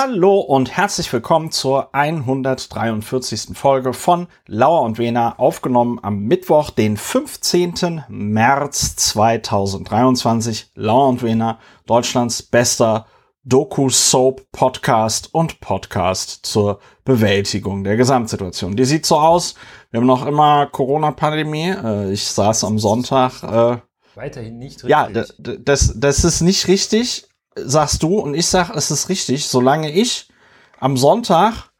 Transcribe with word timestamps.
Hallo 0.00 0.38
und 0.38 0.76
herzlich 0.76 1.12
willkommen 1.12 1.50
zur 1.50 1.92
143. 1.92 3.58
Folge 3.58 3.92
von 3.92 4.28
Lauer 4.46 4.82
und 4.82 4.96
Wena, 4.96 5.36
aufgenommen 5.40 5.98
am 6.00 6.20
Mittwoch, 6.20 6.70
den 6.70 6.96
15. 6.96 8.04
März 8.08 8.94
2023. 8.94 10.70
Lauer 10.76 11.08
und 11.08 11.24
Wena, 11.24 11.58
Deutschlands 11.86 12.44
bester 12.44 13.06
Doku-Soap-Podcast 13.42 15.34
und 15.34 15.58
Podcast 15.58 16.46
zur 16.46 16.78
Bewältigung 17.04 17.82
der 17.82 17.96
Gesamtsituation. 17.96 18.76
Die 18.76 18.84
sieht 18.84 19.04
so 19.04 19.16
aus. 19.18 19.56
Wir 19.90 19.98
haben 19.98 20.06
noch 20.06 20.24
immer 20.26 20.66
Corona-Pandemie. 20.66 21.70
Äh, 21.70 22.12
ich 22.12 22.24
saß 22.24 22.62
am 22.62 22.78
Sonntag. 22.78 23.42
Äh, 23.42 23.78
Weiterhin 24.14 24.58
nicht 24.58 24.84
richtig. 24.84 24.90
Ja, 24.90 25.08
das, 25.08 25.92
das 25.96 26.24
ist 26.24 26.40
nicht 26.40 26.68
richtig 26.68 27.28
sagst 27.64 28.02
du 28.02 28.18
und 28.18 28.34
ich 28.34 28.46
sag, 28.46 28.70
es 28.70 28.90
ist 28.90 29.08
richtig, 29.08 29.46
solange 29.48 29.90
ich 29.90 30.28
am 30.80 30.96
Sonntag 30.96 31.70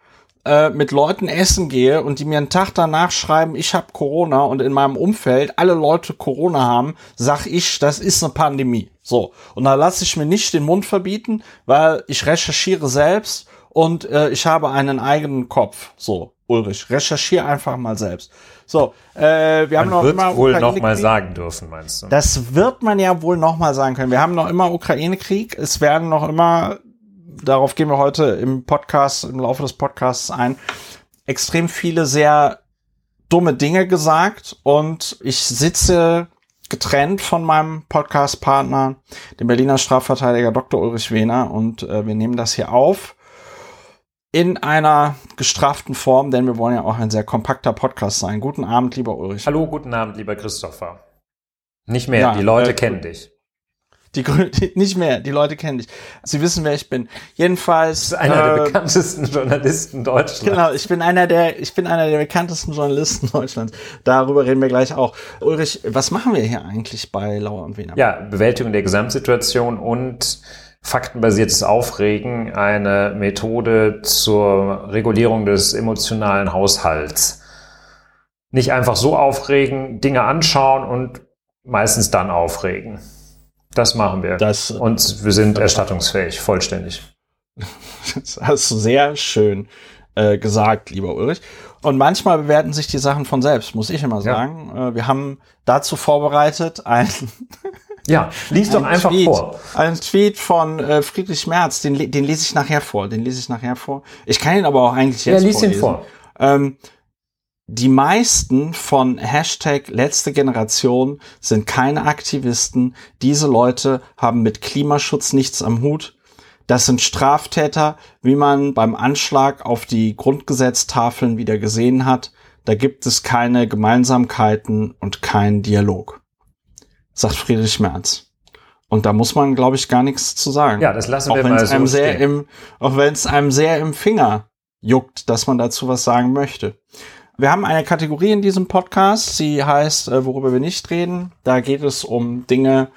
äh, 0.45 0.71
mit 0.71 0.93
Leuten 0.93 1.29
essen 1.29 1.69
gehe 1.69 2.03
und 2.03 2.19
die 2.19 2.25
mir 2.25 2.39
einen 2.39 2.49
Tag 2.49 2.71
danach 2.73 3.11
schreiben, 3.11 3.55
ich 3.55 3.75
habe 3.75 3.93
Corona 3.93 4.43
und 4.43 4.63
in 4.63 4.73
meinem 4.73 4.97
Umfeld 4.97 5.59
alle 5.59 5.75
Leute 5.75 6.15
Corona 6.15 6.61
haben, 6.61 6.97
sag 7.17 7.47
ich, 7.47 7.79
das 7.79 7.99
ist 7.99 8.23
eine 8.23 8.33
Pandemie. 8.33 8.91
So, 9.03 9.33
und 9.55 9.65
da 9.65 9.75
lasse 9.75 10.05
ich 10.05 10.17
mir 10.17 10.27
nicht 10.27 10.55
den 10.55 10.65
Mund 10.65 10.87
verbieten, 10.87 11.43
weil 11.67 12.05
ich 12.09 12.27
recherchiere 12.27 12.89
selbst 12.89 13.47
und 13.69 14.05
äh, 14.05 14.31
ich 14.31 14.47
habe 14.47 14.71
einen 14.71 15.01
eigenen 15.01 15.49
Kopf. 15.49 15.93
So, 15.97 16.33
Ulrich, 16.47 16.89
recherchiere 16.89 17.45
einfach 17.45 17.77
mal 17.77 17.99
selbst. 17.99 18.31
So, 18.71 18.93
äh, 19.15 19.71
wir 19.71 19.79
haben 19.79 19.89
noch 19.89 20.03
wird 20.03 20.13
immer 20.13 20.37
wohl 20.37 20.61
noch 20.61 20.79
mal 20.79 20.95
sagen 20.95 21.33
dürfen, 21.33 21.71
meinst 21.71 22.03
du? 22.03 22.07
Das 22.09 22.55
wird 22.55 22.83
man 22.83 22.99
ja 22.99 23.23
wohl 23.23 23.39
noch 23.39 23.57
mal 23.57 23.73
sagen 23.73 23.95
können. 23.95 24.11
Wir 24.11 24.21
haben 24.21 24.35
noch 24.35 24.47
immer 24.47 24.71
Ukraine-Krieg. 24.71 25.57
Es 25.57 25.81
werden 25.81 26.11
noch 26.11 26.29
immer, 26.29 26.77
darauf 27.43 27.75
gehen 27.75 27.89
wir 27.89 27.97
heute 27.97 28.25
im 28.25 28.65
Podcast, 28.65 29.25
im 29.25 29.41
Laufe 29.41 29.63
des 29.63 29.73
Podcasts 29.73 30.31
ein, 30.31 30.59
extrem 31.25 31.71
viele 31.71 32.05
sehr 32.05 32.59
dumme 33.31 33.55
Dinge 33.55 33.87
gesagt 33.87 34.59
und 34.65 35.17
ich 35.23 35.39
sitze 35.39 36.27
getrennt 36.69 37.23
von 37.23 37.45
meinem 37.45 37.85
Podcast-Partner, 37.89 38.97
dem 39.41 39.47
Berliner 39.47 39.79
Strafverteidiger 39.79 40.53
Dr. 40.53 40.79
Ulrich 40.79 41.11
Wehner 41.11 41.51
und 41.51 41.85
äh, 41.85 42.07
wir 42.07 42.15
nehmen 42.15 42.37
das 42.37 42.53
hier 42.53 42.71
auf 42.71 43.17
in 44.39 44.57
einer 44.57 45.17
gestraften 45.37 45.97
Form, 45.97 46.31
denn 46.31 46.47
wir 46.47 46.57
wollen 46.59 46.77
ja 46.77 46.85
auch 46.85 46.97
ein 46.97 47.11
sehr 47.11 47.25
kompakter 47.25 47.73
Podcast 47.73 48.21
sein. 48.21 48.39
Guten 48.39 48.63
Abend, 48.63 48.95
lieber 48.95 49.17
Ulrich. 49.17 49.45
Hallo, 49.47 49.67
guten 49.67 49.93
Abend, 49.93 50.17
lieber 50.17 50.37
Christopher. 50.37 51.01
Nicht 51.87 52.07
mehr, 52.07 52.21
ja, 52.21 52.35
die 52.37 52.45
Leute 52.45 52.71
äh, 52.71 52.75
kennen 52.75 53.01
dich. 53.01 53.33
Die, 54.15 54.23
die, 54.53 54.73
nicht 54.77 54.97
mehr, 54.97 55.19
die 55.19 55.33
Leute 55.33 55.57
kennen 55.57 55.79
dich. 55.79 55.89
Sie 56.23 56.41
wissen, 56.41 56.63
wer 56.63 56.73
ich 56.73 56.89
bin. 56.89 57.09
Jedenfalls. 57.35 58.11
Du 58.11 58.17
bist 58.17 58.23
einer 58.23 58.53
äh, 58.53 58.55
der 58.55 58.63
bekanntesten 58.63 59.25
Journalisten 59.33 60.05
Deutschlands. 60.05 60.45
Genau, 60.45 60.73
ich 60.73 60.87
bin 60.87 61.03
einer 61.03 61.27
der, 61.27 61.59
ich 61.59 61.75
bin 61.75 61.89
einer 61.89 62.09
der 62.09 62.19
bekanntesten 62.19 62.75
Journalisten 62.75 63.29
Deutschlands. 63.33 63.73
Darüber 64.05 64.47
reden 64.47 64.63
wir 64.63 64.69
gleich 64.69 64.95
auch. 64.95 65.17
Ulrich, 65.41 65.81
was 65.83 66.13
machen 66.13 66.33
wir 66.33 66.43
hier 66.43 66.65
eigentlich 66.65 67.11
bei 67.11 67.39
Lauer 67.39 67.65
und 67.65 67.77
Wiener? 67.77 67.95
Ja, 67.97 68.21
Bewältigung 68.21 68.73
der 68.73 68.85
Gesamtsituation 68.85 69.79
und 69.79 70.39
faktenbasiertes 70.83 71.63
Aufregen 71.63 72.55
eine 72.55 73.15
Methode 73.17 74.01
zur 74.03 74.93
Regulierung 74.93 75.45
des 75.45 75.75
emotionalen 75.75 76.53
Haushalts. 76.53 77.43
Nicht 78.51 78.73
einfach 78.73 78.97
so 78.97 79.17
aufregen, 79.17 80.01
Dinge 80.01 80.23
anschauen 80.23 80.85
und 80.85 81.21
meistens 81.65 82.11
dann 82.11 82.31
aufregen. 82.31 83.01
Das 83.75 83.95
machen 83.95 84.23
wir. 84.23 84.37
Das, 84.39 84.71
und 84.71 85.25
wir 85.25 85.33
sind 85.33 85.59
erstattungsfähig, 85.59 86.41
vollständig. 86.41 87.03
Das 88.15 88.41
hast 88.43 88.71
du 88.71 88.77
sehr 88.77 89.17
schön 89.17 89.69
äh, 90.15 90.39
gesagt, 90.39 90.91
lieber 90.91 91.15
Ulrich. 91.15 91.43
Und 91.83 91.97
manchmal 91.97 92.39
bewerten 92.39 92.73
sich 92.73 92.87
die 92.87 92.99
Sachen 92.99 93.25
von 93.25 93.43
selbst, 93.43 93.75
muss 93.75 93.91
ich 93.91 94.03
immer 94.03 94.23
sagen. 94.23 94.73
Ja. 94.75 94.89
Äh, 94.89 94.95
wir 94.95 95.07
haben 95.07 95.41
dazu 95.65 95.97
vorbereitet 95.97 96.87
ein 96.87 97.09
Ja, 98.09 98.31
lies 98.51 98.71
doch 98.71 98.85
einfach 98.85 99.11
Tweet, 99.11 99.27
vor. 99.27 99.61
Ein 99.75 99.95
Tweet 99.95 100.39
von 100.39 100.79
äh, 100.81 101.03
Friedrich 101.03 101.47
Merz, 101.47 101.83
den, 101.83 102.11
den 102.11 102.25
lese 102.25 102.43
ich 102.43 102.55
nachher 102.55 102.81
vor. 102.81 103.09
Den 103.09 103.23
lese 103.23 103.39
ich 103.39 103.49
nachher 103.49 103.77
vor. 103.77 104.03
Ich 104.25 104.41
kann 104.41 104.57
ihn 104.57 104.65
aber 104.65 104.83
auch 104.83 104.95
eigentlich 104.95 105.27
jetzt 105.27 105.43
ja, 105.43 105.47
lies 105.47 105.59
vorlesen. 105.59 105.75
ihn 105.75 105.81
vor. 105.81 106.07
Ähm, 106.39 106.77
die 107.67 107.91
meisten 107.91 108.73
von 108.73 109.19
Hashtag 109.19 109.89
letzte 109.89 110.33
Generation 110.33 111.21
sind 111.39 111.67
keine 111.67 112.07
Aktivisten. 112.07 112.97
Diese 113.21 113.47
Leute 113.47 114.01
haben 114.17 114.41
mit 114.41 114.63
Klimaschutz 114.63 115.35
nichts 115.35 115.61
am 115.63 115.83
Hut. 115.83 116.17
Das 116.67 116.87
sind 116.87 117.03
Straftäter, 117.03 117.99
wie 118.23 118.37
man 118.37 118.73
beim 118.73 118.95
Anschlag 118.95 119.67
auf 119.67 119.85
die 119.85 120.17
Grundgesetztafeln 120.17 121.37
wieder 121.37 121.59
gesehen 121.59 122.07
hat. 122.07 122.33
Da 122.65 122.75
gibt 122.75 123.05
es 123.05 123.23
keine 123.23 123.69
Gemeinsamkeiten 123.69 124.95
und 124.99 125.21
keinen 125.21 125.63
Dialog 125.63 126.18
sagt 127.19 127.37
Friedrich 127.37 127.81
Merz. 127.81 128.27
Und 128.89 129.05
da 129.05 129.13
muss 129.13 129.35
man, 129.35 129.55
glaube 129.55 129.77
ich, 129.77 129.89
gar 129.89 130.03
nichts 130.03 130.35
zu 130.35 130.51
sagen. 130.51 130.81
Ja, 130.81 130.93
das 130.93 131.09
lassen 131.09 131.31
auch 131.31 131.37
wir 131.37 131.43
mal 131.45 131.65
so 131.67 131.75
einem 131.75 131.87
sehr 131.87 132.15
stehen. 132.15 132.23
im, 132.23 132.47
Auch 132.79 132.97
wenn 132.97 133.13
es 133.13 133.27
einem 133.27 133.51
sehr 133.51 133.79
im 133.79 133.93
Finger 133.93 134.49
juckt, 134.81 135.29
dass 135.29 135.47
man 135.47 135.59
dazu 135.59 135.89
was 135.89 136.05
sagen 136.05 136.33
möchte. 136.33 136.79
Wir 137.37 137.53
haben 137.53 137.65
eine 137.65 137.85
Kategorie 137.85 138.33
in 138.33 138.43
diesem 138.43 138.67
Podcast, 138.67 139.37
sie 139.37 139.63
heißt, 139.63 140.09
äh, 140.09 140.25
worüber 140.25 140.53
wir 140.53 140.61
nicht 140.61 140.91
reden. 140.91 141.33
Da 141.45 141.61
geht 141.61 141.83
es 141.83 142.03
um 142.05 142.47
Dinge, 142.47 142.89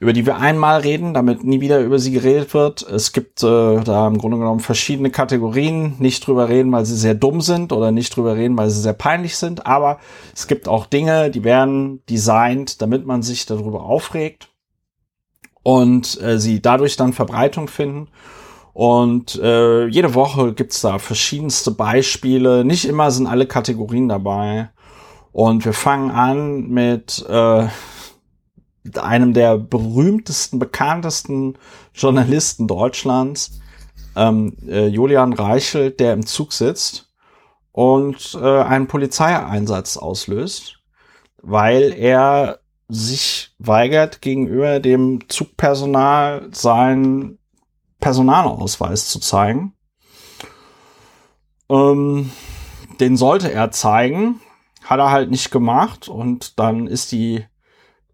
über 0.00 0.12
die 0.12 0.26
wir 0.26 0.36
einmal 0.36 0.80
reden, 0.80 1.12
damit 1.12 1.42
nie 1.42 1.60
wieder 1.60 1.80
über 1.80 1.98
sie 1.98 2.12
geredet 2.12 2.54
wird. 2.54 2.82
Es 2.82 3.12
gibt 3.12 3.42
äh, 3.42 3.80
da 3.80 4.06
im 4.06 4.18
Grunde 4.18 4.38
genommen 4.38 4.60
verschiedene 4.60 5.10
Kategorien. 5.10 5.96
Nicht 5.98 6.26
drüber 6.26 6.48
reden, 6.48 6.70
weil 6.70 6.84
sie 6.84 6.96
sehr 6.96 7.14
dumm 7.14 7.40
sind 7.40 7.72
oder 7.72 7.90
nicht 7.90 8.14
drüber 8.14 8.36
reden, 8.36 8.56
weil 8.56 8.70
sie 8.70 8.80
sehr 8.80 8.92
peinlich 8.92 9.36
sind. 9.36 9.66
Aber 9.66 9.98
es 10.34 10.46
gibt 10.46 10.68
auch 10.68 10.86
Dinge, 10.86 11.30
die 11.30 11.42
werden 11.42 12.02
designt, 12.08 12.80
damit 12.80 13.06
man 13.06 13.22
sich 13.22 13.44
darüber 13.46 13.82
aufregt 13.82 14.50
und 15.64 16.20
äh, 16.22 16.38
sie 16.38 16.62
dadurch 16.62 16.96
dann 16.96 17.12
Verbreitung 17.12 17.66
finden. 17.66 18.08
Und 18.72 19.34
äh, 19.42 19.86
jede 19.86 20.14
Woche 20.14 20.54
gibt's 20.54 20.80
da 20.80 21.00
verschiedenste 21.00 21.72
Beispiele. 21.72 22.64
Nicht 22.64 22.84
immer 22.84 23.10
sind 23.10 23.26
alle 23.26 23.46
Kategorien 23.46 24.08
dabei. 24.08 24.70
Und 25.32 25.64
wir 25.64 25.72
fangen 25.72 26.12
an 26.12 26.68
mit 26.68 27.26
äh, 27.28 27.66
einem 28.96 29.34
der 29.34 29.58
berühmtesten, 29.58 30.58
bekanntesten 30.58 31.58
Journalisten 31.94 32.66
Deutschlands, 32.66 33.60
ähm, 34.16 34.56
äh, 34.66 34.86
Julian 34.86 35.32
Reichelt, 35.32 36.00
der 36.00 36.12
im 36.12 36.26
Zug 36.26 36.52
sitzt 36.52 37.10
und 37.72 38.38
äh, 38.40 38.62
einen 38.62 38.86
Polizeieinsatz 38.86 39.96
auslöst, 39.96 40.80
weil 41.42 41.92
er 41.92 42.60
sich 42.88 43.54
weigert, 43.58 44.22
gegenüber 44.22 44.80
dem 44.80 45.28
Zugpersonal 45.28 46.48
seinen 46.52 47.38
Personalausweis 48.00 49.08
zu 49.08 49.20
zeigen. 49.20 49.74
Ähm, 51.68 52.32
den 52.98 53.16
sollte 53.16 53.52
er 53.52 53.70
zeigen, 53.70 54.40
hat 54.84 54.98
er 54.98 55.10
halt 55.10 55.30
nicht 55.30 55.50
gemacht 55.50 56.08
und 56.08 56.58
dann 56.58 56.86
ist 56.86 57.12
die 57.12 57.44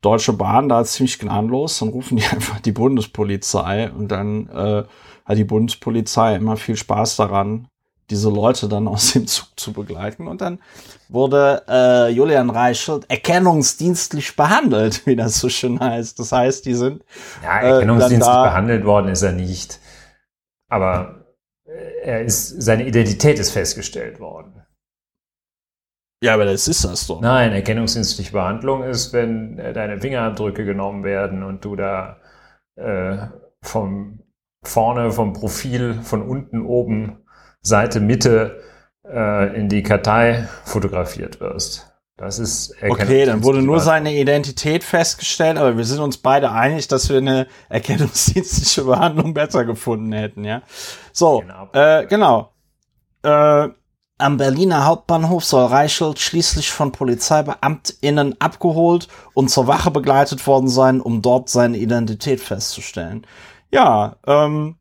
Deutsche 0.04 0.32
Bahn 0.34 0.69
da 0.69 0.84
ziemlich 0.84 1.19
gnadenlos, 1.19 1.78
dann 1.78 1.88
rufen 1.88 2.16
die 2.16 2.26
einfach 2.31 2.60
die 2.60 2.72
Bundespolizei 2.72 3.91
und 3.91 4.09
dann 4.09 4.48
äh, 4.48 4.84
hat 5.25 5.38
die 5.38 5.44
Bundespolizei 5.44 6.37
immer 6.37 6.56
viel 6.56 6.76
Spaß 6.76 7.16
daran, 7.16 7.69
diese 8.10 8.28
Leute 8.28 8.69
dann 8.69 8.87
aus 8.88 9.12
dem 9.12 9.26
Zug 9.26 9.48
zu 9.56 9.72
begleiten. 9.72 10.28
Und 10.28 10.41
dann 10.41 10.59
wurde 11.09 11.62
äh, 11.69 12.10
Julian 12.10 12.50
Reichelt 12.50 13.10
erkennungsdienstlich 13.10 14.37
behandelt, 14.37 15.06
wie 15.06 15.16
das 15.16 15.38
so 15.38 15.48
schön 15.48 15.81
heißt. 15.81 16.19
Das 16.19 16.32
heißt, 16.32 16.66
die 16.66 16.75
sind. 16.75 17.03
Ja, 17.42 17.60
äh, 17.60 17.71
erkennungsdienstlich 17.71 18.34
äh, 18.34 18.42
behandelt 18.42 18.84
worden 18.84 19.09
ist 19.09 19.22
er 19.22 19.32
nicht. 19.32 19.81
Aber 20.69 21.25
äh, 21.65 22.04
er 22.04 22.22
ist, 22.22 22.62
seine 22.62 22.86
Identität 22.86 23.39
ist 23.39 23.50
festgestellt 23.50 24.21
worden. 24.21 24.64
Ja, 26.24 26.32
aber 26.32 26.47
das 26.47 26.68
ist 26.68 26.82
das 26.86 27.06
doch. 27.06 27.21
Nein, 27.21 27.53
erkennungsdienstliche 27.53 28.32
Behandlung 28.32 28.82
ist, 28.82 29.12
wenn 29.12 29.59
äh, 29.59 29.74
deine 29.74 30.00
Fingerabdrücke 30.00 30.65
genommen 30.65 31.04
werden 31.04 31.42
und 31.42 31.62
du 31.66 31.76
da 31.76 32.16
äh, 32.76 33.26
vom 33.60 34.21
vorne, 34.62 35.12
vom 35.12 35.34
Profil, 35.34 36.00
von 36.03 36.22
unten, 36.22 36.62
oben, 36.62 37.18
Seite, 37.60 38.00
Mitte 38.00 38.62
äh, 39.06 39.54
in 39.54 39.68
die 39.68 39.82
Kartei 39.82 40.48
fotografiert 40.65 41.41
wirst. 41.41 41.92
Das 42.16 42.38
ist 42.38 42.74
Okay, 42.80 43.26
dann 43.26 43.44
wurde 43.44 43.60
nur 43.60 43.80
seine 43.80 44.15
Identität 44.15 44.82
festgestellt, 44.82 45.59
aber 45.59 45.76
wir 45.76 45.84
sind 45.84 46.00
uns 46.00 46.16
beide 46.16 46.53
einig, 46.53 46.88
dass 46.88 47.10
wir 47.10 47.18
eine 47.18 47.48
erkennungsdienstliche 47.68 48.84
Behandlung 48.84 49.34
besser 49.34 49.66
gefunden 49.66 50.12
hätten, 50.12 50.42
ja. 50.44 50.62
So, 51.12 51.41
genau. 51.41 51.68
Äh, 51.74 52.06
genau. 52.06 52.54
Äh, 53.22 53.68
am 54.19 54.37
Berliner 54.37 54.87
Hauptbahnhof 54.87 55.45
soll 55.45 55.66
Reichelt 55.66 56.21
schließlich 56.21 56.71
von 56.71 56.93
PolizeibeamtInnen 56.93 58.41
abgeholt 58.41 59.09
und 59.34 59.51
zur 59.51 59.66
Wache 59.66 59.91
begleitet 59.91 60.47
worden 60.47 60.69
sein, 60.69 61.01
um 61.01 61.21
dort 61.21 61.49
seine 61.49 61.78
Identität 61.78 62.41
festzustellen. 62.41 63.27
Ja, 63.72 64.16
ähm, 64.27 64.77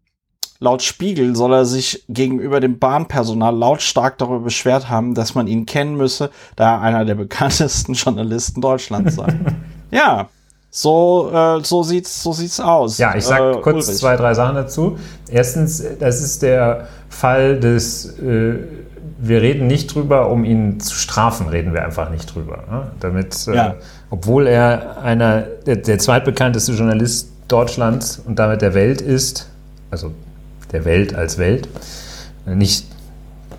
laut 0.60 0.84
Spiegel 0.84 1.36
soll 1.36 1.54
er 1.54 1.66
sich 1.66 2.06
gegenüber 2.10 2.60
dem 2.60 2.78
Bahnpersonal 2.78 3.56
lautstark 3.56 4.20
darüber 4.20 4.42
beschwert 4.42 4.88
haben, 4.88 5.16
dass 5.16 5.34
man 5.34 5.48
ihn 5.48 5.66
kennen 5.66 5.96
müsse, 5.96 6.30
da 6.56 6.76
er 6.76 6.82
einer 6.82 7.06
der 7.06 7.16
bekanntesten 7.16 7.94
Journalisten 7.94 8.62
Deutschlands 8.62 9.16
sei. 9.16 9.40
ja, 9.92 10.30
so, 10.70 11.32
äh, 11.32 11.64
so 11.64 11.82
sieht's, 11.82 12.22
so 12.22 12.34
sieht's 12.34 12.60
aus. 12.60 13.00
Ja, 13.00 13.16
ich 13.16 13.26
sag 13.26 13.40
äh, 13.40 13.62
kurz 13.62 13.88
Ulrich. 13.88 14.00
zwei, 14.00 14.16
drei 14.16 14.34
Sachen 14.36 14.56
dazu. 14.56 14.98
Erstens, 15.30 15.84
das 16.00 16.22
ist 16.22 16.42
der 16.42 16.88
Fall 17.10 17.60
des, 17.60 18.18
äh, 18.20 18.58
wir 19.26 19.42
reden 19.42 19.68
nicht 19.68 19.94
drüber, 19.94 20.30
um 20.30 20.44
ihn 20.44 20.80
zu 20.80 20.96
strafen, 20.96 21.48
reden 21.48 21.74
wir 21.74 21.84
einfach 21.86 22.10
nicht 22.10 22.34
drüber. 22.34 22.64
Ne? 22.70 22.92
Damit, 23.00 23.48
äh, 23.48 23.56
Ja. 23.56 23.76
obwohl 24.10 24.48
er 24.48 25.02
einer, 25.02 25.42
der, 25.66 25.78
der 25.78 25.98
zweitbekannteste 25.98 26.74
Journalist 26.74 27.30
Deutschlands 27.48 28.22
und 28.26 28.38
damit 28.40 28.62
der 28.62 28.74
Welt 28.74 29.02
ist, 29.02 29.50
also 29.92 30.12
der 30.72 30.86
Welt 30.86 31.14
als 31.16 31.38
Welt, 31.38 31.68
äh, 32.48 32.56
nicht 32.56 32.86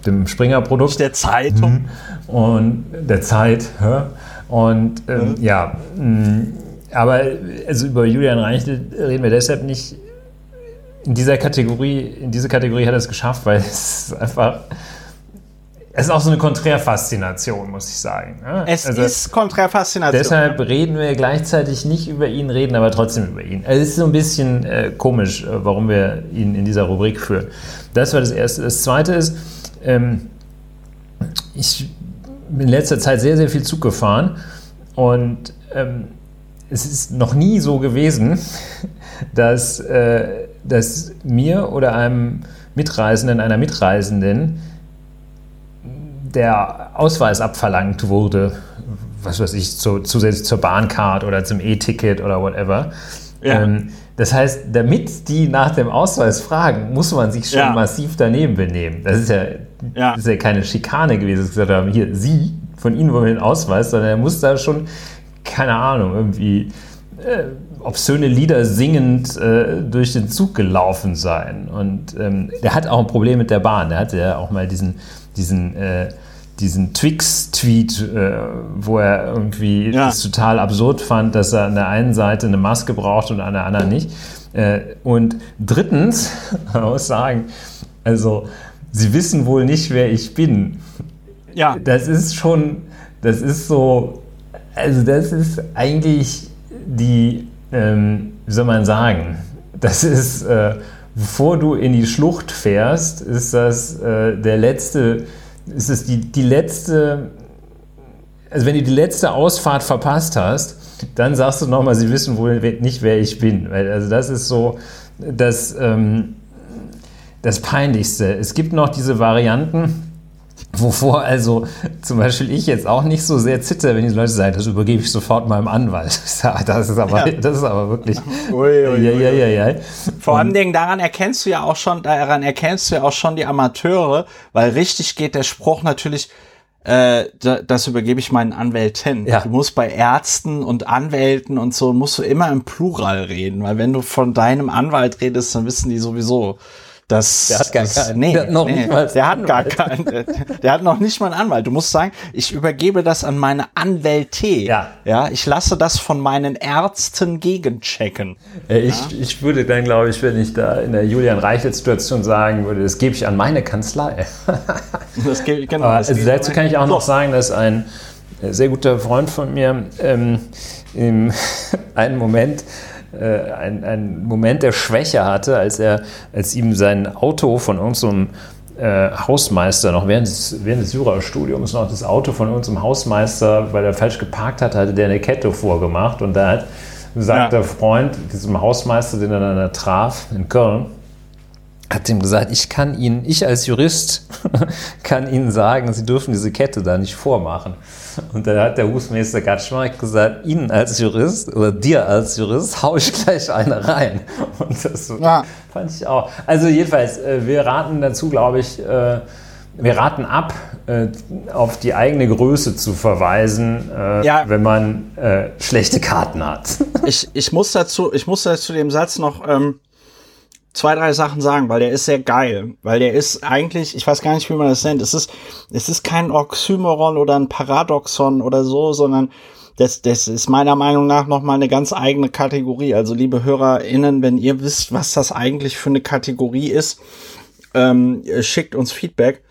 dem 0.04 0.26
Springer-Produkt 0.26 0.90
Nicht 0.90 1.00
der 1.00 1.12
Zeitung. 1.14 1.86
und 2.26 2.84
der 2.92 3.22
Zeit. 3.22 3.64
hä? 3.80 4.02
Und 4.48 5.02
ähm, 5.08 5.34
ja, 5.40 5.76
mh, 5.96 6.46
aber 6.92 7.22
also 7.66 7.86
über 7.86 8.04
Julian 8.04 8.38
Reichel 8.38 8.80
reden 8.98 9.22
wir 9.22 9.30
deshalb 9.30 9.62
nicht. 9.64 9.96
In 11.06 11.14
dieser 11.14 11.36
Kategorie, 11.38 12.00
in 12.00 12.30
diese 12.30 12.48
Kategorie 12.48 12.84
hat 12.86 12.92
er 12.92 12.98
es 12.98 13.08
geschafft, 13.08 13.46
weil 13.46 13.56
es 13.60 14.12
einfach. 14.18 14.60
Es 15.96 16.06
ist 16.06 16.10
auch 16.10 16.20
so 16.20 16.28
eine 16.30 16.38
Konträrfaszination, 16.38 17.70
muss 17.70 17.88
ich 17.88 17.96
sagen. 17.96 18.40
ne? 18.42 18.64
Es 18.66 18.84
Also 18.84 19.02
ist 19.02 19.30
Kontrafaszination. 19.30 20.20
Deshalb 20.20 20.58
reden 20.58 20.98
wir 20.98 21.14
gleichzeitig 21.14 21.84
nicht 21.84 22.08
über 22.08 22.26
ihn, 22.26 22.50
reden 22.50 22.74
aber 22.74 22.90
trotzdem 22.90 23.28
über 23.28 23.42
ihn. 23.42 23.62
Es 23.64 23.78
ist 23.90 23.96
so 23.96 24.04
ein 24.04 24.10
bisschen 24.10 24.64
äh, 24.64 24.90
komisch, 24.98 25.44
äh, 25.44 25.64
warum 25.64 25.88
wir 25.88 26.24
ihn 26.32 26.56
in 26.56 26.64
dieser 26.64 26.82
Rubrik 26.82 27.20
führen. 27.20 27.46
Das 27.94 28.12
war 28.12 28.18
das 28.18 28.32
Erste. 28.32 28.62
Das 28.62 28.82
Zweite 28.82 29.14
ist, 29.14 29.36
ähm, 29.84 30.30
ich 31.54 31.88
bin 32.48 32.62
in 32.62 32.68
letzter 32.68 32.98
Zeit 32.98 33.20
sehr, 33.20 33.36
sehr 33.36 33.48
viel 33.48 33.62
Zug 33.62 33.80
gefahren 33.80 34.38
und 34.96 35.54
ähm, 35.72 36.08
es 36.70 36.86
ist 36.86 37.12
noch 37.12 37.34
nie 37.34 37.60
so 37.60 37.78
gewesen, 37.78 38.36
dass, 39.34 39.78
äh, 39.78 40.48
dass 40.64 41.12
mir 41.22 41.72
oder 41.72 41.94
einem 41.94 42.40
Mitreisenden, 42.74 43.38
einer 43.38 43.58
Mitreisenden 43.58 44.60
der 46.34 46.90
Ausweis 46.94 47.40
abverlangt 47.40 48.08
wurde, 48.08 48.52
was 49.22 49.40
weiß 49.40 49.54
ich, 49.54 49.76
zu, 49.78 50.00
zusätzlich 50.00 50.44
zur 50.44 50.58
Bahncard 50.60 51.24
oder 51.24 51.44
zum 51.44 51.60
E-Ticket 51.60 52.20
oder 52.20 52.40
whatever. 52.40 52.90
Ja. 53.42 53.62
Ähm, 53.62 53.88
das 54.16 54.32
heißt, 54.32 54.66
damit 54.72 55.28
die 55.28 55.48
nach 55.48 55.74
dem 55.74 55.88
Ausweis 55.88 56.40
fragen, 56.40 56.92
muss 56.92 57.12
man 57.12 57.32
sich 57.32 57.50
schon 57.50 57.58
Ja. 57.58 57.72
massiv 57.72 58.16
daneben 58.16 58.54
benehmen. 58.54 59.02
Das 59.02 59.18
ist 59.18 59.28
ja, 59.30 59.42
Ja. 59.94 60.10
Das 60.12 60.20
ist 60.20 60.26
ja 60.28 60.36
keine 60.36 60.62
Schikane 60.64 61.18
gewesen, 61.18 61.40
dass 61.40 61.48
sie 61.48 61.60
gesagt 61.60 61.70
haben, 61.70 61.90
hier, 61.90 62.14
Sie, 62.14 62.52
von 62.76 62.96
Ihnen 62.96 63.12
wollen 63.12 63.24
wir 63.26 63.34
den 63.34 63.42
Ausweis, 63.42 63.90
sondern 63.90 64.10
er 64.10 64.16
muss 64.16 64.40
da 64.40 64.56
schon, 64.56 64.86
keine 65.42 65.74
Ahnung, 65.74 66.14
irgendwie 66.14 66.70
äh, 67.18 67.44
obszöne 67.80 68.28
Lieder 68.28 68.64
singend 68.64 69.36
äh, 69.36 69.82
durch 69.82 70.12
den 70.12 70.28
Zug 70.28 70.54
gelaufen 70.54 71.16
sein. 71.16 71.68
Und 71.68 72.14
ähm, 72.18 72.50
der 72.62 72.74
hat 72.74 72.86
auch 72.86 73.00
ein 73.00 73.06
Problem 73.06 73.38
mit 73.38 73.50
der 73.50 73.60
Bahn. 73.60 73.88
Der 73.88 73.98
hatte 73.98 74.16
ja 74.18 74.36
auch 74.38 74.50
mal 74.50 74.66
diesen, 74.68 74.94
diesen, 75.36 75.74
äh, 75.76 76.08
diesen 76.60 76.92
Twix-Tweet, 76.94 78.00
äh, 78.14 78.32
wo 78.76 78.98
er 78.98 79.26
irgendwie 79.34 79.90
Ja. 79.90 80.08
es 80.08 80.20
total 80.22 80.58
absurd 80.58 81.00
fand, 81.00 81.34
dass 81.34 81.52
er 81.52 81.64
an 81.66 81.74
der 81.74 81.88
einen 81.88 82.14
Seite 82.14 82.46
eine 82.46 82.56
Maske 82.56 82.94
braucht 82.94 83.30
und 83.30 83.40
an 83.40 83.54
der 83.54 83.66
anderen 83.66 83.88
nicht. 83.88 84.10
Äh, 84.52 84.80
und 85.02 85.36
drittens, 85.58 86.30
man 86.72 86.84
muss 86.84 87.06
sagen, 87.06 87.46
also 88.04 88.48
sie 88.92 89.12
wissen 89.12 89.46
wohl 89.46 89.64
nicht, 89.64 89.90
wer 89.90 90.12
ich 90.12 90.34
bin. 90.34 90.78
ja. 91.54 91.76
Das 91.82 92.06
ist 92.08 92.34
schon, 92.36 92.82
das 93.20 93.40
ist 93.40 93.66
so, 93.68 94.22
also 94.76 95.02
das 95.02 95.32
ist 95.32 95.60
eigentlich 95.74 96.48
die, 96.86 97.48
ähm, 97.72 98.32
wie 98.46 98.52
soll 98.52 98.64
man 98.66 98.84
sagen, 98.84 99.38
das 99.80 100.04
ist, 100.04 100.42
äh, 100.44 100.76
bevor 101.16 101.58
du 101.58 101.74
in 101.74 101.92
die 101.92 102.06
Schlucht 102.06 102.52
fährst, 102.52 103.22
ist 103.22 103.54
das 103.54 103.98
äh, 104.00 104.36
der 104.36 104.56
letzte, 104.58 105.24
ist 105.66 105.88
es 105.88 106.04
die, 106.04 106.20
die 106.20 106.42
letzte, 106.42 107.30
also 108.50 108.66
wenn 108.66 108.74
du 108.74 108.82
die 108.82 108.90
letzte 108.90 109.32
Ausfahrt 109.32 109.82
verpasst 109.82 110.36
hast, 110.36 110.78
dann 111.14 111.34
sagst 111.34 111.62
du 111.62 111.66
nochmal, 111.66 111.94
sie 111.94 112.10
wissen 112.10 112.36
wohl 112.36 112.60
nicht, 112.80 113.02
wer 113.02 113.18
ich 113.18 113.38
bin. 113.38 113.70
Also 113.72 114.08
das 114.08 114.30
ist 114.30 114.48
so, 114.48 114.78
das, 115.18 115.74
ähm, 115.78 116.36
das 117.42 117.60
Peinlichste. 117.60 118.34
Es 118.34 118.54
gibt 118.54 118.72
noch 118.72 118.88
diese 118.88 119.18
Varianten, 119.18 120.03
wovor 120.76 121.22
also 121.22 121.66
zum 122.02 122.18
Beispiel 122.18 122.50
ich 122.50 122.66
jetzt 122.66 122.86
auch 122.86 123.02
nicht 123.04 123.24
so 123.24 123.38
sehr 123.38 123.60
zitter, 123.62 123.94
wenn 123.94 124.06
die 124.08 124.14
Leute 124.14 124.32
sagen, 124.32 124.54
das 124.56 124.66
übergebe 124.66 125.02
ich 125.02 125.10
sofort 125.12 125.48
meinem 125.48 125.68
Anwalt. 125.68 126.20
Das 126.66 126.88
ist 126.88 126.98
aber, 126.98 127.26
Ja. 127.26 127.32
das 127.32 127.58
ist 127.58 127.64
aber 127.64 127.88
wirklich. 127.90 128.18
Ui, 128.52 128.86
ui, 128.88 128.98
ja, 129.00 129.12
ja, 129.12 129.30
ja, 129.30 129.46
ja. 129.68 129.74
Vor 130.20 130.38
allem 130.38 130.52
Dingen, 130.52 130.72
daran 130.72 131.00
erkennst 131.00 131.46
du 131.46 131.50
ja 131.50 131.62
auch 131.62 131.76
schon, 131.76 132.02
daran 132.02 132.42
erkennst 132.42 132.90
du 132.90 132.96
ja 132.96 133.02
auch 133.02 133.12
schon 133.12 133.36
die 133.36 133.46
Amateure, 133.46 134.26
weil 134.52 134.70
richtig 134.70 135.14
geht 135.16 135.34
der 135.34 135.42
Spruch 135.44 135.82
natürlich, 135.82 136.28
äh, 136.84 137.24
da- 137.40 137.62
das 137.62 137.86
übergebe 137.86 138.20
ich 138.20 138.30
meinen 138.32 138.52
Anwälten. 138.52 139.26
Ja. 139.26 139.40
Du 139.40 139.48
musst 139.50 139.74
bei 139.74 139.88
Ärzten 139.88 140.62
und 140.62 140.86
Anwälten 140.86 141.56
und 141.56 141.72
so, 141.74 141.92
musst 141.92 142.18
du 142.18 142.22
immer 142.22 142.50
im 142.50 142.64
Plural 142.64 143.24
reden, 143.24 143.62
weil 143.62 143.78
wenn 143.78 143.92
du 143.92 144.02
von 144.02 144.34
deinem 144.34 144.68
Anwalt 144.68 145.20
redest, 145.20 145.54
dann 145.54 145.64
wissen 145.66 145.88
die 145.88 145.98
sowieso, 145.98 146.58
dass 147.08 147.48
Der 147.48 147.58
hat 147.58 147.72
gar 147.72 147.82
das, 147.82 147.94
keinen. 147.94 148.18
Nee, 148.18 148.32
Der 148.32 148.42
hat 148.42 148.50
noch 148.50 148.66
nee, 148.66 148.72
nicht 148.76 148.88
mal 148.88 149.06
der 149.06 149.28
hat 149.28 149.46
gar 149.46 149.64
keinen. 149.64 150.04
Der, 150.06 150.24
der 150.62 150.72
hat 150.72 150.82
noch 150.82 150.98
nicht 151.00 151.20
mal 151.20 151.32
einen 151.32 151.40
Anwalt. 151.42 151.66
Du 151.66 151.70
musst 151.70 151.90
sagen, 151.90 152.12
ich 152.32 152.52
übergebe 152.52 153.02
das 153.02 153.24
an 153.24 153.36
meine 153.36 153.66
Anwälte. 153.74 154.46
Ja. 154.46 154.88
Ja, 155.04 155.28
ich 155.28 155.44
lasse 155.44 155.76
das 155.76 155.98
von 155.98 156.18
meinen 156.18 156.56
Ärzten 156.56 157.40
gegenchecken. 157.40 158.36
Äh, 158.68 158.78
Ich, 158.80 159.20
ich 159.20 159.42
würde 159.42 159.64
dann, 159.64 159.84
glaube 159.84 160.08
ich, 160.08 160.22
wenn 160.22 160.40
ich 160.40 160.54
da 160.54 160.80
in 160.80 160.92
der 160.92 161.04
Julian 161.06 161.38
Reichelt-Situation 161.38 162.24
sagen 162.24 162.64
würde, 162.64 162.82
das 162.82 162.96
gebe 162.98 163.14
ich 163.14 163.26
an 163.26 163.36
meine 163.36 163.62
Kanzlei. 163.62 164.26
Das 165.24 165.44
geht, 165.44 165.68
genau. 165.68 165.84
Aber 165.86 165.98
das 165.98 166.08
also 166.08 166.24
dazu 166.26 166.50
kann 166.52 166.66
ich 166.66 166.76
auch 166.76 166.88
noch 166.88 167.00
sagen, 167.00 167.30
dass 167.30 167.50
ein 167.52 167.84
äh, 168.42 168.52
sehr 168.52 168.68
guter 168.68 168.98
Freund 168.98 169.30
von 169.30 169.54
mir 169.54 169.84
ähm, 170.00 170.40
im 170.94 171.32
einen 171.94 172.18
Moment 172.18 172.64
äh, 173.20 173.52
ein, 173.52 173.84
ein 173.84 174.24
Moment 174.24 174.62
der 174.62 174.72
Schwäche 174.72 175.24
hatte, 175.24 175.56
als 175.56 175.78
er, 175.78 176.02
als 176.32 176.54
ihm 176.54 176.74
sein 176.74 177.14
Auto 177.14 177.58
von 177.58 177.78
irgendeinem 177.78 178.28
äh, 178.78 179.10
Hausmeister 179.10 179.92
noch 179.92 180.08
während 180.08 180.26
des, 180.26 180.56
während 180.64 180.82
des 180.82 180.92
Jurastudiums 180.92 181.72
noch 181.72 181.88
das 181.88 182.02
Auto 182.02 182.32
von 182.32 182.48
unserem 182.50 182.82
Hausmeister, 182.82 183.72
weil 183.72 183.84
er 183.84 183.94
falsch 183.94 184.18
geparkt 184.18 184.62
hat, 184.62 184.74
hatte 184.74 184.92
der 184.92 185.06
eine 185.06 185.20
Kette 185.20 185.52
vorgemacht 185.52 186.22
und 186.22 186.34
da 186.34 186.52
hat 186.52 186.64
sagt 187.16 187.38
Ja. 187.38 187.48
der 187.60 187.62
Freund 187.64 188.16
diesem 188.32 188.60
Hausmeister, 188.60 189.18
den 189.18 189.30
er 189.30 189.40
dann 189.40 189.56
da 189.56 189.68
traf 189.68 190.26
in 190.34 190.48
Köln, 190.48 190.86
hat 191.94 192.08
ihm 192.08 192.20
gesagt, 192.20 192.50
ich 192.50 192.68
kann 192.68 192.98
Ihnen, 192.98 193.24
ich 193.24 193.46
als 193.46 193.66
Jurist 193.66 194.26
kann 195.02 195.32
Ihnen 195.32 195.50
sagen, 195.52 195.92
Sie 195.92 196.04
dürfen 196.04 196.32
diese 196.32 196.50
Kette 196.50 196.82
da 196.82 196.98
nicht 196.98 197.14
vormachen. 197.14 197.74
Und 198.32 198.46
da 198.46 198.64
hat 198.64 198.78
der 198.78 198.92
Husmeister 198.92 199.40
Gatschmark 199.40 199.98
gesagt, 199.98 200.44
Ihnen 200.46 200.70
als 200.70 200.98
Jurist 200.98 201.54
oder 201.54 201.72
dir 201.72 202.06
als 202.08 202.36
Jurist 202.36 202.82
hau 202.82 202.96
ich 202.96 203.12
gleich 203.12 203.50
eine 203.52 203.86
rein. 203.86 204.20
Und 204.58 204.84
das 204.84 205.12
Ja. 205.20 205.44
fand 205.72 205.90
ich 205.90 206.06
auch. 206.06 206.30
Also 206.46 206.66
jedenfalls, 206.68 207.18
äh, 207.18 207.46
wir 207.46 207.64
raten 207.64 208.00
dazu, 208.00 208.28
glaube 208.28 208.58
ich, 208.60 208.78
äh, 208.80 209.20
wir 209.76 209.96
raten 209.96 210.24
ab, 210.24 210.54
äh, 210.86 211.08
auf 211.52 211.78
die 211.78 211.94
eigene 211.94 212.28
Größe 212.28 212.76
zu 212.76 212.92
verweisen, 212.92 213.90
Ja. 214.22 214.44
wenn 214.48 214.62
man 214.62 215.10
schlechte 215.58 215.98
Karten 215.98 216.44
hat. 216.46 216.68
ich, 217.06 217.28
ich 217.32 217.52
muss 217.52 217.72
dazu, 217.72 218.12
ich 218.12 218.26
muss 218.28 218.44
dazu 218.44 218.72
dem 218.72 218.90
Satz 218.92 219.18
noch 219.18 219.48
ähm, 219.48 219.80
zwei, 220.74 220.94
drei 220.96 221.12
Sachen 221.12 221.40
sagen, 221.40 221.68
weil 221.68 221.80
der 221.80 221.92
ist 221.92 222.04
sehr 222.04 222.18
geil. 222.18 222.74
Weil 222.82 222.98
der 222.98 223.14
ist 223.14 223.42
eigentlich, 223.42 223.96
ich 223.96 224.06
weiß 224.06 224.20
gar 224.20 224.34
nicht, 224.34 224.50
wie 224.50 224.54
man 224.54 224.68
das 224.68 224.84
nennt. 224.84 225.00
Es 225.00 225.14
ist, 225.14 225.32
es 225.70 225.88
ist 225.88 226.04
kein 226.04 226.30
Oxymoron 226.30 227.16
oder 227.16 227.36
ein 227.36 227.48
Paradoxon 227.48 228.42
oder 228.42 228.64
so, 228.64 228.92
sondern 228.92 229.30
das, 229.76 230.02
das 230.02 230.28
ist 230.28 230.50
meiner 230.50 230.76
Meinung 230.76 231.06
nach 231.06 231.26
nochmal 231.26 231.56
eine 231.56 231.68
ganz 231.68 231.92
eigene 231.92 232.28
Kategorie. 232.28 232.94
Also 232.94 233.14
liebe 233.14 233.44
HörerInnen, 233.44 234.20
wenn 234.20 234.36
ihr 234.36 234.60
wisst, 234.60 234.92
was 234.92 235.14
das 235.14 235.32
eigentlich 235.32 235.76
für 235.76 235.90
eine 235.90 236.00
Kategorie 236.00 236.68
ist, 236.68 237.00
ähm, 237.72 238.22
schickt 238.40 238.74
uns 238.74 238.92
Feedback. 238.92 239.43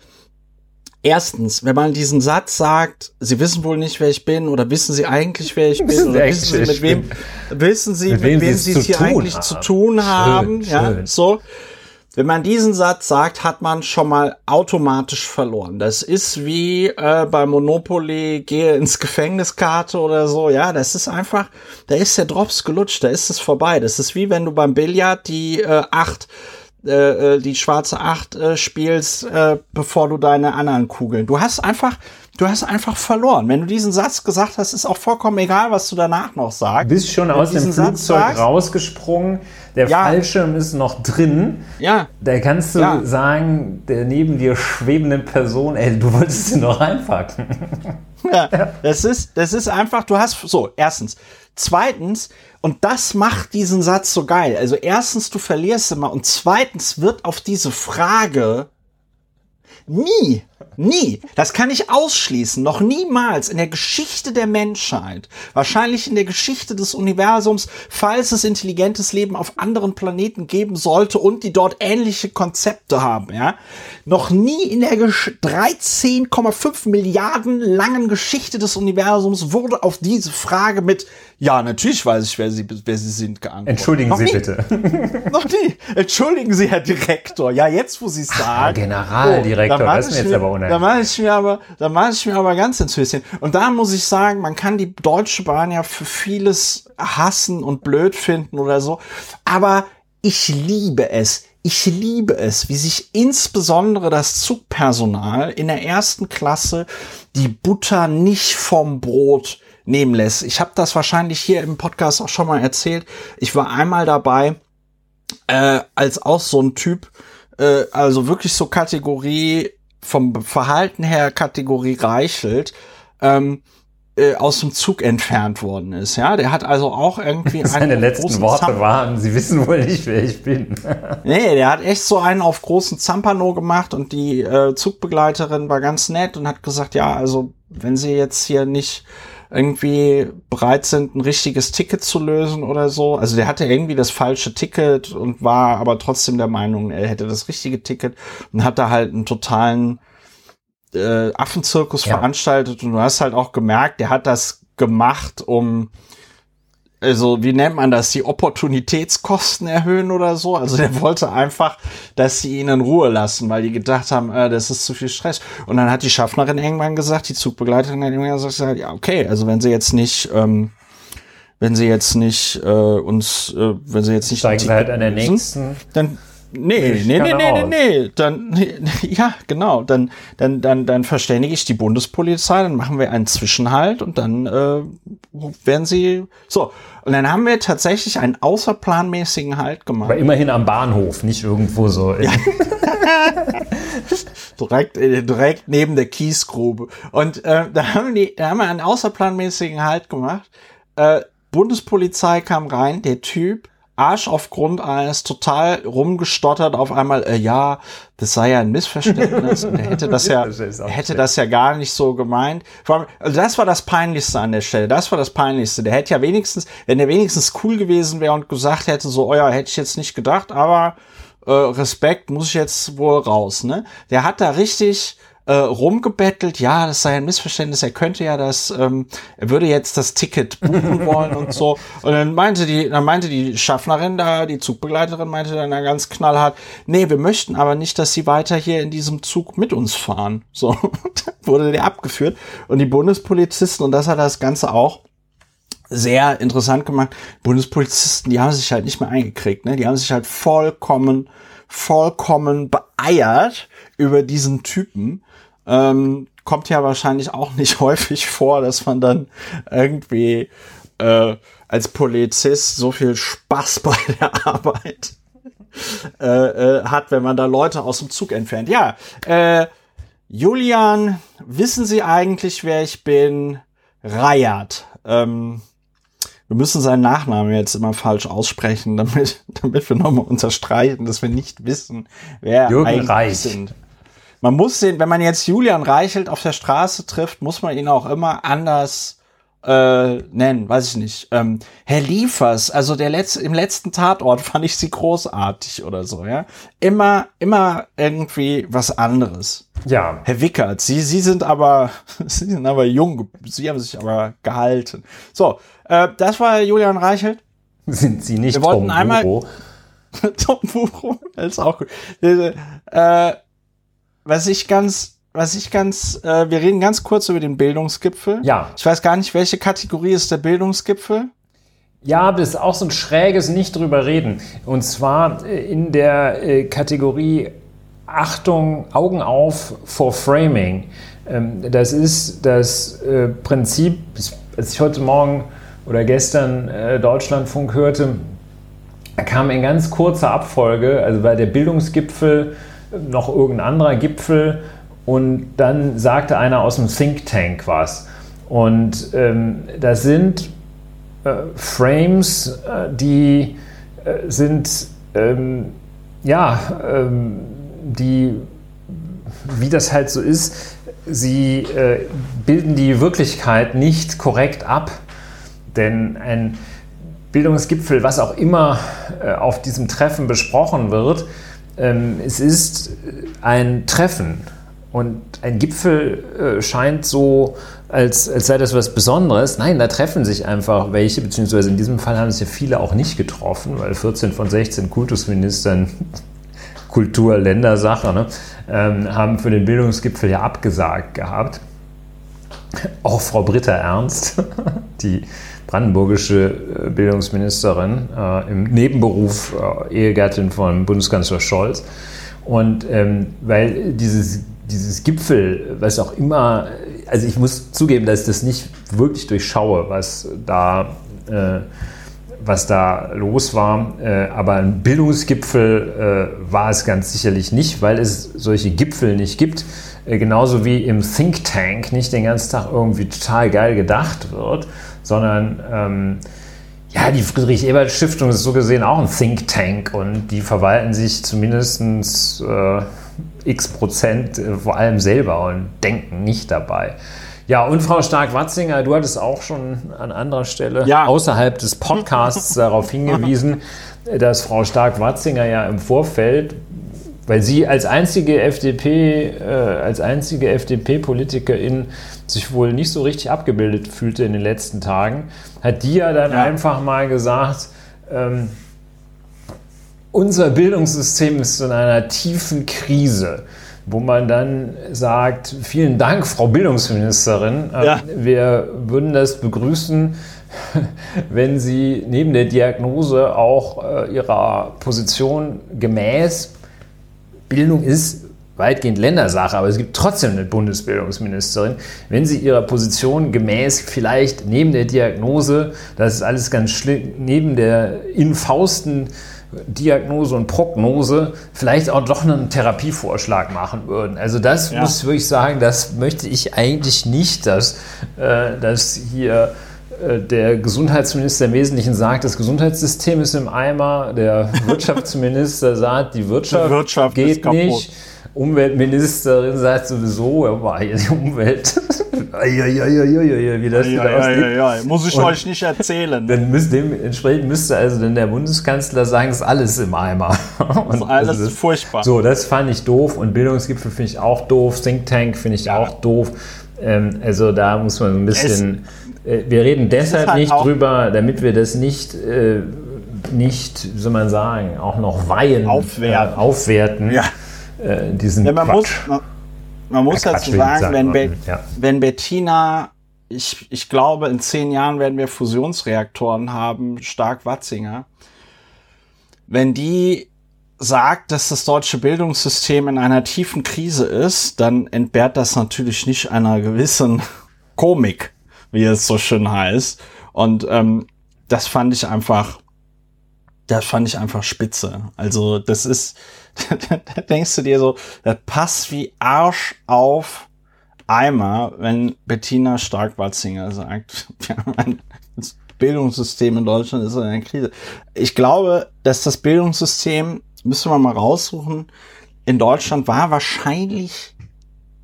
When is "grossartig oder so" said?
294.90-296.26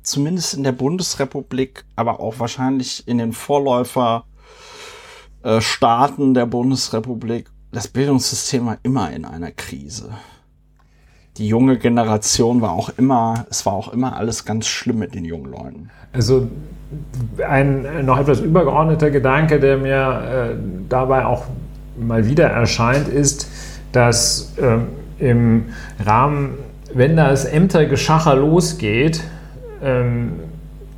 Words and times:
zumindest 0.03 0.55
in 0.55 0.63
der 0.63 0.71
Bundesrepublik, 0.71 1.85
aber 1.95 2.19
auch 2.19 2.39
wahrscheinlich 2.39 3.07
in 3.07 3.19
den 3.19 3.33
Vorläuferstaaten 3.33 6.33
der 6.33 6.47
Bundesrepublik, 6.47 7.51
das 7.71 7.87
Bildungssystem 7.87 8.65
war 8.65 8.79
immer 8.83 9.11
in 9.11 9.25
einer 9.25 9.51
Krise 9.51 10.09
die 11.37 11.47
junge 11.47 11.77
Generation 11.77 12.61
war 12.61 12.71
auch 12.71 12.89
immer, 12.97 13.45
es 13.49 13.65
war 13.65 13.73
auch 13.73 13.93
immer 13.93 14.17
alles 14.17 14.45
ganz 14.45 14.67
schlimm 14.67 14.99
mit 14.99 15.15
den 15.15 15.25
jungen 15.25 15.51
Leuten. 15.51 15.89
Also 16.13 16.47
ein 17.47 18.05
noch 18.05 18.19
etwas 18.19 18.41
übergeordneter 18.41 19.11
Gedanke, 19.11 19.59
der 19.59 19.77
mir 19.77 20.51
äh, 20.51 20.55
dabei 20.89 21.25
auch 21.25 21.45
mal 21.97 22.27
wieder 22.27 22.47
erscheint, 22.47 23.07
ist, 23.07 23.49
dass 23.93 24.53
äh, 24.57 24.79
im 25.23 25.65
Rahmen, 26.05 26.55
wenn 26.93 27.15
das 27.15 27.45
Ämtergeschacher 27.45 28.35
losgeht, 28.35 29.23
ähm, 29.81 30.33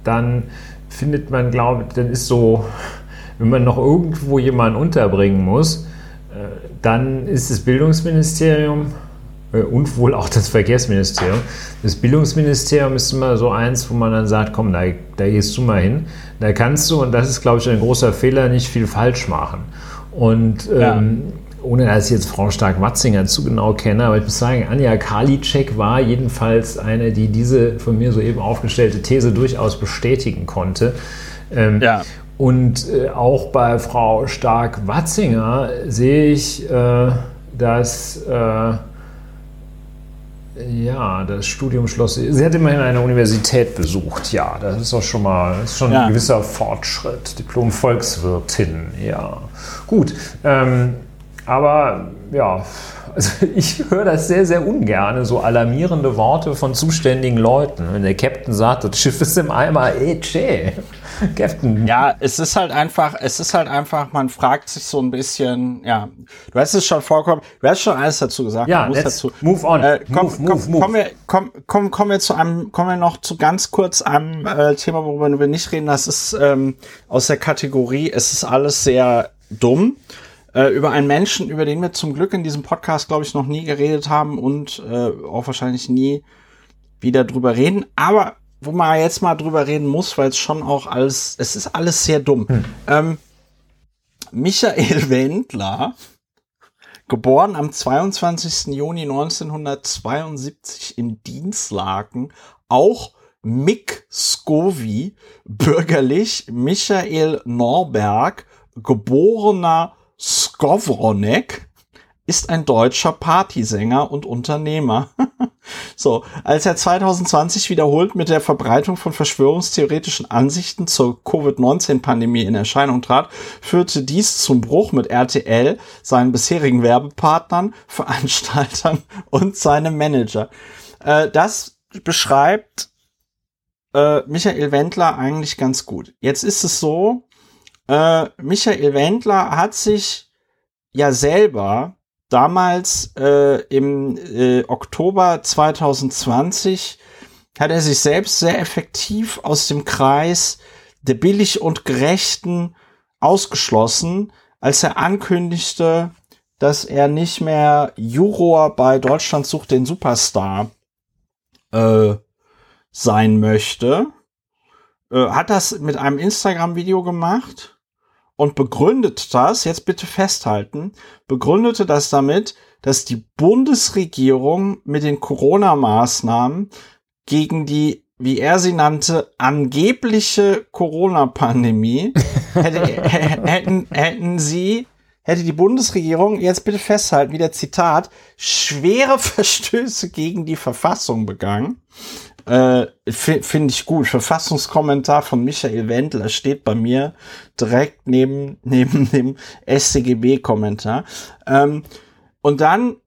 dann 0.04 0.44
findet 0.90 1.30
man, 1.30 1.52
glaube 1.52 1.86
ich, 1.88 1.94
dann 1.94 2.10
ist 2.10 2.28
so, 2.28 2.66
wenn 3.38 3.50
man 3.50 3.64
noch 3.64 3.78
irgendwo 3.78 4.40
jemanden 4.40 4.78
unterbringen 4.78 5.44
muss, 5.44 5.88
dann 6.82 7.28
ist 7.28 7.52
das 7.52 7.60
Bildungsministerium 7.62 8.88
äh, 8.88 9.03
und 9.62 9.98
wohl 9.98 10.14
auch 10.14 10.30
das 10.30 10.50
Verkehrsministerium. 10.50 11.40
Das 11.84 11.96
Bildungsministerium 11.96 12.96
ist 12.96 13.14
immer 13.14 13.38
so 13.38 13.52
eins, 13.52 13.90
wo 13.90 13.94
man 13.94 14.12
dann 14.12 14.28
sagt, 14.28 14.54
komm, 14.54 14.74
da, 14.74 14.82
da 15.16 15.30
gehst 15.30 15.56
du 15.58 15.62
mal 15.62 15.82
hin. 15.82 16.06
Da 16.40 16.54
kannst 16.54 16.90
du, 16.90 17.04
und 17.04 17.12
das 17.12 17.30
ist, 17.30 17.42
glaube 17.42 17.60
ich, 17.60 17.70
ein 17.70 17.80
großer 17.80 18.14
Fehler, 18.14 18.50
nicht 18.50 18.68
viel 18.68 18.88
falsch 18.88 19.28
machen. 19.28 19.60
Und 20.12 20.66
ja. 20.68 20.98
ähm, 20.98 21.34
ohne 21.62 21.86
dass 21.86 22.06
ich 22.06 22.12
jetzt 22.12 22.28
Frau 22.28 22.50
Stark-Watzinger 22.50 23.26
zu 23.26 23.44
genau 23.44 23.74
kenne, 23.74 24.06
aber 24.06 24.18
ich 24.18 24.24
muss 24.24 24.38
sagen, 24.38 24.68
Anja 24.70 24.98
Karliczek 24.98 25.78
war 25.78 26.02
jedenfalls 26.02 26.78
eine, 26.78 27.12
die 27.12 27.28
diese 27.28 27.80
von 27.80 27.98
mir 27.98 28.12
soeben 28.12 28.40
aufgestellte 28.40 29.02
These 29.02 29.32
durchaus 29.32 29.80
bestätigen 29.80 30.46
konnte. 30.46 30.94
Ähm, 31.56 31.80
ja. 31.82 32.02
Und 32.38 32.88
äh, 32.90 33.10
auch 33.10 33.52
bei 33.52 33.80
Frau 33.80 34.28
Stark-Watzinger 34.28 35.70
sehe 35.88 36.34
ich, 36.34 36.70
äh, 36.70 37.12
dass 37.58 38.18
äh, 38.24 38.74
ja, 40.56 41.24
das 41.24 41.48
Studium 41.48 41.88
schloss. 41.88 42.16
Sie 42.16 42.46
hat 42.46 42.54
immerhin 42.54 42.80
eine 42.80 43.02
Universität 43.02 43.76
besucht. 43.76 44.32
Ja, 44.34 44.58
das 44.62 44.82
ist 44.82 44.94
auch 44.94 45.02
schon 45.02 45.24
mal 45.24 45.56
ist 45.64 45.78
schon 45.78 45.92
ja. 45.92 46.04
ein 46.04 46.10
gewisser 46.10 46.44
Fortschritt. 46.44 47.38
Diplom 47.40 47.72
Volkswirtin. 47.72 48.92
Ja, 49.04 49.38
gut. 49.88 50.14
Ähm, 50.44 50.96
aber 51.46 52.12
ja, 52.32 52.64
also 53.16 53.46
ich 53.56 53.84
höre 53.90 54.06
das 54.06 54.28
sehr, 54.28 54.46
sehr 54.46 54.66
ungern, 54.66 55.26
so 55.26 55.40
alarmierende 55.40 56.16
Worte 56.18 56.56
von 56.56 56.74
zuständigen 56.74 57.38
Leuten. 57.38 57.88
Wenn 57.92 58.04
der 58.04 58.16
Captain 58.16 58.54
sagt, 58.54 58.84
das 58.84 58.98
Schiff 59.00 59.22
ist 59.22 59.38
im 59.38 59.52
Eimer, 59.52 59.96
eh, 59.96 60.20
che. 60.20 60.74
Captain. 61.36 61.86
Ja, 61.88 62.16
es 62.20 62.40
ist 62.40 62.56
halt 62.56 62.72
einfach, 62.72 63.16
es 63.20 63.40
ist 63.40 63.54
halt 63.54 63.68
einfach, 63.68 64.12
man 64.14 64.30
fragt 64.30 64.70
sich 64.70 64.84
so 64.84 65.00
ein 65.02 65.12
bisschen, 65.12 65.82
ja, 65.86 66.10
du 66.52 66.60
hast 66.60 66.74
es 66.74 66.86
schon 66.86 67.02
vorkommen, 67.02 67.42
du 67.62 67.68
hast 67.68 67.82
schon 67.82 67.96
alles 67.96 68.20
dazu 68.20 68.44
gesagt. 68.44 68.68
Ja, 68.68 68.88
let's 68.88 69.04
dazu. 69.04 69.32
move 69.42 69.66
on. 69.66 69.84
Äh, 69.84 70.00
komm, 70.12 70.28
move, 70.28 70.42
move, 70.42 70.70
move. 70.70 70.82
Kommen 70.82 70.96
wir, 70.96 71.12
komm, 71.28 71.52
komm, 71.68 71.92
kommen 71.92 72.12
wir 72.12 72.20
zu 72.20 72.34
einem, 72.34 72.72
kommen 72.72 72.90
wir 72.90 72.98
noch 72.98 73.18
zu 73.18 73.38
ganz 73.38 73.72
kurz 73.72 74.02
einem 74.02 74.46
äh, 74.46 74.76
Thema, 74.76 75.06
worüber 75.06 75.40
wir 75.40 75.48
nicht 75.48 75.72
reden. 75.72 75.86
Das 75.86 76.08
ist 76.08 76.34
ähm, 76.40 76.76
aus 77.08 77.28
der 77.28 77.38
Kategorie, 77.38 78.12
es 78.12 78.34
ist 78.34 78.44
alles 78.44 78.84
sehr 78.84 79.30
dumm 79.50 79.98
äh, 80.54 80.68
über 80.68 80.92
einen 80.92 81.08
Menschen, 81.08 81.50
über 81.50 81.66
den 81.66 81.82
wir 81.82 81.94
zum 81.94 82.14
Glück 82.14 82.34
in 82.34 82.44
diesem 82.44 82.64
Podcast, 82.64 83.08
glaube 83.08 83.24
ich, 83.24 83.34
noch 83.34 83.46
nie 83.46 83.64
geredet 83.64 84.10
haben 84.10 84.38
und 84.38 84.82
äh, 84.88 85.12
auch 85.26 85.48
wahrscheinlich 85.48 85.90
nie 85.90 86.24
wieder 87.00 87.24
drüber 87.24 87.56
reden. 87.56 87.86
Aber 87.96 88.38
wo 88.62 88.72
man 88.72 89.00
jetzt 89.00 89.22
mal 89.22 89.36
drüber 89.36 89.68
reden 89.68 89.88
muss, 89.88 90.18
weil 90.18 90.30
es 90.30 90.38
schon 90.38 90.64
auch 90.64 90.88
alles, 90.88 91.36
es 91.38 91.56
ist 91.56 91.68
alles 91.68 92.06
sehr 92.06 92.20
dumm. 92.20 92.48
Hm. 92.48 92.66
Ähm, 92.88 93.18
Michael 94.32 95.10
Wendler, 95.10 95.96
geboren 97.08 97.56
am 97.56 97.72
22. 97.72 98.74
Juni 98.74 99.02
1972 99.02 100.98
in 100.98 101.22
Dienstlaken, 101.24 102.32
auch 102.70 103.14
Mick 103.42 104.08
Scovey, 104.10 105.16
bürgerlich 105.44 106.48
Michael 106.50 107.42
Norberg, 107.44 108.46
geborener 108.76 109.94
Skowronek, 110.24 111.68
ist 112.26 112.50
ein 112.50 112.64
deutscher 112.64 113.12
Partysänger 113.12 114.10
und 114.10 114.26
Unternehmer. 114.26 115.10
so, 115.98 116.24
als 116.46 116.66
er 116.66 116.78
2020 116.78 117.70
wiederholt 117.70 118.16
mit 118.16 118.30
der 118.30 118.40
Verbreitung 118.40 118.96
von 118.96 119.12
verschwörungstheoretischen 119.12 120.32
Ansichten 120.32 120.88
zur 120.88 121.22
Covid-19-Pandemie 121.26 122.44
in 122.44 122.56
Erscheinung 122.56 123.02
trat, 123.02 123.30
führte 123.60 124.04
dies 124.04 124.38
zum 124.38 124.62
Bruch 124.62 124.94
mit 124.94 125.08
RTL, 125.08 125.78
seinen 126.02 126.32
bisherigen 126.32 126.82
Werbepartnern, 126.82 127.74
Veranstaltern 127.88 129.04
und 129.30 129.58
seinem 129.58 129.98
Manager. 129.98 130.50
Äh, 131.04 131.30
das 131.30 131.80
beschreibt 132.06 132.92
äh, 133.94 134.22
Michael 134.28 134.72
Wendler 134.72 135.18
eigentlich 135.18 135.58
ganz 135.58 135.86
gut. 135.86 136.14
Jetzt 136.22 136.46
ist 136.46 136.64
es 136.64 136.80
so, 136.80 137.28
äh, 137.88 138.26
Michael 138.38 138.94
Wendler 138.94 139.52
hat 139.52 139.74
sich 139.74 140.30
ja 140.94 141.12
selber 141.12 141.96
damals 142.30 143.14
äh, 143.18 143.62
im 143.68 144.18
äh, 144.18 144.64
Oktober 144.68 145.42
2020 145.44 147.00
hat 147.60 147.70
er 147.70 147.82
sich 147.82 148.00
selbst 148.00 148.40
sehr 148.40 148.60
effektiv 148.60 149.40
aus 149.44 149.68
dem 149.68 149.86
Kreis 149.86 150.58
der 151.04 151.14
billig 151.14 151.62
und 151.62 151.86
gerechten 151.86 152.76
ausgeschlossen, 153.20 154.32
als 154.60 154.84
er 154.84 154.98
ankündigte, 154.98 156.12
dass 156.58 156.86
er 156.86 157.08
nicht 157.08 157.42
mehr 157.42 157.94
Juror 157.98 158.76
bei 158.76 159.00
Deutschland 159.00 159.46
sucht 159.46 159.72
den 159.72 159.86
Superstar 159.86 160.72
äh, 161.72 162.16
sein 162.92 163.40
möchte. 163.40 164.08
Äh, 165.12 165.28
hat 165.28 165.50
das 165.50 165.78
mit 165.80 165.98
einem 165.98 166.18
Instagram-Video 166.18 167.04
gemacht 167.04 167.73
und 168.36 168.56
begründet 168.56 169.34
das, 169.34 169.64
jetzt 169.64 169.86
bitte 169.86 170.06
festhalten, 170.06 170.94
begründete 171.28 171.86
das 171.86 172.10
damit, 172.10 172.56
dass 172.82 173.06
die 173.06 173.26
Bundesregierung 173.38 174.80
mit 174.84 175.04
den 175.04 175.20
Corona-Maßnahmen 175.20 176.70
gegen 177.26 177.66
die, 177.66 178.06
wie 178.18 178.40
er 178.40 178.60
sie 178.60 178.74
nannte, 178.74 179.32
angebliche 179.38 180.66
Corona-Pandemie 180.72 182.14
hätte, 182.54 182.86
hätten, 182.86 183.88
hätten 183.92 184.40
sie 184.40 184.88
hätte 185.24 185.44
die 185.44 185.54
Bundesregierung, 185.54 186.40
jetzt 186.40 186.66
bitte 186.66 186.80
festhalten, 186.80 187.32
wieder 187.32 187.52
Zitat, 187.52 188.10
schwere 188.36 189.18
Verstöße 189.18 190.10
gegen 190.10 190.46
die 190.46 190.58
Verfassung 190.58 191.26
begangen. 191.26 191.82
Äh, 192.46 192.88
Finde 193.10 193.72
ich 193.72 193.86
gut. 193.86 194.08
Verfassungskommentar 194.08 195.22
von 195.22 195.44
Michael 195.44 195.88
Wendler 195.88 196.30
steht 196.30 196.64
bei 196.64 196.76
mir 196.76 197.14
direkt 197.60 198.08
neben, 198.08 198.58
neben 198.64 199.10
dem 199.12 199.38
SCGB-Kommentar. 199.66 201.06
Ähm, 201.48 201.84
und 202.42 202.62
dann 202.62 202.98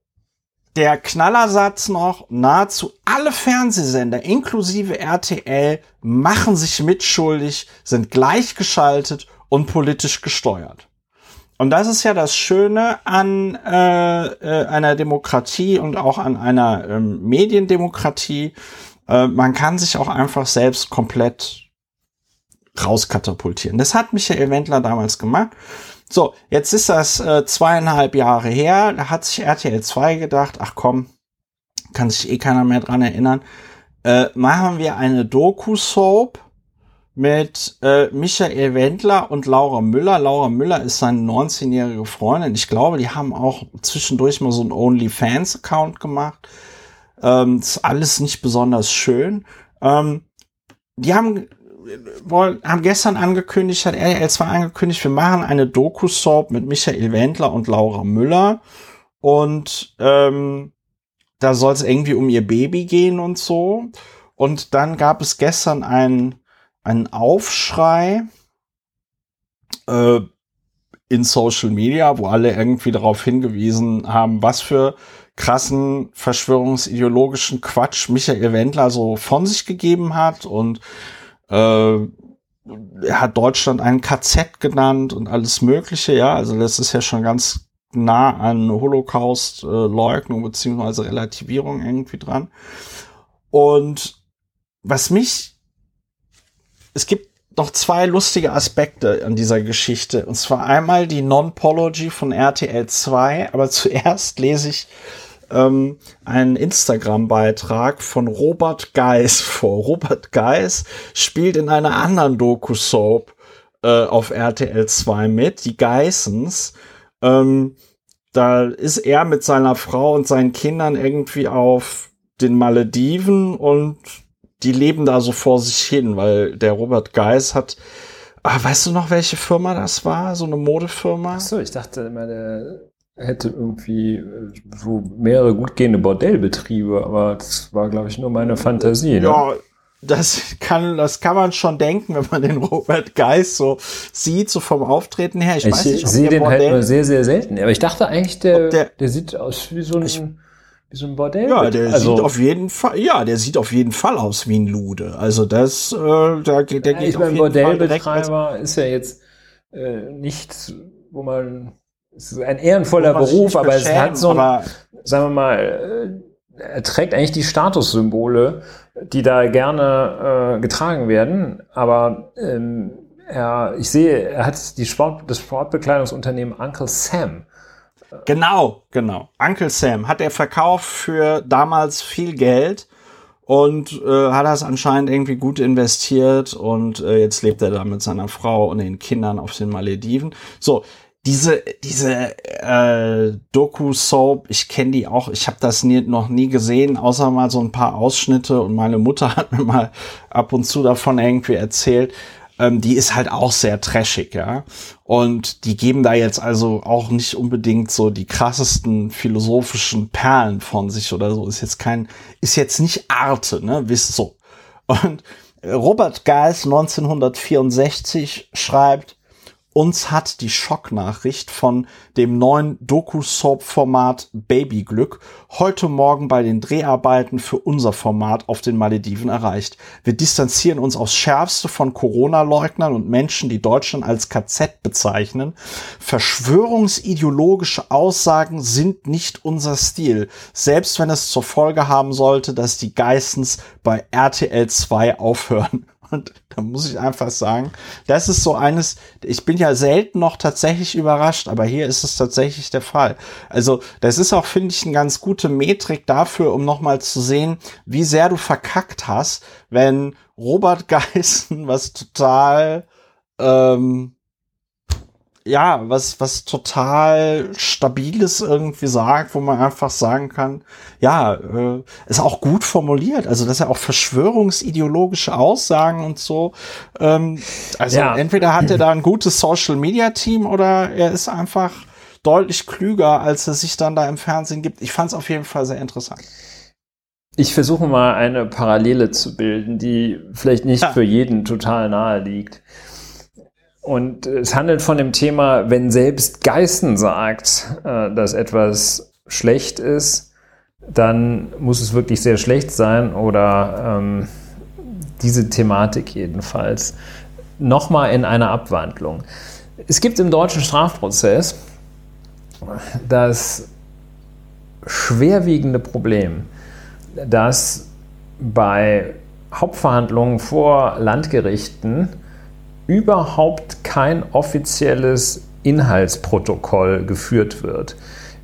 der 0.75 0.97
Knallersatz 0.97 1.89
noch, 1.89 2.27
nahezu 2.29 2.93
alle 3.03 3.31
Fernsehsender, 3.31 4.23
inklusive 4.23 4.99
RTL, 4.99 5.79
machen 6.01 6.55
sich 6.55 6.83
mitschuldig, 6.83 7.67
sind 7.83 8.11
gleichgeschaltet 8.11 9.27
und 9.49 9.65
politisch 9.65 10.21
gesteuert. 10.21 10.87
Und 11.57 11.71
das 11.71 11.87
ist 11.87 12.03
ja 12.03 12.13
das 12.13 12.35
Schöne 12.35 12.99
an 13.05 13.55
äh, 13.55 14.25
äh, 14.27 14.65
einer 14.67 14.95
Demokratie 14.95 15.79
und 15.79 15.97
auch 15.97 16.19
an 16.19 16.37
einer 16.37 16.87
ähm, 16.87 17.23
Mediendemokratie, 17.23 18.53
äh, 19.07 19.27
man 19.27 19.53
kann 19.53 19.77
sich 19.77 19.97
auch 19.97 20.07
einfach 20.07 20.45
selbst 20.45 20.89
komplett 20.89 21.63
rauskatapultieren. 22.83 23.77
Das 23.77 23.93
hat 23.93 24.13
Michael 24.13 24.49
Wendler 24.49 24.81
damals 24.81 25.17
gemacht. 25.17 25.49
So, 26.09 26.33
jetzt 26.49 26.73
ist 26.73 26.89
das 26.89 27.19
äh, 27.19 27.45
zweieinhalb 27.45 28.15
Jahre 28.15 28.49
her. 28.49 28.93
Da 28.93 29.09
hat 29.09 29.25
sich 29.25 29.43
RTL 29.43 29.81
2 29.81 30.15
gedacht, 30.15 30.59
ach 30.59 30.73
komm, 30.75 31.07
kann 31.93 32.09
sich 32.09 32.29
eh 32.29 32.37
keiner 32.37 32.63
mehr 32.63 32.79
dran 32.79 33.01
erinnern. 33.01 33.41
Äh, 34.03 34.27
machen 34.35 34.77
wir 34.77 34.95
eine 34.95 35.25
Doku-Soap 35.25 36.39
mit 37.13 37.77
äh, 37.81 38.07
Michael 38.11 38.73
Wendler 38.73 39.31
und 39.31 39.47
Laura 39.47 39.81
Müller. 39.81 40.19
Laura 40.19 40.49
Müller 40.49 40.83
ist 40.83 40.99
seine 40.99 41.19
19-jährige 41.19 42.05
Freundin. 42.05 42.53
Ich 42.53 42.67
glaube, 42.67 42.99
die 42.99 43.09
haben 43.09 43.33
auch 43.33 43.63
zwischendurch 43.81 44.39
mal 44.39 44.51
so 44.51 44.61
einen 44.61 44.71
OnlyFans-Account 44.71 45.99
gemacht. 45.99 46.47
Ähm, 47.21 47.59
ist 47.59 47.83
alles 47.83 48.19
nicht 48.19 48.41
besonders 48.41 48.91
schön. 48.91 49.45
Ähm, 49.81 50.25
die 50.97 51.13
haben 51.13 51.47
wollen, 52.23 52.61
haben 52.63 52.81
gestern 52.81 53.17
angekündigt, 53.17 53.85
hat 53.85 53.95
RTL 53.95 54.29
2 54.29 54.45
angekündigt, 54.45 55.03
wir 55.03 55.11
machen 55.11 55.43
eine 55.43 55.67
Doku-Soap 55.67 56.51
mit 56.51 56.65
Michael 56.65 57.11
Wendler 57.11 57.51
und 57.53 57.67
Laura 57.67 58.03
Müller. 58.03 58.61
Und 59.19 59.95
ähm, 59.99 60.73
da 61.39 61.53
soll 61.53 61.73
es 61.73 61.83
irgendwie 61.83 62.13
um 62.13 62.29
ihr 62.29 62.45
Baby 62.45 62.85
gehen 62.85 63.19
und 63.19 63.37
so. 63.37 63.85
Und 64.35 64.73
dann 64.73 64.97
gab 64.97 65.21
es 65.21 65.37
gestern 65.37 65.83
einen, 65.83 66.35
einen 66.83 67.07
Aufschrei 67.07 68.23
äh, 69.87 70.19
in 71.09 71.23
Social 71.23 71.69
Media, 71.69 72.17
wo 72.17 72.27
alle 72.27 72.53
irgendwie 72.53 72.91
darauf 72.91 73.23
hingewiesen 73.23 74.11
haben, 74.11 74.43
was 74.43 74.61
für 74.61 74.95
krassen 75.37 76.09
verschwörungsideologischen 76.11 77.61
Quatsch 77.61 78.09
Michael 78.09 78.51
Wendler 78.51 78.89
so 78.89 79.15
von 79.15 79.45
sich 79.45 79.65
gegeben 79.65 80.15
hat 80.15 80.45
und 80.45 80.81
äh, 81.49 81.55
er 81.55 83.21
hat 83.21 83.37
Deutschland 83.37 83.79
ein 83.79 84.01
KZ 84.01 84.59
genannt 84.59 85.13
und 85.13 85.29
alles 85.29 85.61
Mögliche, 85.61 86.13
ja, 86.13 86.35
also 86.35 86.59
das 86.59 86.79
ist 86.79 86.91
ja 86.91 86.99
schon 86.99 87.23
ganz 87.23 87.69
nah 87.93 88.35
an 88.35 88.69
Holocaust-Leugnung 88.69 90.43
beziehungsweise 90.43 91.05
Relativierung 91.05 91.81
irgendwie 91.81 92.17
dran. 92.17 92.51
Und 93.49 94.21
was 94.83 95.09
mich, 95.09 95.55
es 96.93 97.05
gibt 97.05 97.27
noch 97.57 97.71
zwei 97.71 98.05
lustige 98.05 98.51
Aspekte 98.51 99.25
an 99.25 99.35
dieser 99.35 99.61
Geschichte. 99.61 100.25
Und 100.25 100.35
zwar 100.35 100.65
einmal 100.65 101.07
die 101.07 101.23
Non-Pology 101.23 102.09
von 102.09 102.31
RTL 102.31 102.85
2, 102.87 103.53
aber 103.53 103.69
zuerst 103.69 104.39
lese 104.39 104.69
ich 104.69 104.87
ähm, 105.51 105.97
einen 106.25 106.55
Instagram-Beitrag 106.55 108.01
von 108.01 108.27
Robert 108.27 108.93
Geis 108.93 109.39
vor. 109.41 109.83
Robert 109.83 110.31
Geis 110.31 110.83
spielt 111.13 111.57
in 111.57 111.69
einer 111.69 111.95
anderen 111.95 112.37
Doku-Soap 112.37 113.33
äh, 113.83 114.05
auf 114.05 114.31
RTL 114.31 114.85
2 114.85 115.27
mit, 115.27 115.65
die 115.65 115.77
Geissens. 115.77 116.73
Ähm, 117.21 117.75
da 118.33 118.65
ist 118.65 118.97
er 118.97 119.25
mit 119.25 119.43
seiner 119.43 119.75
Frau 119.75 120.13
und 120.13 120.27
seinen 120.27 120.51
Kindern 120.51 120.95
irgendwie 120.95 121.47
auf 121.47 122.09
den 122.39 122.55
Malediven 122.55 123.55
und 123.55 123.97
die 124.63 124.71
leben 124.71 125.05
da 125.05 125.21
so 125.21 125.31
vor 125.31 125.59
sich 125.59 125.81
hin, 125.81 126.17
weil 126.17 126.55
der 126.55 126.73
Robert 126.73 127.13
Geis 127.13 127.55
hat, 127.55 127.77
ah, 128.43 128.57
weißt 128.61 128.87
du 128.87 128.91
noch, 128.91 129.09
welche 129.09 129.37
Firma 129.37 129.73
das 129.73 130.05
war? 130.05 130.35
So 130.35 130.45
eine 130.45 130.57
Modefirma? 130.57 131.35
Ach 131.35 131.39
so, 131.39 131.59
ich 131.59 131.71
dachte 131.71 132.01
immer, 132.01 132.27
der 132.27 132.86
hätte 133.17 133.49
irgendwie 133.49 134.15
äh, 134.15 134.51
so 134.77 135.03
mehrere 135.17 135.55
gut 135.55 135.75
gehende 135.75 135.97
Bordellbetriebe, 135.97 137.03
aber 137.03 137.35
das 137.35 137.73
war, 137.73 137.89
glaube 137.89 138.09
ich, 138.09 138.17
nur 138.17 138.29
meine 138.29 138.57
Fantasie. 138.57 139.19
Ne? 139.19 139.27
Ja, 139.27 139.53
das 140.01 140.55
kann, 140.59 140.97
das 140.97 141.19
kann 141.19 141.35
man 141.35 141.51
schon 141.51 141.79
denken, 141.79 142.15
wenn 142.15 142.25
man 142.29 142.41
den 142.41 142.57
Robert 142.57 143.15
Geis 143.15 143.57
so 143.57 143.77
sieht, 144.13 144.49
so 144.49 144.59
vom 144.59 144.83
Auftreten 144.83 145.41
her. 145.41 145.57
Ich, 145.57 145.65
ich 145.65 145.73
weiß 145.73 145.85
nicht, 145.85 146.07
sehe 146.07 146.29
den 146.29 146.41
halt 146.41 146.51
Bordell, 146.51 146.61
halt 146.61 146.71
nur 146.71 146.83
sehr, 146.83 147.03
sehr 147.03 147.23
selten. 147.23 147.57
Aber 147.57 147.71
ich 147.71 147.79
dachte 147.79 148.07
eigentlich, 148.07 148.39
der, 148.39 148.69
der, 148.69 148.85
der 148.85 149.09
sieht 149.09 149.35
aus 149.35 149.69
wie 149.71 149.81
so 149.81 149.97
ein, 149.97 150.05
ich, 150.05 150.21
wie 150.21 150.97
so 150.97 151.07
ein 151.07 151.15
Bordell. 151.15 151.49
Ja, 151.49 151.69
der 151.71 151.93
also, 151.93 152.15
sieht 152.15 152.23
auf 152.23 152.37
jeden 152.37 152.69
Fall, 152.69 152.99
ja, 152.99 153.25
der 153.25 153.37
sieht 153.37 153.57
auf 153.57 153.71
jeden 153.71 153.91
Fall 153.91 154.17
aus 154.17 154.47
wie 154.47 154.59
ein 154.59 154.67
Lude. 154.67 155.15
Also 155.17 155.45
das, 155.45 155.91
äh, 155.91 155.97
da, 155.97 156.41
der 156.41 156.53
ja, 156.53 156.61
geht 156.61 156.85
ich 156.85 157.17
auf 157.17 157.23
jeden 157.23 157.37
Bordellbetreiber 157.37 158.49
Fall 158.49 158.61
ist 158.61 158.75
ja 158.77 158.85
jetzt 158.85 159.21
äh, 159.71 160.11
nicht, 160.11 160.75
wo 161.11 161.23
man, 161.23 161.71
es 162.17 162.31
ist 162.31 162.41
ein 162.41 162.57
ehrenvoller 162.57 163.13
Beruf, 163.13 163.55
aber 163.55 163.75
es 163.75 163.87
hat 163.89 164.17
so 164.17 164.31
ein, 164.31 164.63
sagen 165.03 165.25
wir 165.25 165.29
mal, 165.29 166.21
äh, 166.59 166.61
er 166.61 166.83
trägt 166.83 167.13
eigentlich 167.13 167.31
die 167.31 167.43
Statussymbole, 167.43 168.63
die 169.13 169.21
da 169.21 169.47
gerne 169.47 170.55
äh, 170.57 170.59
getragen 170.59 171.07
werden, 171.07 171.61
aber 171.73 172.31
ähm, 172.35 172.91
er, 173.27 173.75
ich 173.77 173.89
sehe, 173.89 174.29
er 174.29 174.45
hat 174.45 174.77
die 174.77 174.85
Sport, 174.85 175.29
das 175.29 175.39
Sportbekleidungsunternehmen 175.39 176.53
Uncle 176.53 176.87
Sam 176.87 177.45
Genau, 178.25 178.83
genau. 178.91 179.29
Uncle 179.37 179.69
Sam 179.69 180.07
hat 180.07 180.21
er 180.21 180.31
verkauft 180.31 180.85
für 180.85 181.41
damals 181.41 182.01
viel 182.01 182.33
Geld 182.33 182.87
und 183.43 184.01
äh, 184.01 184.31
hat 184.31 184.45
das 184.45 184.63
anscheinend 184.63 185.09
irgendwie 185.09 185.35
gut 185.35 185.59
investiert 185.59 186.53
und 186.53 187.01
äh, 187.01 187.17
jetzt 187.17 187.41
lebt 187.41 187.61
er 187.61 187.71
da 187.71 187.83
mit 187.83 188.01
seiner 188.01 188.27
Frau 188.27 188.69
und 188.69 188.77
den 188.79 188.99
Kindern 188.99 189.39
auf 189.39 189.55
den 189.55 189.69
Malediven. 189.69 190.33
So, 190.59 190.83
diese 191.27 191.63
diese 191.83 192.35
äh, 192.63 193.37
Doku-Soap, 193.51 194.47
ich 194.49 194.67
kenne 194.67 194.91
die 194.91 195.05
auch, 195.07 195.27
ich 195.27 195.45
habe 195.47 195.57
das 195.59 195.83
nie, 195.83 196.01
noch 196.01 196.29
nie 196.29 196.47
gesehen, 196.47 196.97
außer 196.97 197.29
mal 197.29 197.51
so 197.51 197.59
ein 197.59 197.71
paar 197.71 197.93
Ausschnitte 197.95 198.61
und 198.61 198.73
meine 198.73 198.97
Mutter 198.97 199.35
hat 199.35 199.51
mir 199.51 199.63
mal 199.63 199.91
ab 200.29 200.53
und 200.53 200.63
zu 200.63 200.81
davon 200.81 201.19
irgendwie 201.19 201.55
erzählt 201.55 202.13
ähm, 202.59 202.81
die 202.81 202.95
ist 202.95 203.15
halt 203.15 203.31
auch 203.31 203.51
sehr 203.51 203.81
trashig, 203.81 204.33
ja. 204.33 204.63
Und 205.03 205.65
die 205.65 205.77
geben 205.77 206.03
da 206.03 206.13
jetzt 206.13 206.41
also 206.41 206.81
auch 206.83 207.09
nicht 207.09 207.35
unbedingt 207.35 207.91
so 207.91 208.09
die 208.09 208.25
krassesten 208.25 209.11
philosophischen 209.11 210.09
Perlen 210.09 210.59
von 210.59 210.89
sich 210.89 211.13
oder 211.13 211.33
so. 211.33 211.47
Ist 211.47 211.61
jetzt 211.61 211.77
kein, 211.77 212.07
ist 212.41 212.55
jetzt 212.55 212.79
nicht 212.79 213.05
Arte, 213.09 213.63
ne, 213.63 213.83
wisst 213.87 214.15
so. 214.15 214.35
Und 214.87 215.23
Robert 215.63 216.25
Geis 216.25 216.65
1964 216.65 218.49
schreibt, 218.53 219.17
uns 219.77 220.09
hat 220.09 220.41
die 220.41 220.49
Schocknachricht 220.49 221.51
von 221.51 221.85
dem 222.17 222.39
neuen 222.39 222.79
Doku-Soap-Format 222.81 224.27
Babyglück 224.33 225.19
heute 225.51 225.87
Morgen 225.87 226.27
bei 226.27 226.41
den 226.41 226.61
Dreharbeiten 226.61 227.37
für 227.37 227.59
unser 227.59 227.93
Format 227.93 228.49
auf 228.49 228.61
den 228.61 228.75
Malediven 228.75 229.29
erreicht. 229.29 229.77
Wir 230.03 230.13
distanzieren 230.13 230.79
uns 230.79 230.97
aufs 230.97 231.13
Schärfste 231.13 231.67
von 231.67 231.93
Corona-Leugnern 231.93 232.95
und 232.95 233.07
Menschen, 233.07 233.49
die 233.49 233.61
Deutschland 233.61 234.03
als 234.03 234.29
KZ 234.29 234.81
bezeichnen. 234.81 235.53
Verschwörungsideologische 235.99 237.91
Aussagen 237.91 238.63
sind 238.63 239.05
nicht 239.05 239.45
unser 239.45 239.75
Stil, 239.75 240.27
selbst 240.53 240.97
wenn 240.97 241.11
es 241.11 241.29
zur 241.29 241.43
Folge 241.43 241.87
haben 241.87 242.13
sollte, 242.13 242.55
dass 242.55 242.79
die 242.79 242.95
Geissens 242.95 243.59
bei 243.83 244.07
RTL 244.09 244.67
2 244.67 245.19
aufhören. 245.19 245.85
Und 246.11 246.33
da 246.49 246.61
muss 246.61 246.89
ich 246.89 246.99
einfach 246.99 247.29
sagen, 247.29 247.71
das 248.07 248.29
ist 248.29 248.43
so 248.43 248.55
eines, 248.55 248.97
ich 249.23 249.45
bin 249.45 249.57
ja 249.57 249.75
selten 249.75 250.19
noch 250.19 250.37
tatsächlich 250.37 250.95
überrascht, 250.95 251.47
aber 251.47 251.65
hier 251.65 251.87
ist 251.87 252.03
es 252.03 252.15
tatsächlich 252.15 252.69
der 252.69 252.81
Fall. 252.81 253.17
Also 253.49 253.81
das 254.01 254.17
ist 254.17 254.33
auch, 254.33 254.45
finde 254.45 254.73
ich, 254.73 254.83
eine 254.83 254.93
ganz 254.93 255.19
gute 255.19 255.49
Metrik 255.49 256.05
dafür, 256.05 256.53
um 256.53 256.65
nochmal 256.65 256.99
zu 256.99 257.21
sehen, 257.21 257.57
wie 257.85 258.03
sehr 258.03 258.29
du 258.29 258.37
verkackt 258.37 259.07
hast, 259.07 259.43
wenn 259.69 260.15
Robert 260.37 260.87
Geissen 260.87 261.67
was 261.67 261.93
total 261.93 262.87
ähm, 263.39 264.16
ja, 265.47 265.89
was, 265.89 266.19
was 266.19 266.45
total 266.45 267.49
Stabiles 267.55 268.41
irgendwie 268.41 268.87
sagt, 268.87 269.33
wo 269.35 269.39
man 269.39 269.59
einfach 269.59 269.89
sagen 269.89 270.29
kann, 270.29 270.63
ja, 270.99 271.33
äh, 271.33 271.83
ist 272.07 272.19
auch 272.19 272.41
gut 272.41 272.63
formuliert. 272.63 273.27
Also, 273.27 273.45
dass 273.45 273.59
er 273.59 273.69
auch 273.69 273.77
verschwörungsideologische 273.77 275.35
Aussagen 275.35 276.03
und 276.03 276.19
so. 276.19 276.53
Ähm, 276.99 277.41
also, 277.79 277.97
ja. 277.97 278.15
entweder 278.15 278.53
hat 278.53 278.69
er 278.69 278.77
da 278.77 278.89
ein 278.89 279.01
gutes 279.01 279.39
Social 279.39 279.75
Media 279.75 280.11
Team 280.11 280.45
oder 280.45 280.91
er 280.91 281.11
ist 281.11 281.29
einfach 281.29 281.71
deutlich 282.23 282.65
klüger, 282.65 283.21
als 283.21 283.47
er 283.47 283.53
sich 283.53 283.77
dann 283.77 283.95
da 283.95 284.07
im 284.07 284.17
Fernsehen 284.17 284.61
gibt. 284.61 284.81
Ich 284.81 284.91
fand 284.91 285.09
es 285.09 285.13
auf 285.13 285.29
jeden 285.29 285.45
Fall 285.45 285.65
sehr 285.65 285.79
interessant. 285.79 286.21
Ich 287.39 287.53
versuche 287.53 287.87
mal 287.87 288.15
eine 288.15 288.47
Parallele 288.47 289.11
zu 289.11 289.37
bilden, 289.37 289.77
die 289.77 290.19
vielleicht 290.33 290.65
nicht 290.65 290.81
ja. 290.81 290.91
für 290.91 291.03
jeden 291.03 291.45
total 291.45 291.87
nahe 291.87 292.19
liegt. 292.19 292.63
Und 293.87 294.25
es 294.25 294.53
handelt 294.53 294.81
von 294.81 294.97
dem 294.97 295.13
Thema, 295.13 295.69
wenn 295.69 295.91
selbst 295.91 296.43
Geißen 296.43 296.97
sagt, 296.97 297.77
äh, 297.85 298.13
dass 298.13 298.33
etwas 298.33 299.13
schlecht 299.27 299.79
ist, 299.79 300.33
dann 300.85 301.53
muss 301.57 301.79
es 301.79 301.93
wirklich 301.93 302.21
sehr 302.21 302.35
schlecht 302.35 302.69
sein 302.69 303.15
oder 303.15 303.97
ähm, 303.97 304.27
diese 305.21 305.49
Thematik 305.49 306.13
jedenfalls. 306.13 306.95
Nochmal 307.59 308.11
in 308.11 308.25
einer 308.25 308.49
Abwandlung. 308.49 309.23
Es 309.87 310.01
gibt 310.01 310.19
im 310.19 310.31
deutschen 310.31 310.63
Strafprozess 310.63 311.55
das 313.07 313.69
schwerwiegende 314.85 315.79
Problem, 315.79 316.43
dass 317.25 317.87
bei 318.37 319.13
Hauptverhandlungen 319.53 320.39
vor 320.39 320.97
Landgerichten 320.99 322.09
überhaupt 322.87 323.83
kein 323.83 324.23
offizielles 324.31 325.43
Inhaltsprotokoll 325.63 327.05
geführt 327.05 327.61
wird. 327.63 327.95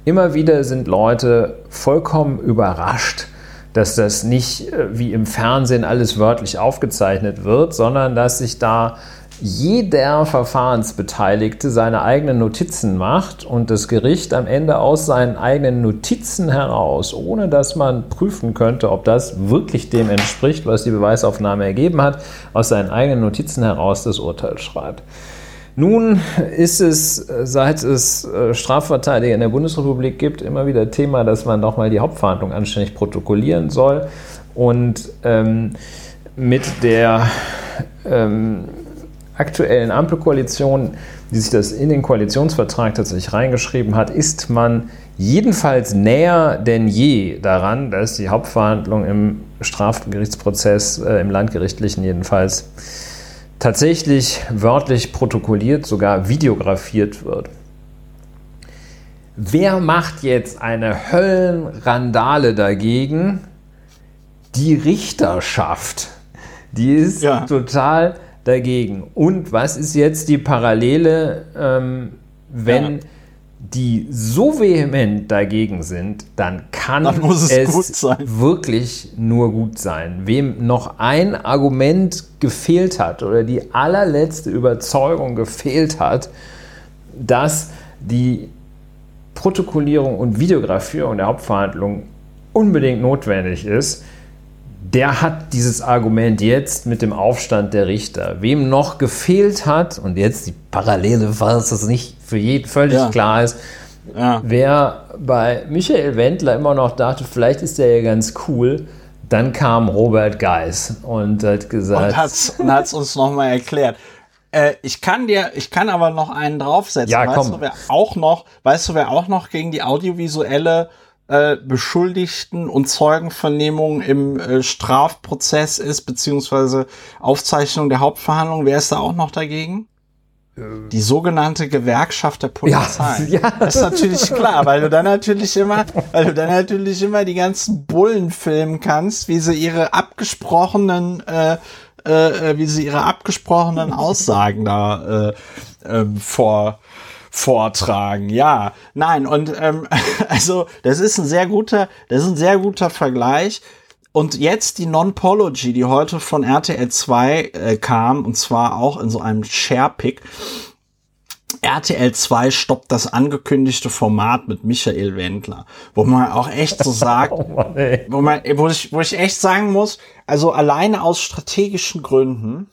Immer 0.06 0.34
wieder 0.34 0.64
sind 0.66 0.88
Leute 0.88 1.60
vollkommen 1.70 2.40
überrascht, 2.40 3.28
dass 3.72 3.96
das 3.96 4.24
nicht 4.24 4.72
äh, 4.74 4.98
wie 4.98 5.14
im 5.14 5.26
Fernsehen 5.26 5.86
alles 5.86 6.20
wörtlich 6.20 6.60
aufgezeichnet 6.60 7.44
wird, 7.44 7.74
sondern 7.74 8.16
dass 8.16 8.40
sich 8.40 8.60
da 8.60 8.98
jeder 9.44 10.26
Verfahrensbeteiligte 10.26 11.70
seine 11.70 12.02
eigenen 12.02 12.40
Notizen 12.40 12.98
macht 12.98 13.44
und 13.44 13.70
das 13.70 13.90
Gericht 13.90 14.34
am 14.34 14.48
Ende 14.48 14.78
aus 14.78 15.06
seinen 15.06 15.36
eigenen 15.36 15.82
Notizen 15.82 16.50
heraus, 16.50 17.14
ohne 17.14 17.50
dass 17.50 17.76
man 17.76 18.08
prüfen 18.08 18.54
könnte, 18.54 18.90
ob 18.90 19.04
das 19.04 19.50
wirklich 19.50 19.90
dem 19.90 20.10
entspricht, 20.10 20.66
was 20.66 20.86
die 20.86 20.92
Beweisaufnahme 20.92 21.66
ergeben 21.66 22.02
hat, 22.02 22.24
aus 22.54 22.70
seinen 22.70 22.90
eigenen 22.90 23.20
Notizen 23.20 23.64
heraus 23.64 24.04
das 24.04 24.18
Urteil 24.18 24.60
schreibt. 24.60 25.04
Nun 25.76 26.22
ist 26.56 26.80
es, 26.80 27.16
seit 27.44 27.84
es 27.84 28.24
äh, 28.24 28.54
Strafverteidiger 28.54 29.34
in 29.34 29.42
der 29.42 29.50
Bundesrepublik 29.50 30.20
gibt, 30.20 30.42
immer 30.42 30.68
wieder 30.68 30.90
Thema, 30.90 31.26
dass 31.26 31.44
man 31.44 31.62
doch 31.62 31.76
mal 31.76 31.90
die 31.90 32.00
Hauptverhandlung 32.00 32.54
anständig 32.54 32.96
protokollieren 32.96 33.70
soll. 33.70 34.08
Und 34.56 35.10
ähm, 35.24 35.74
mit 36.38 36.64
der 36.82 37.28
ähm, 38.06 38.66
aktuellen 39.38 39.92
Ampelkoalition, 39.92 40.92
die 41.32 41.40
sich 41.40 41.50
das 41.50 41.72
in 41.72 41.90
den 41.90 42.02
Koalitionsvertrag 42.02 42.96
tatsächlich 42.96 43.34
reingeschrieben 43.34 43.96
hat, 43.96 44.10
ist 44.10 44.50
man 44.50 44.90
jedenfalls 45.18 45.94
näher 45.94 46.58
denn 46.58 46.88
je 46.88 47.40
daran, 47.40 47.92
dass 47.92 48.18
die 48.18 48.30
Hauptverhandlung 48.30 49.06
im 49.06 49.42
Strafgerichtsprozess, 49.62 51.00
äh, 51.00 51.20
im 51.22 51.32
Landgerichtlichen 51.32 52.04
jedenfalls, 52.04 52.70
tatsächlich 53.60 54.42
wörtlich 54.50 55.14
protokolliert, 55.14 55.86
sogar 55.86 56.28
videografiert 56.28 57.24
wird. 57.26 57.50
Wer 59.36 59.80
macht 59.80 60.22
jetzt 60.22 60.62
eine 60.62 61.12
Höllenrandale 61.12 62.54
dagegen? 62.54 63.42
Die 64.56 64.76
Richterschaft. 64.76 66.10
Die 66.72 66.94
ist 66.94 67.24
ja. 67.24 67.46
total 67.46 68.16
dagegen. 68.44 69.04
Und 69.14 69.52
was 69.52 69.78
ist 69.78 69.96
jetzt 69.96 70.30
die 70.30 70.38
Parallele, 70.38 71.46
ähm, 71.58 72.14
wenn 72.50 72.94
ja. 72.94 73.00
die 73.60 74.08
so 74.10 74.60
vehement 74.60 75.32
dagegen 75.32 75.84
sind, 75.84 76.26
dann 76.36 76.64
kann 76.72 77.06
dann 77.06 77.24
es, 77.30 77.50
es 77.52 78.06
wirklich 78.20 79.14
nur 79.18 79.52
gut 79.52 79.80
sein. 79.80 80.22
Wem 80.26 80.66
noch 80.66 81.00
ein 81.00 81.36
Argument 81.36 82.26
gefehlt 82.40 83.00
hat 83.00 83.24
oder 83.24 83.44
die 83.44 83.74
allerletzte 83.74 84.50
Überzeugung 84.50 85.36
gefehlt 85.36 86.00
hat, 86.00 86.30
dass 87.18 87.70
die 88.00 88.50
Protokollierung 89.34 90.20
und 90.20 90.40
Videografierung 90.40 91.18
der 91.18 91.28
Hauptverhandlung 91.28 92.04
unbedingt 92.54 93.02
notwendig 93.02 93.66
ist, 93.66 94.04
der 94.94 95.22
hat 95.22 95.54
dieses 95.54 95.82
Argument 95.82 96.40
jetzt 96.42 96.86
mit 96.86 97.02
dem 97.02 97.14
Aufstand 97.14 97.74
der 97.74 97.88
Richter. 97.88 98.38
Wem 98.42 98.70
noch 98.70 99.00
gefehlt 99.00 99.66
hat, 99.66 99.98
und 99.98 100.18
jetzt 100.18 100.46
die 100.46 100.54
Parallele, 100.72 101.34
falls 101.34 101.72
es 101.72 101.88
nicht 101.88 102.16
für 102.24 102.38
jeden 102.38 102.68
völlig 102.68 102.96
ja. 102.96 103.10
klar 103.10 103.44
ist, 103.44 103.58
ja. 104.16 104.42
wer 104.44 105.06
bei 105.18 105.66
Michael 105.70 106.16
Wendler 106.16 106.56
immer 106.56 106.76
noch 106.76 106.96
dachte, 106.96 107.24
vielleicht 107.24 107.62
ist 107.62 107.80
der 107.80 107.98
ja 107.98 108.04
ganz 108.04 108.34
cool, 108.48 108.88
dann 109.30 109.52
kam 109.52 109.90
Robert 109.90 110.38
Geis 110.38 110.98
und 111.02 111.44
hat 111.44 111.70
gesagt. 111.70 112.12
Und 112.60 112.72
hat 112.72 112.86
es 112.86 112.94
uns 112.94 113.16
nochmal 113.16 113.54
erklärt. 113.54 113.96
Äh, 114.52 114.76
ich 114.84 115.02
kann 115.02 115.26
dir, 115.26 115.52
ich 115.56 115.72
kann 115.72 115.90
aber 115.90 116.12
noch 116.12 116.30
einen 116.30 116.60
draufsetzen. 116.60 117.10
Ja, 117.10 117.26
weißt 117.26 117.36
komm. 117.36 117.52
du, 117.54 117.62
wer 117.62 117.74
auch 117.88 118.16
noch, 118.16 118.46
weißt 118.62 118.90
du, 118.90 118.94
wer 118.94 119.10
auch 119.10 119.28
noch 119.28 119.50
gegen 119.50 119.72
die 119.72 119.82
audiovisuelle 119.82 120.90
äh, 121.34 121.58
Beschuldigten 121.58 122.70
und 122.70 122.88
Zeugenvernehmung 122.88 124.02
im 124.02 124.40
äh, 124.40 124.62
Strafprozess 124.62 125.80
ist, 125.80 126.02
beziehungsweise 126.02 126.86
Aufzeichnung 127.20 127.90
der 127.90 128.02
Hauptverhandlung. 128.02 128.68
Wer 128.68 128.78
ist 128.78 128.92
da 128.92 129.00
auch 129.00 129.16
noch 129.16 129.32
dagegen? 129.32 129.88
Äh. 130.56 130.62
Die 130.92 131.02
sogenannte 131.02 131.70
Gewerkschaft 131.70 132.44
der 132.44 132.50
Polizei. 132.50 133.26
Ja, 133.30 133.40
ja. 133.42 133.54
Das 133.60 133.76
ist 133.76 133.82
natürlich 133.82 134.32
klar, 134.32 134.64
weil 134.68 134.82
du 134.82 134.92
dann 134.92 135.06
natürlich 135.06 135.58
immer, 135.58 135.86
weil 136.12 136.26
du 136.26 136.36
dann 136.36 136.50
natürlich 136.50 137.02
immer 137.02 137.26
die 137.26 137.34
ganzen 137.34 137.88
Bullen 137.88 138.30
filmen 138.30 138.80
kannst, 138.80 139.28
wie 139.28 139.40
sie 139.40 139.56
ihre 139.56 139.92
abgesprochenen, 139.92 141.24
äh, 141.26 141.58
äh, 142.04 142.58
wie 142.60 142.68
sie 142.68 142.86
ihre 142.86 143.06
abgesprochenen 143.06 143.92
Aussagen 143.92 144.66
da 144.66 145.32
äh, 145.32 145.34
äh, 145.84 146.06
vor 146.20 146.78
vortragen. 147.36 148.30
Ja, 148.30 148.74
nein, 148.94 149.26
und 149.26 149.52
ähm, 149.60 149.88
also 150.30 150.68
das 150.84 151.00
ist 151.00 151.18
ein 151.18 151.26
sehr 151.26 151.48
guter, 151.48 151.90
das 152.08 152.22
ist 152.22 152.30
ein 152.30 152.38
sehr 152.38 152.60
guter 152.60 152.92
Vergleich. 152.92 153.62
Und 154.12 154.38
jetzt 154.38 154.78
die 154.78 154.86
Non-Pology, 154.86 155.74
die 155.74 155.86
heute 155.86 156.20
von 156.20 156.44
RTL 156.44 156.88
2 156.90 157.42
äh, 157.42 157.78
kam, 157.78 158.24
und 158.24 158.38
zwar 158.38 158.78
auch 158.78 159.00
in 159.00 159.10
so 159.10 159.20
einem 159.20 159.44
Share-Pick. 159.44 160.22
RTL 161.62 162.12
2 162.12 162.52
stoppt 162.52 162.92
das 162.92 163.12
angekündigte 163.12 163.90
Format 163.90 164.48
mit 164.48 164.64
Michael 164.64 165.16
Wendler, 165.16 165.66
wo 165.96 166.04
man 166.04 166.32
auch 166.32 166.50
echt 166.52 166.84
so 166.84 166.92
sagt, 166.92 167.34
oh 167.34 167.48
Mann, 167.48 167.76
wo, 168.10 168.22
man, 168.22 168.42
wo, 168.56 168.68
ich, 168.68 168.94
wo 168.94 169.02
ich 169.02 169.18
echt 169.18 169.42
sagen 169.42 169.72
muss, 169.72 169.98
also 170.28 170.52
alleine 170.52 171.02
aus 171.02 171.20
strategischen 171.20 172.04
Gründen 172.04 172.70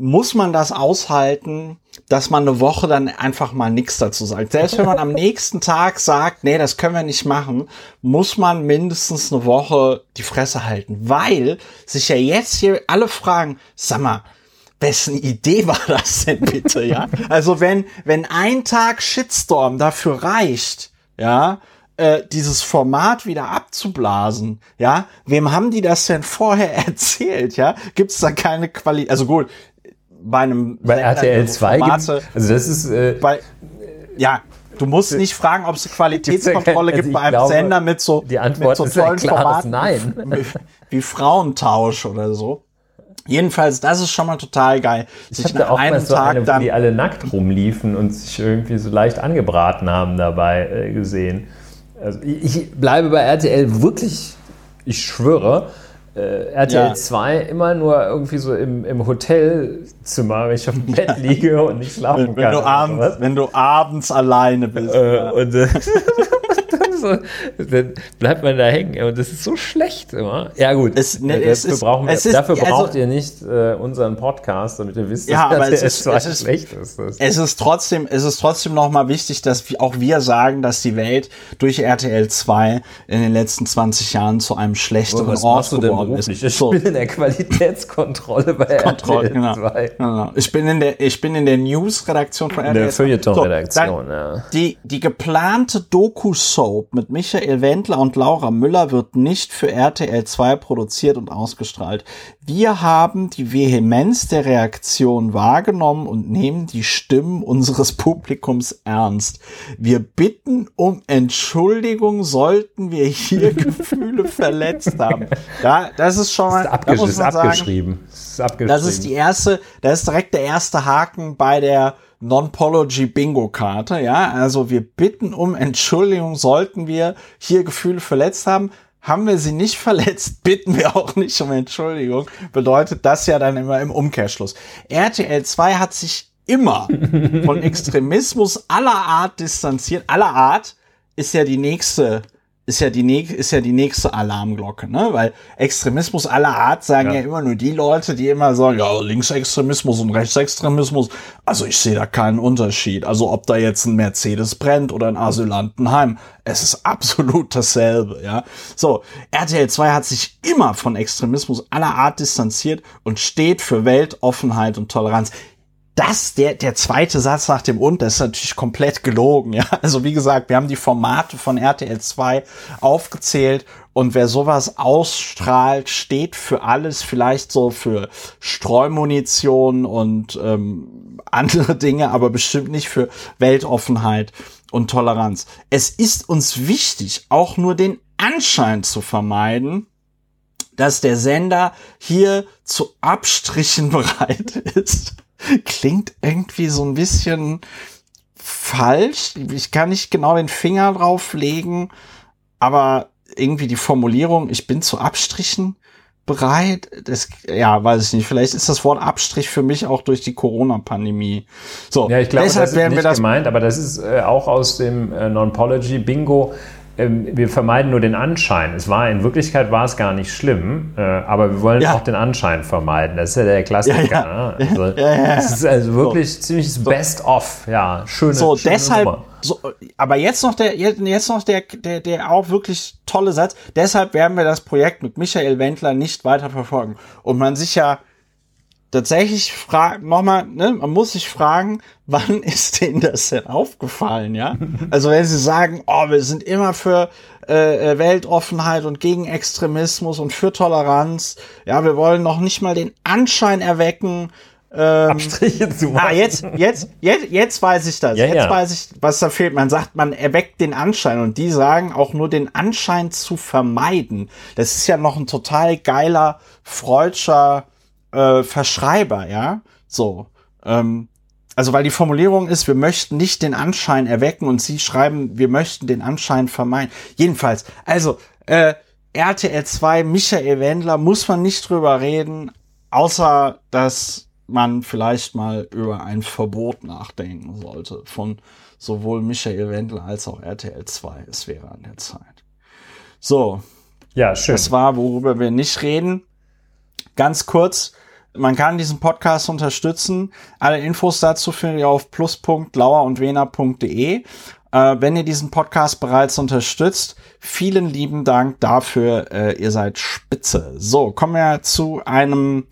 muss 0.00 0.34
man 0.34 0.52
das 0.52 0.72
aushalten, 0.72 1.78
dass 2.08 2.30
man 2.30 2.48
eine 2.48 2.58
Woche 2.58 2.88
dann 2.88 3.08
einfach 3.08 3.52
mal 3.52 3.70
nichts 3.70 3.98
dazu 3.98 4.24
sagt. 4.24 4.52
Selbst 4.52 4.78
wenn 4.78 4.86
man 4.86 4.98
am 4.98 5.12
nächsten 5.12 5.60
Tag 5.60 6.00
sagt, 6.00 6.42
nee, 6.42 6.58
das 6.58 6.76
können 6.76 6.94
wir 6.94 7.02
nicht 7.02 7.26
machen, 7.26 7.68
muss 8.00 8.38
man 8.38 8.64
mindestens 8.64 9.32
eine 9.32 9.44
Woche 9.44 10.02
die 10.16 10.22
Fresse 10.22 10.64
halten, 10.64 10.96
weil 11.02 11.58
sich 11.86 12.08
ja 12.08 12.16
jetzt 12.16 12.56
hier 12.56 12.80
alle 12.86 13.08
fragen, 13.08 13.58
sag 13.76 14.00
mal, 14.00 14.24
wessen 14.80 15.16
Idee 15.16 15.66
war 15.66 15.80
das 15.86 16.24
denn 16.24 16.40
bitte, 16.40 16.82
ja? 16.82 17.08
Also 17.28 17.60
wenn, 17.60 17.84
wenn 18.04 18.24
ein 18.24 18.64
Tag 18.64 19.02
Shitstorm 19.02 19.78
dafür 19.78 20.22
reicht, 20.22 20.90
ja, 21.18 21.60
äh, 22.00 22.22
dieses 22.32 22.62
Format 22.62 23.26
wieder 23.26 23.48
abzublasen, 23.50 24.60
ja, 24.78 25.06
wem 25.26 25.52
haben 25.52 25.70
die 25.70 25.82
das 25.82 26.06
denn 26.06 26.22
vorher 26.22 26.74
erzählt, 26.86 27.56
ja? 27.56 27.74
Gibt's 27.94 28.18
da 28.20 28.32
keine 28.32 28.68
Qualität, 28.68 29.10
also 29.10 29.26
gut, 29.26 29.50
bei 30.22 30.38
einem 30.38 30.78
bei 30.82 30.94
RTL 30.94 31.46
2 31.48 31.78
Formate, 31.78 32.22
also 32.34 32.52
das 32.52 32.68
ist 32.68 32.90
äh, 32.90 33.16
bei, 33.20 33.40
ja 34.16 34.42
du 34.80 34.86
musst 34.86 35.16
nicht 35.16 35.34
fragen, 35.34 35.64
ob 35.66 35.76
es 35.76 35.90
Qualitätskontrolle 35.90 36.92
gibt 36.92 37.12
bei 37.12 37.20
einem 37.20 37.32
glaube, 37.32 37.52
Sender 37.52 37.80
mit 37.80 38.00
so 38.00 38.24
die 38.28 38.38
Antwort 38.38 38.78
mit 38.78 38.92
so 38.92 39.00
tollen 39.00 39.18
Formaten 39.18 39.70
Nein. 39.70 40.14
Wie, 40.90 41.02
Frauentausch 41.02 42.06
oder 42.06 42.34
so. 42.34 42.64
Jedenfalls, 43.26 43.80
das 43.80 44.00
ist 44.00 44.10
schon 44.10 44.26
mal 44.26 44.36
total 44.36 44.80
geil. 44.80 45.06
Ich 45.30 45.54
nach 45.54 45.70
auch 45.70 45.78
einem 45.78 46.00
so 46.00 46.14
Tag 46.14 46.36
eine, 46.36 46.44
dann, 46.44 46.62
die 46.62 46.72
alle 46.72 46.90
nackt 46.90 47.32
rumliefen 47.32 47.94
und 47.94 48.10
sich 48.10 48.40
irgendwie 48.40 48.78
so 48.78 48.90
leicht 48.90 49.18
angebraten 49.18 49.88
haben 49.88 50.16
dabei 50.16 50.68
äh, 50.68 50.92
gesehen. 50.92 51.46
Also 52.02 52.20
ich 52.22 52.72
bleibe 52.72 53.10
bei 53.10 53.20
RTL 53.20 53.82
wirklich, 53.82 54.34
ich 54.86 55.04
schwöre, 55.04 55.68
äh, 56.14 56.52
RTL 56.52 56.88
ja. 56.88 56.94
2 56.94 57.36
immer 57.38 57.74
nur 57.74 58.04
irgendwie 58.04 58.38
so 58.38 58.54
im, 58.54 58.84
im 58.84 59.06
Hotelzimmer, 59.06 60.48
wenn 60.48 60.54
ich 60.56 60.68
auf 60.68 60.74
dem 60.74 60.86
Bett 60.92 61.18
liege 61.18 61.62
und 61.62 61.78
nicht 61.78 61.94
schlafen 61.94 62.36
wenn, 62.36 62.42
kann. 62.42 62.52
Du 62.52 62.60
abends, 62.60 63.16
wenn 63.20 63.36
du 63.36 63.48
abends 63.52 64.10
alleine 64.10 64.68
bist. 64.68 64.94
Äh, 64.94 65.16
ja. 65.16 65.30
und, 65.30 65.54
äh, 65.54 65.68
so, 67.00 67.16
dann 67.58 67.94
bleibt 68.18 68.42
man 68.42 68.56
da 68.56 68.66
hängen. 68.66 69.02
Und 69.02 69.18
das 69.18 69.28
ist 69.28 69.44
so 69.44 69.56
schlecht 69.56 70.12
immer. 70.12 70.50
Ja, 70.56 70.72
gut. 70.72 70.92
Es, 70.96 71.20
ne, 71.20 71.42
es 71.42 71.64
ist, 71.64 71.80
brauchen 71.80 72.06
wir, 72.06 72.14
ist, 72.14 72.32
dafür 72.32 72.56
braucht 72.56 72.88
also, 72.88 72.98
ihr 72.98 73.06
nicht 73.06 73.42
äh, 73.42 73.74
unseren 73.74 74.16
Podcast, 74.16 74.78
damit 74.78 74.96
ihr 74.96 75.08
wisst, 75.08 75.28
ja, 75.28 75.50
dass 75.50 75.68
es 75.68 75.82
ist, 75.82 76.06
es 76.06 76.26
ist, 76.26 76.42
schlecht 76.42 76.72
ist. 76.72 76.98
Es 77.18 77.36
ist 77.36 77.58
trotzdem, 77.58 78.06
es 78.08 78.24
ist 78.24 78.38
trotzdem 78.38 78.74
nochmal 78.74 79.08
wichtig, 79.08 79.42
dass 79.42 79.64
auch 79.78 79.98
wir 79.98 80.20
sagen, 80.20 80.62
dass 80.62 80.82
die 80.82 80.96
Welt 80.96 81.30
durch 81.58 81.78
RTL 81.78 82.28
2 82.28 82.80
in 83.06 83.22
den 83.22 83.32
letzten 83.32 83.66
20 83.66 84.12
Jahren 84.12 84.40
zu 84.40 84.56
einem 84.56 84.74
schlechteren 84.74 85.26
was 85.26 85.44
Ort 85.44 85.70
geworden 85.70 86.16
ist. 86.16 86.28
Ich 86.28 86.56
so. 86.56 86.70
bin 86.70 86.82
in 86.82 86.94
der 86.94 87.06
Qualitätskontrolle 87.06 88.54
bei 88.54 88.76
Kontrolle, 88.76 89.28
RTL 89.28 89.32
genau, 89.32 89.54
2. 89.54 89.92
Genau. 89.96 90.32
Ich 90.34 90.52
bin 90.52 90.66
in 90.66 90.80
der, 90.80 91.00
ich 91.00 91.20
bin 91.20 91.34
in 91.34 91.46
der 91.46 91.58
News-Redaktion 91.58 92.50
von 92.50 92.64
RTL 92.64 92.90
2. 92.90 93.04
In 93.04 93.10
der 93.10 93.22
Feuilleton-Redaktion, 93.22 94.06
so, 94.06 94.12
ja. 94.12 94.44
Die, 94.52 94.78
die 94.82 95.00
geplante 95.00 95.80
Doku-Soap 95.80 96.89
mit 96.94 97.10
Michael 97.10 97.60
Wendler 97.60 97.98
und 97.98 98.16
Laura 98.16 98.50
Müller 98.50 98.90
wird 98.90 99.16
nicht 99.16 99.52
für 99.52 99.70
RTL 99.70 100.24
2 100.24 100.56
produziert 100.56 101.16
und 101.16 101.30
ausgestrahlt. 101.30 102.04
Wir 102.44 102.82
haben 102.82 103.30
die 103.30 103.52
Vehemenz 103.52 104.28
der 104.28 104.44
Reaktion 104.44 105.32
wahrgenommen 105.32 106.06
und 106.06 106.30
nehmen 106.30 106.66
die 106.66 106.84
Stimmen 106.84 107.42
unseres 107.42 107.92
Publikums 107.96 108.80
ernst. 108.84 109.40
Wir 109.78 109.98
bitten 109.98 110.68
um 110.76 111.02
Entschuldigung, 111.06 112.24
sollten 112.24 112.90
wir 112.90 113.06
hier 113.06 113.54
Gefühle 113.54 114.26
verletzt 114.26 114.98
haben. 114.98 115.26
Ja, 115.62 115.90
das 115.96 116.16
ist 116.16 116.32
schon 116.32 116.50
mal, 116.50 116.64
das 116.64 116.66
ist, 116.66 116.72
abgesch 116.72 117.02
ist 117.08 117.20
abgeschrieben. 117.20 118.00
Das 118.06 118.19
ist 118.40 118.44
abgeschrieben. 118.44 118.68
Das 118.68 118.86
ist 118.86 119.04
die 119.04 119.12
erste, 119.12 119.60
das 119.80 120.00
ist 120.00 120.08
direkt 120.08 120.34
der 120.34 120.42
erste 120.42 120.84
Haken 120.84 121.36
bei 121.36 121.60
der 121.60 121.94
Non-Pology 122.20 123.06
Bingo-Karte, 123.06 124.00
ja. 124.00 124.32
Also 124.32 124.68
wir 124.68 124.82
bitten 124.82 125.32
um 125.32 125.54
Entschuldigung, 125.54 126.36
sollten 126.36 126.86
wir 126.86 127.14
hier 127.38 127.64
Gefühle 127.64 128.00
verletzt 128.00 128.46
haben. 128.46 128.70
Haben 129.00 129.26
wir 129.26 129.38
sie 129.38 129.52
nicht 129.52 129.76
verletzt, 129.78 130.42
bitten 130.42 130.76
wir 130.76 130.96
auch 130.96 131.16
nicht 131.16 131.40
um 131.40 131.50
Entschuldigung. 131.52 132.28
Bedeutet 132.52 133.04
das 133.04 133.26
ja 133.26 133.38
dann 133.38 133.56
immer 133.56 133.80
im 133.80 133.90
Umkehrschluss. 133.90 134.54
RTL 134.88 135.44
2 135.44 135.74
hat 135.74 135.94
sich 135.94 136.30
immer 136.46 136.88
von 137.44 137.62
Extremismus 137.62 138.64
aller 138.68 138.94
Art 138.94 139.40
distanziert. 139.40 140.04
Aller 140.06 140.34
Art 140.34 140.76
ist 141.16 141.32
ja 141.32 141.44
die 141.44 141.58
nächste 141.58 142.22
ist 142.70 142.78
ja 142.78 142.88
die, 142.88 143.20
ist 143.20 143.50
ja 143.50 143.60
die 143.60 143.72
nächste 143.72 144.14
Alarmglocke, 144.14 144.88
ne? 144.88 145.08
Weil 145.10 145.32
Extremismus 145.56 146.26
aller 146.26 146.56
Art 146.56 146.84
sagen 146.84 147.08
ja. 147.08 147.16
ja 147.16 147.22
immer 147.22 147.42
nur 147.42 147.56
die 147.56 147.72
Leute, 147.72 148.14
die 148.14 148.28
immer 148.28 148.54
sagen, 148.54 148.78
ja, 148.78 149.00
Linksextremismus 149.00 149.98
und 149.98 150.10
Rechtsextremismus. 150.10 151.08
Also 151.44 151.66
ich 151.66 151.76
sehe 151.76 151.96
da 151.96 152.06
keinen 152.06 152.38
Unterschied. 152.38 153.04
Also 153.04 153.28
ob 153.28 153.46
da 153.46 153.56
jetzt 153.56 153.86
ein 153.86 153.96
Mercedes 153.96 154.54
brennt 154.54 154.92
oder 154.92 155.08
ein 155.08 155.16
Asylantenheim, 155.16 156.18
es 156.44 156.62
ist 156.62 156.86
absolut 156.86 157.54
dasselbe, 157.56 158.20
ja. 158.22 158.44
So, 158.76 159.02
RTL 159.32 159.68
2 159.68 159.90
hat 159.90 160.04
sich 160.04 160.38
immer 160.42 160.74
von 160.74 160.94
Extremismus 160.94 161.66
aller 161.70 161.96
Art 161.96 162.20
distanziert 162.20 162.84
und 163.02 163.18
steht 163.18 163.62
für 163.62 163.84
Weltoffenheit 163.84 164.78
und 164.78 164.92
Toleranz 164.92 165.32
das, 165.96 166.34
der, 166.34 166.54
der 166.54 166.74
zweite 166.74 167.20
Satz 167.20 167.48
nach 167.48 167.62
dem 167.62 167.78
und, 167.78 168.00
das 168.00 168.14
ist 168.14 168.20
natürlich 168.20 168.56
komplett 168.56 169.02
gelogen, 169.02 169.52
ja. 169.52 169.64
Also 169.82 170.04
wie 170.04 170.12
gesagt, 170.12 170.48
wir 170.48 170.56
haben 170.56 170.68
die 170.68 170.76
Formate 170.76 171.36
von 171.36 171.58
RTL 171.58 172.00
2 172.00 172.44
aufgezählt 172.80 173.64
und 173.92 174.14
wer 174.14 174.28
sowas 174.28 174.78
ausstrahlt, 174.78 175.88
steht 175.88 176.36
für 176.36 176.62
alles, 176.62 177.02
vielleicht 177.02 177.50
so 177.52 177.70
für 177.70 178.08
Streumunition 178.38 179.84
und 179.84 180.38
ähm, 180.42 181.18
andere 181.30 181.76
Dinge, 181.76 182.10
aber 182.10 182.30
bestimmt 182.30 182.70
nicht 182.70 182.88
für 182.88 183.08
Weltoffenheit 183.38 184.32
und 184.70 184.90
Toleranz. 184.90 185.46
Es 185.70 185.90
ist 185.90 186.28
uns 186.28 186.66
wichtig, 186.68 187.26
auch 187.28 187.56
nur 187.56 187.74
den 187.74 187.98
Anschein 188.16 188.82
zu 188.84 189.00
vermeiden, 189.00 189.86
dass 190.76 191.00
der 191.00 191.16
Sender 191.16 191.72
hier 191.98 192.46
zu 192.64 192.90
Abstrichen 193.00 193.90
bereit 193.90 194.56
ist, 194.74 195.16
klingt 195.64 196.14
irgendwie 196.22 196.68
so 196.68 196.84
ein 196.84 196.94
bisschen 196.94 197.60
falsch. 198.36 199.34
Ich 199.52 199.70
kann 199.70 199.90
nicht 199.90 200.10
genau 200.10 200.36
den 200.36 200.48
Finger 200.48 200.92
drauf 200.94 201.34
legen, 201.34 201.90
aber 202.58 203.08
irgendwie 203.36 203.66
die 203.66 203.76
Formulierung, 203.76 204.50
ich 204.50 204.66
bin 204.66 204.82
zu 204.82 204.98
Abstrichen 204.98 205.76
bereit. 206.26 206.90
Das, 207.04 207.28
ja, 207.48 207.82
weiß 207.82 208.06
ich 208.06 208.12
nicht. 208.12 208.26
Vielleicht 208.26 208.54
ist 208.54 208.68
das 208.68 208.84
Wort 208.84 209.02
Abstrich 209.02 209.48
für 209.48 209.62
mich 209.62 209.86
auch 209.86 210.02
durch 210.02 210.20
die 210.20 210.34
Corona-Pandemie. 210.34 211.46
So, 211.90 212.08
ja, 212.08 212.20
ich 212.20 212.28
glaube, 212.28 212.46
deshalb 212.46 212.64
das 212.64 212.70
ist 212.70 212.76
werden 212.76 212.94
wir 212.94 213.02
das 213.02 213.16
gemeint, 213.16 213.46
aber 213.46 213.60
das 213.60 213.78
ist 213.78 213.98
äh, 213.98 214.20
auch 214.20 214.46
aus 214.46 214.76
dem 214.76 215.12
äh, 215.12 215.28
Non-Pology 215.28 215.98
Bingo 215.98 216.54
wir 216.96 217.48
vermeiden 217.48 217.90
nur 217.90 218.00
den 218.00 218.14
Anschein. 218.14 218.74
Es 218.74 218.88
war 218.88 219.08
in 219.08 219.22
Wirklichkeit 219.22 219.70
war 219.70 219.84
es 219.84 219.96
gar 219.96 220.12
nicht 220.12 220.32
schlimm, 220.32 220.92
äh, 220.96 221.00
aber 221.00 221.50
wir 221.50 221.62
wollen 221.62 221.82
ja. 221.82 221.94
auch 221.94 222.02
den 222.02 222.14
Anschein 222.14 222.62
vermeiden. 222.62 223.16
Das 223.16 223.30
ist 223.30 223.36
ja 223.36 223.44
der 223.44 223.62
Klassiker. 223.64 224.02
Ja, 224.02 224.10
ja. 224.10 224.56
Ne? 224.58 224.66
Also, 224.70 224.90
Das 224.90 225.52
ist 225.52 225.64
also 225.64 225.94
wirklich 225.94 226.34
so. 226.34 226.40
ziemlich 226.40 226.72
so. 226.72 226.82
Best 226.82 227.24
of. 227.24 227.66
Ja, 227.66 228.02
schöne. 228.06 228.34
So 228.34 228.56
schöne 228.56 228.74
deshalb. 228.74 229.18
So, 229.42 229.58
aber 229.96 230.16
jetzt 230.16 230.42
noch 230.42 230.54
der 230.54 230.76
jetzt 230.76 231.28
noch 231.28 231.42
der, 231.42 231.62
der 231.62 232.00
der 232.00 232.30
auch 232.30 232.50
wirklich 232.50 232.96
tolle 233.06 233.32
Satz. 233.32 233.56
Deshalb 233.74 234.12
werden 234.12 234.36
wir 234.36 234.44
das 234.44 234.60
Projekt 234.60 235.02
mit 235.02 235.16
Michael 235.16 235.58
Wendler 235.58 235.94
nicht 235.94 236.24
weiter 236.24 236.50
verfolgen. 236.50 236.96
Und 237.22 237.38
man 237.38 237.56
sich 237.56 237.74
ja 237.74 238.00
tatsächlich 238.90 239.52
fragt, 239.52 240.02
nochmal, 240.02 240.46
ne, 240.46 240.72
man 240.72 240.90
muss 240.90 241.12
sich 241.12 241.28
fragen, 241.28 241.80
wann 242.06 242.42
ist 242.42 242.80
denen 242.80 243.00
das 243.00 243.28
denn 243.30 243.46
aufgefallen, 243.46 244.34
ja? 244.34 244.56
Also 244.90 245.10
wenn 245.10 245.24
sie 245.24 245.38
sagen, 245.38 245.82
oh, 245.86 246.08
wir 246.08 246.22
sind 246.22 246.42
immer 246.42 246.74
für 246.74 247.10
äh, 247.48 247.92
äh, 247.92 247.98
Weltoffenheit 247.98 248.84
und 248.84 249.00
gegen 249.00 249.26
Extremismus 249.26 250.18
und 250.18 250.32
für 250.32 250.52
Toleranz, 250.52 251.36
ja, 251.64 251.84
wir 251.84 251.96
wollen 251.96 252.22
noch 252.22 252.40
nicht 252.40 252.62
mal 252.62 252.74
den 252.74 252.92
Anschein 253.04 253.60
erwecken, 253.60 254.30
ähm, 254.72 255.10
Abstriche 255.10 255.68
zu 255.68 255.88
machen. 255.88 256.06
Ah, 256.08 256.12
jetzt, 256.12 256.44
jetzt, 256.56 256.90
jetzt, 257.00 257.26
jetzt 257.30 257.60
weiß 257.60 257.86
ich 257.88 257.98
das. 257.98 258.16
Ja, 258.16 258.26
jetzt 258.26 258.36
ja. 258.36 258.50
weiß 258.50 258.70
ich, 258.72 258.88
was 259.00 259.18
da 259.18 259.30
fehlt. 259.30 259.52
Man 259.52 259.68
sagt, 259.68 259.96
man 259.96 260.12
erweckt 260.12 260.60
den 260.60 260.74
Anschein 260.74 261.20
und 261.20 261.38
die 261.38 261.50
sagen 261.50 261.92
auch 261.92 262.12
nur 262.12 262.28
den 262.28 262.54
Anschein 262.54 263.10
zu 263.10 263.36
vermeiden. 263.36 264.30
Das 264.54 264.76
ist 264.76 264.86
ja 264.86 264.96
noch 264.96 265.16
ein 265.16 265.26
total 265.26 265.76
geiler 265.76 266.38
Freudscher 266.62 267.64
äh, 268.12 268.42
Verschreiber, 268.42 269.26
ja, 269.28 269.62
so. 269.86 270.26
Ähm, 270.64 271.08
also 271.56 271.72
weil 271.72 271.84
die 271.84 271.90
Formulierung 271.90 272.48
ist, 272.48 272.66
wir 272.68 272.74
möchten 272.74 273.16
nicht 273.16 273.42
den 273.42 273.54
Anschein 273.54 274.06
erwecken 274.06 274.48
und 274.48 274.62
sie 274.62 274.78
schreiben, 274.78 275.36
wir 275.36 275.48
möchten 275.48 275.86
den 275.86 276.00
Anschein 276.00 276.48
vermeiden. 276.48 276.92
Jedenfalls, 277.16 277.64
also 277.84 278.18
äh, 278.46 278.74
RTL 279.12 279.64
2, 279.64 280.04
Michael 280.04 280.60
Wendler, 280.60 280.96
muss 280.96 281.26
man 281.28 281.42
nicht 281.42 281.68
drüber 281.68 282.00
reden, 282.00 282.52
außer 282.90 283.60
dass 283.70 284.28
man 284.46 284.82
vielleicht 284.82 285.34
mal 285.34 285.68
über 285.72 286.02
ein 286.02 286.22
Verbot 286.22 286.84
nachdenken 286.84 287.60
sollte 287.60 288.02
von 288.04 288.38
sowohl 288.78 289.20
Michael 289.20 289.70
Wendler 289.70 290.04
als 290.04 290.26
auch 290.28 290.40
RTL 290.40 290.84
2. 290.84 291.24
Es 291.28 291.46
wäre 291.46 291.70
an 291.70 291.82
der 291.82 291.96
Zeit. 291.96 292.44
So. 293.20 293.62
Ja, 294.14 294.34
schön. 294.34 294.54
Das 294.54 294.70
war, 294.70 294.96
worüber 294.96 295.38
wir 295.38 295.50
nicht 295.50 295.82
reden. 295.82 296.22
Ganz 297.16 297.46
kurz, 297.46 297.92
man 298.36 298.56
kann 298.56 298.78
diesen 298.78 299.00
Podcast 299.00 299.48
unterstützen. 299.48 300.32
Alle 300.58 300.80
Infos 300.80 301.20
dazu 301.20 301.52
findet 301.52 301.80
ihr 301.80 301.88
auf 301.88 302.10
plus.lauerundwener.de. 302.10 304.24
Äh, 304.72 304.96
wenn 305.00 305.16
ihr 305.16 305.24
diesen 305.24 305.50
Podcast 305.50 306.00
bereits 306.00 306.38
unterstützt, 306.38 307.16
vielen 307.40 307.90
lieben 307.90 308.24
Dank 308.24 308.60
dafür. 308.60 309.30
Äh, 309.32 309.60
ihr 309.60 309.70
seid 309.70 309.98
spitze. 309.98 310.74
So, 310.76 311.10
kommen 311.10 311.34
wir 311.34 311.62
zu 311.62 312.02
einem 312.04 312.66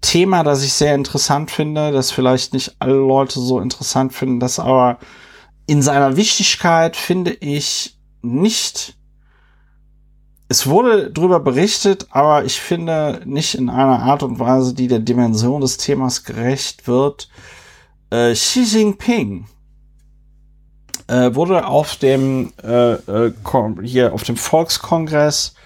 Thema, 0.00 0.44
das 0.44 0.62
ich 0.62 0.72
sehr 0.72 0.94
interessant 0.94 1.50
finde, 1.50 1.90
das 1.90 2.10
vielleicht 2.10 2.52
nicht 2.52 2.76
alle 2.78 2.94
Leute 2.94 3.40
so 3.40 3.58
interessant 3.58 4.12
finden, 4.12 4.38
das 4.38 4.58
aber 4.58 4.98
in 5.66 5.82
seiner 5.82 6.16
Wichtigkeit 6.16 6.94
finde 6.94 7.32
ich 7.32 7.98
nicht 8.22 8.96
es 10.54 10.68
wurde 10.68 11.10
darüber 11.10 11.40
berichtet, 11.40 12.06
aber 12.10 12.44
ich 12.44 12.60
finde 12.60 13.22
nicht 13.24 13.56
in 13.56 13.68
einer 13.68 14.04
Art 14.04 14.22
und 14.22 14.38
Weise, 14.38 14.72
die 14.72 14.86
der 14.86 15.00
Dimension 15.00 15.60
des 15.60 15.78
Themas 15.78 16.22
gerecht 16.22 16.86
wird. 16.86 17.28
Äh, 18.10 18.34
Xi 18.34 18.62
Jinping 18.62 19.46
äh, 21.08 21.34
wurde 21.34 21.66
auf 21.66 21.96
dem 21.96 22.52
äh, 22.62 22.92
äh 22.92 23.32
hier 23.82 24.14
auf 24.14 24.22
dem 24.22 24.36
Volkskongress 24.36 25.56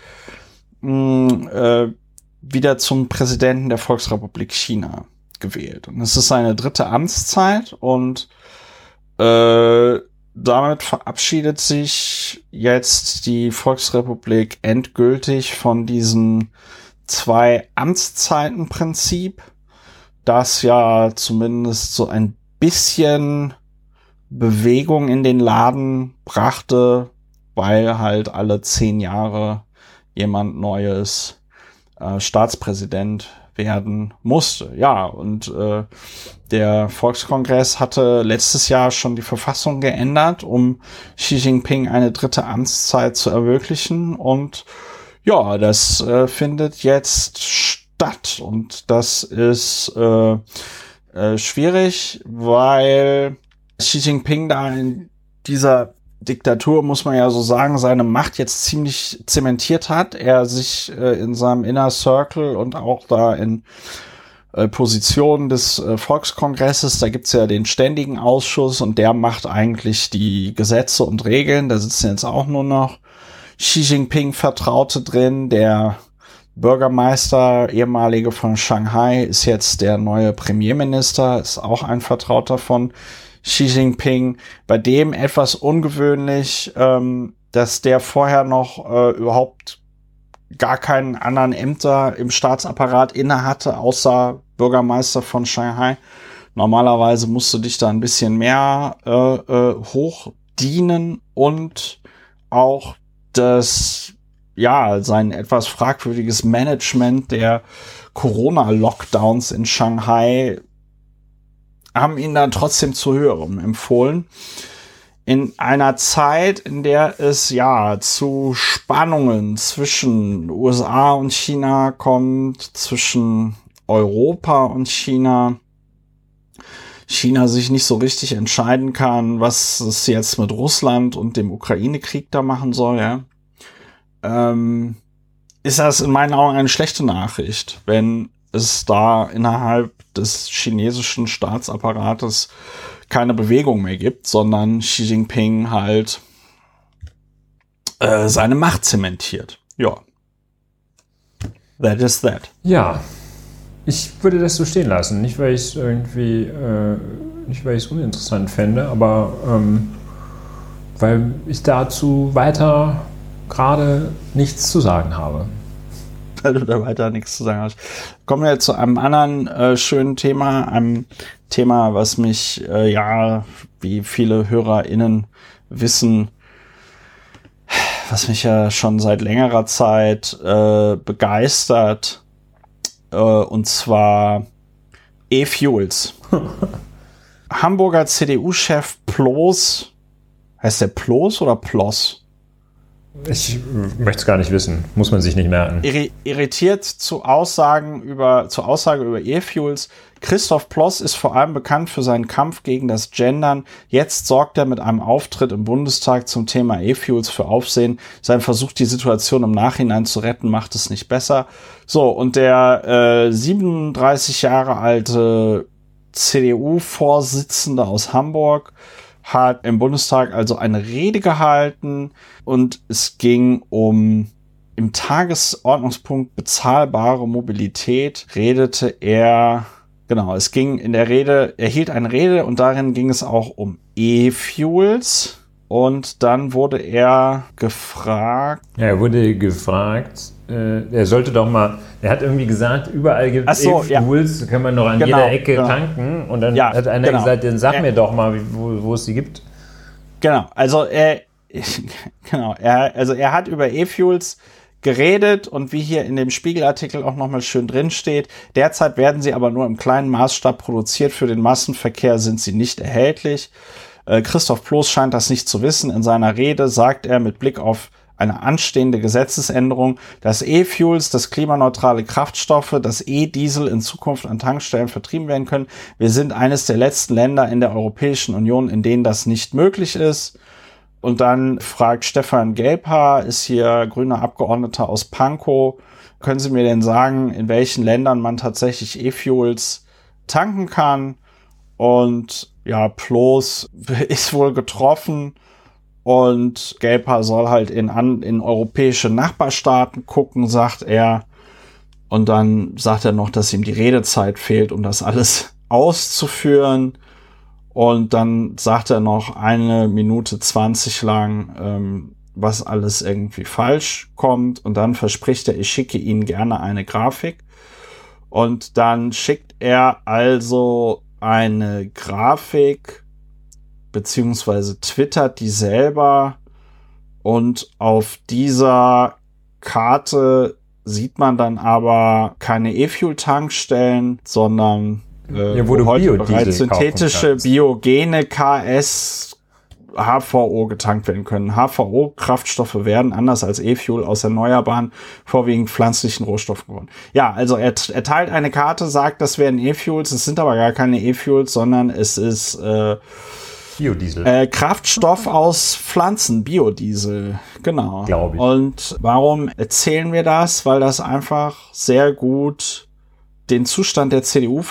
mh, 0.81 1.51
äh, 1.51 1.93
wieder 2.41 2.79
zum 2.79 3.11
Präsidenten 3.11 3.69
der 3.69 3.77
Volksrepublik 3.77 4.55
China 4.55 5.05
gewählt. 5.39 5.87
Und 5.89 6.01
es 6.01 6.17
ist 6.17 6.29
seine 6.29 6.55
dritte 6.55 6.87
Amtszeit 6.87 7.75
und 7.75 8.31
äh, 9.19 9.99
damit 10.45 10.83
verabschiedet 10.83 11.61
sich 11.61 12.45
jetzt 12.51 13.27
die 13.27 13.51
Volksrepublik 13.51 14.59
endgültig 14.63 15.55
von 15.55 15.87
diesem 15.87 16.49
zwei 17.07 17.69
Amtszeitenprinzip, 17.75 19.43
das 20.25 20.63
ja 20.63 21.11
zumindest 21.15 21.95
so 21.95 22.09
ein 22.09 22.37
bisschen 22.61 23.55
Bewegung 24.31 25.09
in 25.09 25.23
den 25.23 25.41
Laden 25.41 26.15
brachte, 26.25 27.11
weil 27.55 27.99
halt 27.99 28.29
alle 28.29 28.61
zehn 28.61 29.01
Jahre 29.01 29.65
jemand 30.15 30.57
Neues 30.57 31.41
äh, 31.99 32.21
Staatspräsident 32.21 33.29
werden 33.59 34.15
musste. 34.23 34.73
Ja, 34.77 35.05
und 35.05 35.49
äh, 35.49 35.85
der 36.51 36.89
Volkskongress 36.89 37.79
hatte 37.79 38.23
letztes 38.23 38.71
Jahr 38.71 38.91
schon 38.91 39.17
die 39.17 39.23
Verfassung 39.23 39.83
geändert, 39.83 40.45
um 40.45 40.81
Xi 41.17 41.37
Jinping 41.37 41.89
eine 41.89 42.13
dritte 42.13 42.47
Amtszeit 42.47 43.17
zu 43.17 43.29
ermöglichen. 43.29 44.17
Und 44.17 44.65
ja, 45.25 45.59
das 45.59 46.01
äh, 46.01 46.27
findet 46.27 46.83
jetzt 46.83 47.43
statt. 47.43 48.41
Und 48.43 48.91
das 48.91 49.25
ist 49.25 49.93
äh, 49.95 50.39
äh, 51.13 51.37
schwierig, 51.37 52.23
weil 52.25 53.37
Xi 53.79 53.99
Jinping 53.99 54.49
da 54.49 54.73
in 54.73 55.11
dieser 55.47 55.95
Diktatur, 56.21 56.83
muss 56.83 57.05
man 57.05 57.15
ja 57.15 57.31
so 57.31 57.43
sagen, 57.43 57.79
seine 57.79 58.05
Macht 58.05 58.39
jetzt 58.39 58.65
ziemlich 58.65 59.23
zementiert 59.27 59.89
hat. 59.89 60.15
Er 60.15 60.47
sich 60.47 60.93
äh, 60.97 61.19
in 61.19 61.35
seinem 61.35 61.65
Inner 61.65 61.91
Circle 61.91 62.57
und 62.57 62.75
auch 62.75 63.07
da 63.07 63.35
in 63.35 63.63
äh, 64.53 64.67
Positionen 64.67 65.49
des 65.49 65.79
äh, 65.79 65.97
Volkskongresses, 65.97 66.99
da 66.99 67.09
gibt's 67.09 67.33
ja 67.33 67.47
den 67.47 67.67
ständigen 67.67 68.19
Ausschuss 68.19 68.81
und 68.81 68.99
der 68.99 69.13
macht 69.13 69.47
eigentlich 69.47 70.11
die 70.11 70.55
Gesetze 70.55 71.05
und 71.05 71.25
Regeln. 71.25 71.69
Da 71.69 71.79
sitzen 71.79 72.11
jetzt 72.11 72.25
auch 72.25 72.47
nur 72.47 72.65
noch 72.65 72.99
Xi 73.59 73.81
Jinping 73.81 74.33
Vertraute 74.33 75.03
drin. 75.03 75.51
Der 75.51 75.99
Bürgermeister, 76.57 77.69
ehemalige 77.73 78.33
von 78.33 78.57
Shanghai, 78.57 79.23
ist 79.23 79.45
jetzt 79.45 79.81
der 79.81 79.99
neue 79.99 80.33
Premierminister, 80.33 81.41
ist 81.41 81.59
auch 81.59 81.85
ein 81.85 82.01
Vertrauter 82.01 82.59
von 82.59 82.93
Xi 83.43 83.65
Jinping, 83.65 84.39
bei 84.67 84.79
dem 84.79 85.13
etwas 85.13 85.55
ungewöhnlich, 85.55 86.73
ähm, 86.77 87.35
dass 87.53 87.81
der 87.81 88.01
vorher 88.01 88.45
noch 88.45 88.91
äh, 88.91 89.11
überhaupt 89.17 89.81
gar 90.57 90.79
keinen 90.79 91.17
anderen 91.17 91.53
Ämter 91.53 92.17
im 92.17 92.31
Staatsapparat 92.31 93.13
inne 93.13 93.45
hatte, 93.45 93.77
außer 93.77 94.41
Bürgermeister 94.57 95.23
von 95.23 95.47
Shanghai. 95.47 95.99
Normalerweise 96.55 97.27
musst 97.27 97.53
du 97.55 97.59
dich 97.59 97.79
da 97.79 97.89
ein 97.89 98.01
bisschen 98.01 98.37
mehr 98.37 98.97
äh, 99.05 99.11
äh, 99.11 99.75
hochdienen 99.85 101.21
und 101.35 102.01
auch 102.51 102.97
das, 103.33 104.15
ja, 104.57 105.01
sein 105.03 105.31
etwas 105.31 105.67
fragwürdiges 105.67 106.45
Management 106.45 107.31
der 107.31 107.63
Corona-Lockdowns 108.15 109.53
in 109.53 109.67
Shanghai 109.67 110.61
haben 112.01 112.19
ihn 112.19 112.35
dann 112.35 112.51
trotzdem 112.51 112.95
zu 112.95 113.15
hören 113.15 113.59
empfohlen. 113.59 114.27
In 115.25 115.53
einer 115.59 115.97
Zeit, 115.97 116.59
in 116.61 116.83
der 116.83 117.21
es 117.21 117.51
ja 117.51 118.01
zu 118.01 118.55
Spannungen 118.55 119.59
zwischen 119.59 120.51
USA 120.51 121.13
und 121.13 121.33
China 121.33 121.91
kommt, 121.91 122.63
zwischen 122.63 123.55
Europa 123.87 124.65
und 124.65 124.89
China, 124.89 125.57
China 127.07 127.47
sich 127.47 127.71
nicht 127.71 127.85
so 127.85 127.97
richtig 127.97 128.33
entscheiden 128.33 128.93
kann, 128.93 129.41
was 129.41 129.81
es 129.81 130.07
jetzt 130.07 130.39
mit 130.39 130.51
Russland 130.53 131.17
und 131.17 131.37
dem 131.37 131.51
Ukraine-Krieg 131.51 132.31
da 132.31 132.43
machen 132.43 132.73
soll, 132.73 132.99
ja, 132.99 133.25
ähm, 134.23 134.97
ist 135.63 135.79
das 135.79 136.01
in 136.01 136.11
meinen 136.11 136.33
Augen 136.33 136.57
eine 136.57 136.69
schlechte 136.69 137.05
Nachricht, 137.05 137.81
wenn 137.85 138.31
es 138.63 138.85
da 138.85 139.25
innerhalb 139.25 139.93
des 140.15 140.49
chinesischen 140.49 141.27
Staatsapparates 141.27 142.49
keine 143.09 143.35
Bewegung 143.35 143.83
mehr 143.83 143.97
gibt, 143.97 144.27
sondern 144.27 144.81
Xi 144.81 145.05
Jinping 145.05 145.71
halt 145.71 146.21
äh, 148.01 148.29
seine 148.29 148.55
Macht 148.55 148.85
zementiert. 148.85 149.59
Ja, 149.77 149.99
That 151.81 152.01
is 152.01 152.21
that. 152.23 152.51
Ja, 152.65 153.01
ich 153.87 154.11
würde 154.23 154.41
das 154.41 154.57
so 154.57 154.65
stehen 154.65 154.89
lassen. 154.89 155.21
Nicht, 155.21 155.39
weil 155.39 155.55
ich 155.55 155.61
es 155.61 155.77
irgendwie, 155.77 156.43
äh, 156.43 156.97
nicht 157.47 157.65
weil 157.65 157.77
ich 157.77 157.85
es 157.85 157.91
uninteressant 157.91 158.51
fände, 158.51 158.89
aber 158.89 159.33
ähm, 159.47 159.91
weil 160.99 161.35
ich 161.47 161.63
dazu 161.63 162.31
weiter 162.35 163.03
gerade 163.49 164.11
nichts 164.35 164.71
zu 164.73 164.81
sagen 164.81 165.17
habe. 165.17 165.47
Weil 166.43 166.55
du 166.55 166.65
da 166.65 166.81
weiter 166.81 167.11
nichts 167.11 167.37
zu 167.37 167.45
sagen 167.45 167.61
hast. 167.61 167.79
Kommen 168.27 168.43
wir 168.43 168.53
jetzt 168.53 168.65
zu 168.65 168.75
einem 168.75 168.99
anderen 168.99 169.47
äh, 169.47 169.77
schönen 169.77 170.17
Thema, 170.17 170.69
einem 170.69 171.07
Thema, 171.51 171.95
was 171.95 172.19
mich 172.19 172.67
äh, 172.69 172.91
ja, 172.91 173.45
wie 173.81 174.03
viele 174.03 174.49
HörerInnen 174.49 175.27
wissen, 175.69 176.31
was 178.11 178.29
mich 178.29 178.43
ja 178.43 178.71
schon 178.71 178.99
seit 178.99 179.21
längerer 179.21 179.67
Zeit 179.67 180.39
äh, 180.43 180.97
begeistert, 180.97 182.23
äh, 183.11 183.17
und 183.17 183.67
zwar 183.67 184.47
E-Fuels. 185.31 186.15
Hamburger 187.51 188.07
CDU-Chef 188.07 188.99
Ploß, 189.07 189.93
heißt 190.63 190.81
der 190.83 190.89
Ploß 190.89 191.41
oder 191.43 191.57
Ploss? 191.57 192.18
Ich 193.27 193.59
möchte 193.99 194.21
es 194.21 194.27
gar 194.27 194.37
nicht 194.37 194.51
wissen, 194.51 194.85
muss 194.95 195.11
man 195.11 195.21
sich 195.21 195.35
nicht 195.35 195.49
merken. 195.49 195.81
irritiert 196.25 196.85
zu 196.85 197.25
Aussagen 197.25 198.03
über, 198.03 198.49
zur 198.49 198.69
Aussage 198.69 199.03
über 199.03 199.21
E-Fuels. 199.21 199.89
Christoph 200.21 200.69
Ploss 200.69 201.01
ist 201.01 201.15
vor 201.15 201.35
allem 201.35 201.53
bekannt 201.53 201.91
für 201.91 202.03
seinen 202.03 202.29
Kampf 202.29 202.63
gegen 202.63 202.87
das 202.87 203.11
Gendern. 203.11 203.65
Jetzt 203.89 204.27
sorgt 204.27 204.59
er 204.59 204.67
mit 204.67 204.81
einem 204.81 205.01
Auftritt 205.01 205.53
im 205.53 205.65
Bundestag 205.65 206.29
zum 206.29 206.47
Thema 206.47 206.81
E-Fuels 206.81 207.29
für 207.29 207.47
Aufsehen. 207.47 207.99
Sein 208.23 208.41
Versuch, 208.41 208.73
die 208.73 208.85
Situation 208.85 209.43
im 209.43 209.53
Nachhinein 209.53 210.07
zu 210.07 210.21
retten, 210.21 210.49
macht 210.49 210.75
es 210.75 210.91
nicht 210.91 211.09
besser. 211.09 211.47
So, 211.87 212.11
und 212.11 212.37
der 212.37 213.29
äh, 213.29 213.33
37 213.33 214.43
Jahre 214.43 214.77
alte 214.77 215.67
CDU-Vorsitzende 216.13 217.85
aus 217.85 218.13
Hamburg 218.13 218.73
hat 219.29 219.67
im 219.67 219.79
Bundestag 219.79 220.33
also 220.33 220.57
eine 220.57 220.87
Rede 220.87 221.21
gehalten 221.21 222.13
und 222.45 222.81
es 222.89 223.19
ging 223.19 223.63
um 223.69 224.29
im 224.75 224.93
Tagesordnungspunkt 224.93 226.37
bezahlbare 226.37 227.29
Mobilität 227.29 228.27
redete 228.35 228.97
er, 229.01 229.67
genau, 230.07 230.35
es 230.35 230.51
ging 230.51 230.79
in 230.79 230.93
der 230.93 231.09
Rede, 231.09 231.55
er 231.59 231.69
hielt 231.69 231.91
eine 231.91 232.13
Rede 232.13 232.47
und 232.47 232.59
darin 232.61 232.95
ging 232.95 233.11
es 233.11 233.23
auch 233.23 233.51
um 233.51 233.79
E-Fuels. 233.97 235.38
Und 235.69 236.23
dann 236.23 236.55
wurde 236.55 236.79
er 236.79 237.45
gefragt. 237.57 238.63
Ja, 238.79 238.87
er 238.87 239.01
wurde 239.01 239.35
gefragt, 239.37 240.33
äh, 240.49 240.81
er 240.91 241.05
sollte 241.05 241.31
doch 241.31 241.49
mal, 241.49 241.79
er 242.01 242.11
hat 242.11 242.23
irgendwie 242.23 242.47
gesagt, 242.47 242.89
überall 242.89 243.31
gibt 243.31 243.51
es 243.51 243.63
so, 243.63 243.85
E-Fuels, 243.85 244.41
ja. 244.41 244.47
kann 244.47 244.63
man 244.63 244.75
noch 244.75 244.87
an 244.87 244.99
genau, 244.99 245.19
jeder 245.19 245.31
Ecke 245.31 245.57
genau. 245.57 245.69
tanken. 245.69 246.25
Und 246.29 246.41
dann 246.41 246.57
ja, 246.57 246.73
hat 246.73 246.89
einer 246.89 247.09
genau. 247.09 247.19
gesagt, 247.19 247.45
dann 247.45 247.59
sag 247.59 247.83
mir 247.83 247.93
doch 247.93 248.13
mal, 248.13 248.41
wo, 248.53 248.83
wo 248.83 248.95
es 248.95 249.05
sie 249.05 249.13
gibt. 249.13 249.43
Genau, 250.21 250.47
also 250.55 250.85
er, 250.85 251.21
genau, 252.31 252.55
er, 252.59 252.97
also 252.97 253.13
er 253.13 253.33
hat 253.33 253.47
über 253.47 253.71
E-Fuels 253.71 254.39
geredet 254.81 255.49
und 255.49 255.73
wie 255.73 255.81
hier 255.81 256.05
in 256.05 256.17
dem 256.17 256.31
Spiegelartikel 256.31 257.03
auch 257.03 257.17
nochmal 257.17 257.43
schön 257.43 257.67
drin 257.67 257.91
steht, 257.91 258.29
derzeit 258.55 258.97
werden 258.97 259.21
sie 259.21 259.35
aber 259.35 259.51
nur 259.51 259.67
im 259.67 259.77
kleinen 259.77 260.09
Maßstab 260.09 260.59
produziert, 260.59 261.13
für 261.13 261.27
den 261.27 261.41
Massenverkehr 261.41 262.19
sind 262.19 262.41
sie 262.41 262.53
nicht 262.53 262.81
erhältlich. 262.81 263.51
Äh, 264.09 264.23
Christoph 264.23 264.65
Ploß 264.65 264.89
scheint 264.91 265.15
das 265.15 265.31
nicht 265.31 265.49
zu 265.49 265.63
wissen. 265.63 265.91
In 265.91 266.03
seiner 266.03 266.37
Rede 266.37 266.69
sagt 266.69 267.07
er 267.07 267.21
mit 267.21 267.39
Blick 267.39 267.59
auf 267.59 267.91
eine 268.17 268.43
anstehende 268.43 268.99
Gesetzesänderung, 268.99 270.01
dass 270.21 270.43
E-Fuels, 270.43 271.11
das 271.11 271.31
klimaneutrale 271.31 272.03
Kraftstoffe, 272.03 272.77
das 272.83 273.07
E-Diesel 273.07 273.69
in 273.69 273.81
Zukunft 273.81 274.27
an 274.27 274.41
Tankstellen 274.41 274.89
vertrieben 274.89 275.29
werden 275.29 275.47
können. 275.47 275.69
Wir 275.99 276.11
sind 276.11 276.33
eines 276.33 276.67
der 276.67 276.79
letzten 276.79 277.15
Länder 277.15 277.49
in 277.49 277.61
der 277.61 277.71
Europäischen 277.73 278.35
Union, 278.35 278.71
in 278.71 278.83
denen 278.83 279.05
das 279.05 279.27
nicht 279.27 279.55
möglich 279.55 279.95
ist. 279.95 280.37
Und 281.01 281.21
dann 281.21 281.61
fragt 281.61 282.05
Stefan 282.05 282.55
Gelbhaar, 282.55 283.25
ist 283.25 283.45
hier 283.45 283.87
grüner 283.87 284.21
Abgeordneter 284.21 284.89
aus 284.89 285.05
Pankow, 285.05 285.77
können 286.19 286.41
Sie 286.41 286.51
mir 286.51 286.65
denn 286.65 286.83
sagen, 286.83 287.33
in 287.33 287.47
welchen 287.47 287.85
Ländern 287.85 288.21
man 288.21 288.37
tatsächlich 288.37 289.01
E-Fuels 289.01 289.87
tanken 290.27 290.67
kann? 290.67 291.15
Und 291.77 292.53
ja, 292.69 292.89
Plos 292.89 293.69
ist 294.09 294.33
wohl 294.33 294.53
getroffen 294.53 295.35
und 296.03 296.77
Gelper 296.81 297.23
soll 297.25 297.49
halt 297.49 297.71
in, 297.71 297.91
an, 297.91 298.23
in 298.23 298.41
europäische 298.41 299.11
Nachbarstaaten 299.11 300.07
gucken, 300.07 300.47
sagt 300.47 300.83
er. 300.83 301.25
Und 302.09 302.29
dann 302.31 302.77
sagt 302.79 303.05
er 303.05 303.13
noch, 303.13 303.29
dass 303.29 303.53
ihm 303.53 303.63
die 303.63 303.73
Redezeit 303.73 304.39
fehlt, 304.39 304.73
um 304.73 304.83
das 304.83 305.03
alles 305.03 305.55
auszuführen. 305.69 306.97
Und 307.75 308.15
dann 308.15 308.57
sagt 308.59 308.91
er 308.91 309.01
noch 309.01 309.37
eine 309.37 309.87
Minute 309.89 310.39
zwanzig 310.39 311.03
lang, 311.03 311.55
ähm, 311.61 312.17
was 312.35 312.63
alles 312.63 313.03
irgendwie 313.03 313.45
falsch 313.45 314.11
kommt. 314.15 314.65
Und 314.65 314.79
dann 314.79 314.95
verspricht 314.95 315.49
er, 315.49 315.59
ich 315.59 315.71
schicke 315.71 315.99
Ihnen 315.99 316.25
gerne 316.25 316.61
eine 316.61 316.85
Grafik. 316.85 317.45
Und 318.31 318.79
dann 318.79 319.13
schickt 319.13 319.57
er 319.59 319.99
also 320.07 321.03
eine 321.21 321.89
Grafik 321.89 323.05
beziehungsweise 323.93 324.81
twittert 324.81 325.41
die 325.41 325.49
selber 325.49 326.39
und 327.23 327.71
auf 327.79 328.19
dieser 328.31 329.17
Karte 329.61 330.57
sieht 330.85 331.19
man 331.19 331.37
dann 331.37 331.59
aber 331.59 332.37
keine 332.39 332.75
E-Fuel-Tankstellen, 332.75 334.21
sondern 334.25 335.03
äh, 335.33 335.59
ja, 335.59 335.69
wo, 335.69 335.79
wo 335.79 335.85
heute 335.85 336.17
bereits 336.17 336.59
synthetische 336.59 337.37
biogene 337.37 338.25
KS 338.25 339.38
HVO 339.99 340.67
getankt 340.67 341.09
werden 341.09 341.25
können. 341.25 341.55
HVO-Kraftstoffe 341.57 342.85
werden 342.85 343.13
anders 343.13 343.45
als 343.45 343.59
E-Fuel 343.59 344.05
aus 344.05 344.25
erneuerbaren, 344.25 344.93
vorwiegend 345.25 345.71
pflanzlichen 345.71 346.25
Rohstoffen 346.25 346.67
gewonnen. 346.69 346.89
Ja, 347.13 347.33
also 347.33 347.57
er, 347.57 347.75
er 347.93 348.03
teilt 348.03 348.31
eine 348.31 348.51
Karte, 348.51 348.87
sagt, 348.87 349.21
das 349.21 349.39
wären 349.39 349.59
E-Fuels, 349.59 350.13
es 350.13 350.25
sind 350.25 350.39
aber 350.41 350.57
gar 350.57 350.73
keine 350.73 351.01
E-Fuels, 351.01 351.53
sondern 351.53 351.91
es 351.91 352.19
ist 352.19 352.55
äh, 352.57 352.97
Biodiesel. 353.79 354.27
Äh, 354.27 354.47
Kraftstoff 354.49 355.27
aus 355.27 355.77
Pflanzen, 355.77 356.43
Biodiesel, 356.43 357.39
genau. 357.63 358.05
Glaube 358.05 358.37
ich. 358.37 358.43
Und 358.43 358.97
warum 359.01 359.49
erzählen 359.57 360.13
wir 360.13 360.25
das? 360.25 360.67
Weil 360.67 360.81
das 360.81 361.01
einfach 361.01 361.73
sehr 361.73 362.13
gut 362.13 362.89
den 363.51 363.65
Zustand 363.65 364.13
der 364.13 364.23
CDU 364.23 364.63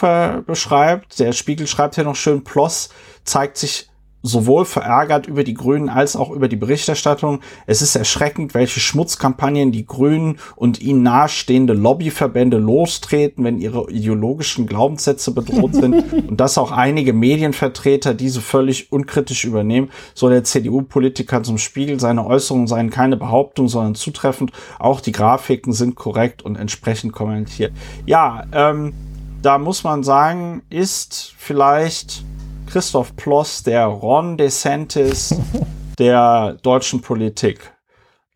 beschreibt. 0.46 1.20
Der 1.20 1.32
Spiegel 1.32 1.68
schreibt 1.68 1.96
hier 1.96 2.04
noch 2.04 2.16
schön, 2.16 2.44
Ploss 2.44 2.90
zeigt 3.24 3.58
sich 3.58 3.90
sowohl 4.28 4.66
verärgert 4.66 5.28
über 5.28 5.44
die 5.44 5.54
Grünen 5.54 5.90
als 5.90 6.16
auch 6.16 6.30
über 6.30 6.48
die 6.48 6.56
Berichterstattung. 6.56 7.40
Es 7.66 7.82
ist 7.82 7.96
erschreckend, 7.96 8.54
welche 8.54 8.80
Schmutzkampagnen 8.80 9.72
die 9.72 9.86
Grünen 9.86 10.38
und 10.56 10.82
ihnen 10.82 11.04
nahestehende 11.04 11.74
Lobbyverbände 11.74 12.58
lostreten, 12.58 13.44
wenn 13.44 13.60
ihre 13.60 13.90
ideologischen 13.90 14.68
Glaubenssätze 14.68 15.32
bedroht 15.32 15.74
sind 15.74 16.14
und 16.28 16.40
dass 16.40 16.58
auch 16.58 16.72
einige 16.72 17.14
Medienvertreter 17.14 18.14
diese 18.14 18.42
völlig 18.42 18.92
unkritisch 18.92 19.46
übernehmen. 19.46 19.90
So 20.14 20.30
der 20.30 20.44
CDU-Politiker 20.44 21.44
zum 21.44 21.58
Spiegel. 21.58 22.00
Seine 22.00 22.26
Äußerungen 22.26 22.68
seien 22.68 22.90
keine 22.90 23.18
Behauptung, 23.18 23.68
sondern 23.68 23.96
zutreffend. 23.96 24.52
Auch 24.80 25.02
die 25.02 25.12
Grafiken 25.12 25.74
sind 25.74 25.96
korrekt 25.96 26.44
und 26.44 26.58
entsprechend 26.58 27.14
kommentiert. 27.14 27.72
Ja, 28.06 28.44
ähm, 28.52 28.94
da 29.42 29.58
muss 29.58 29.84
man 29.84 30.04
sagen, 30.04 30.64
ist 30.70 31.34
vielleicht 31.38 32.24
Christoph 32.68 33.16
Ploss, 33.16 33.64
der 33.64 33.86
Ron 33.86 34.38
DeSantis 34.38 35.36
der 36.00 36.58
deutschen 36.62 37.02
Politik. 37.02 37.72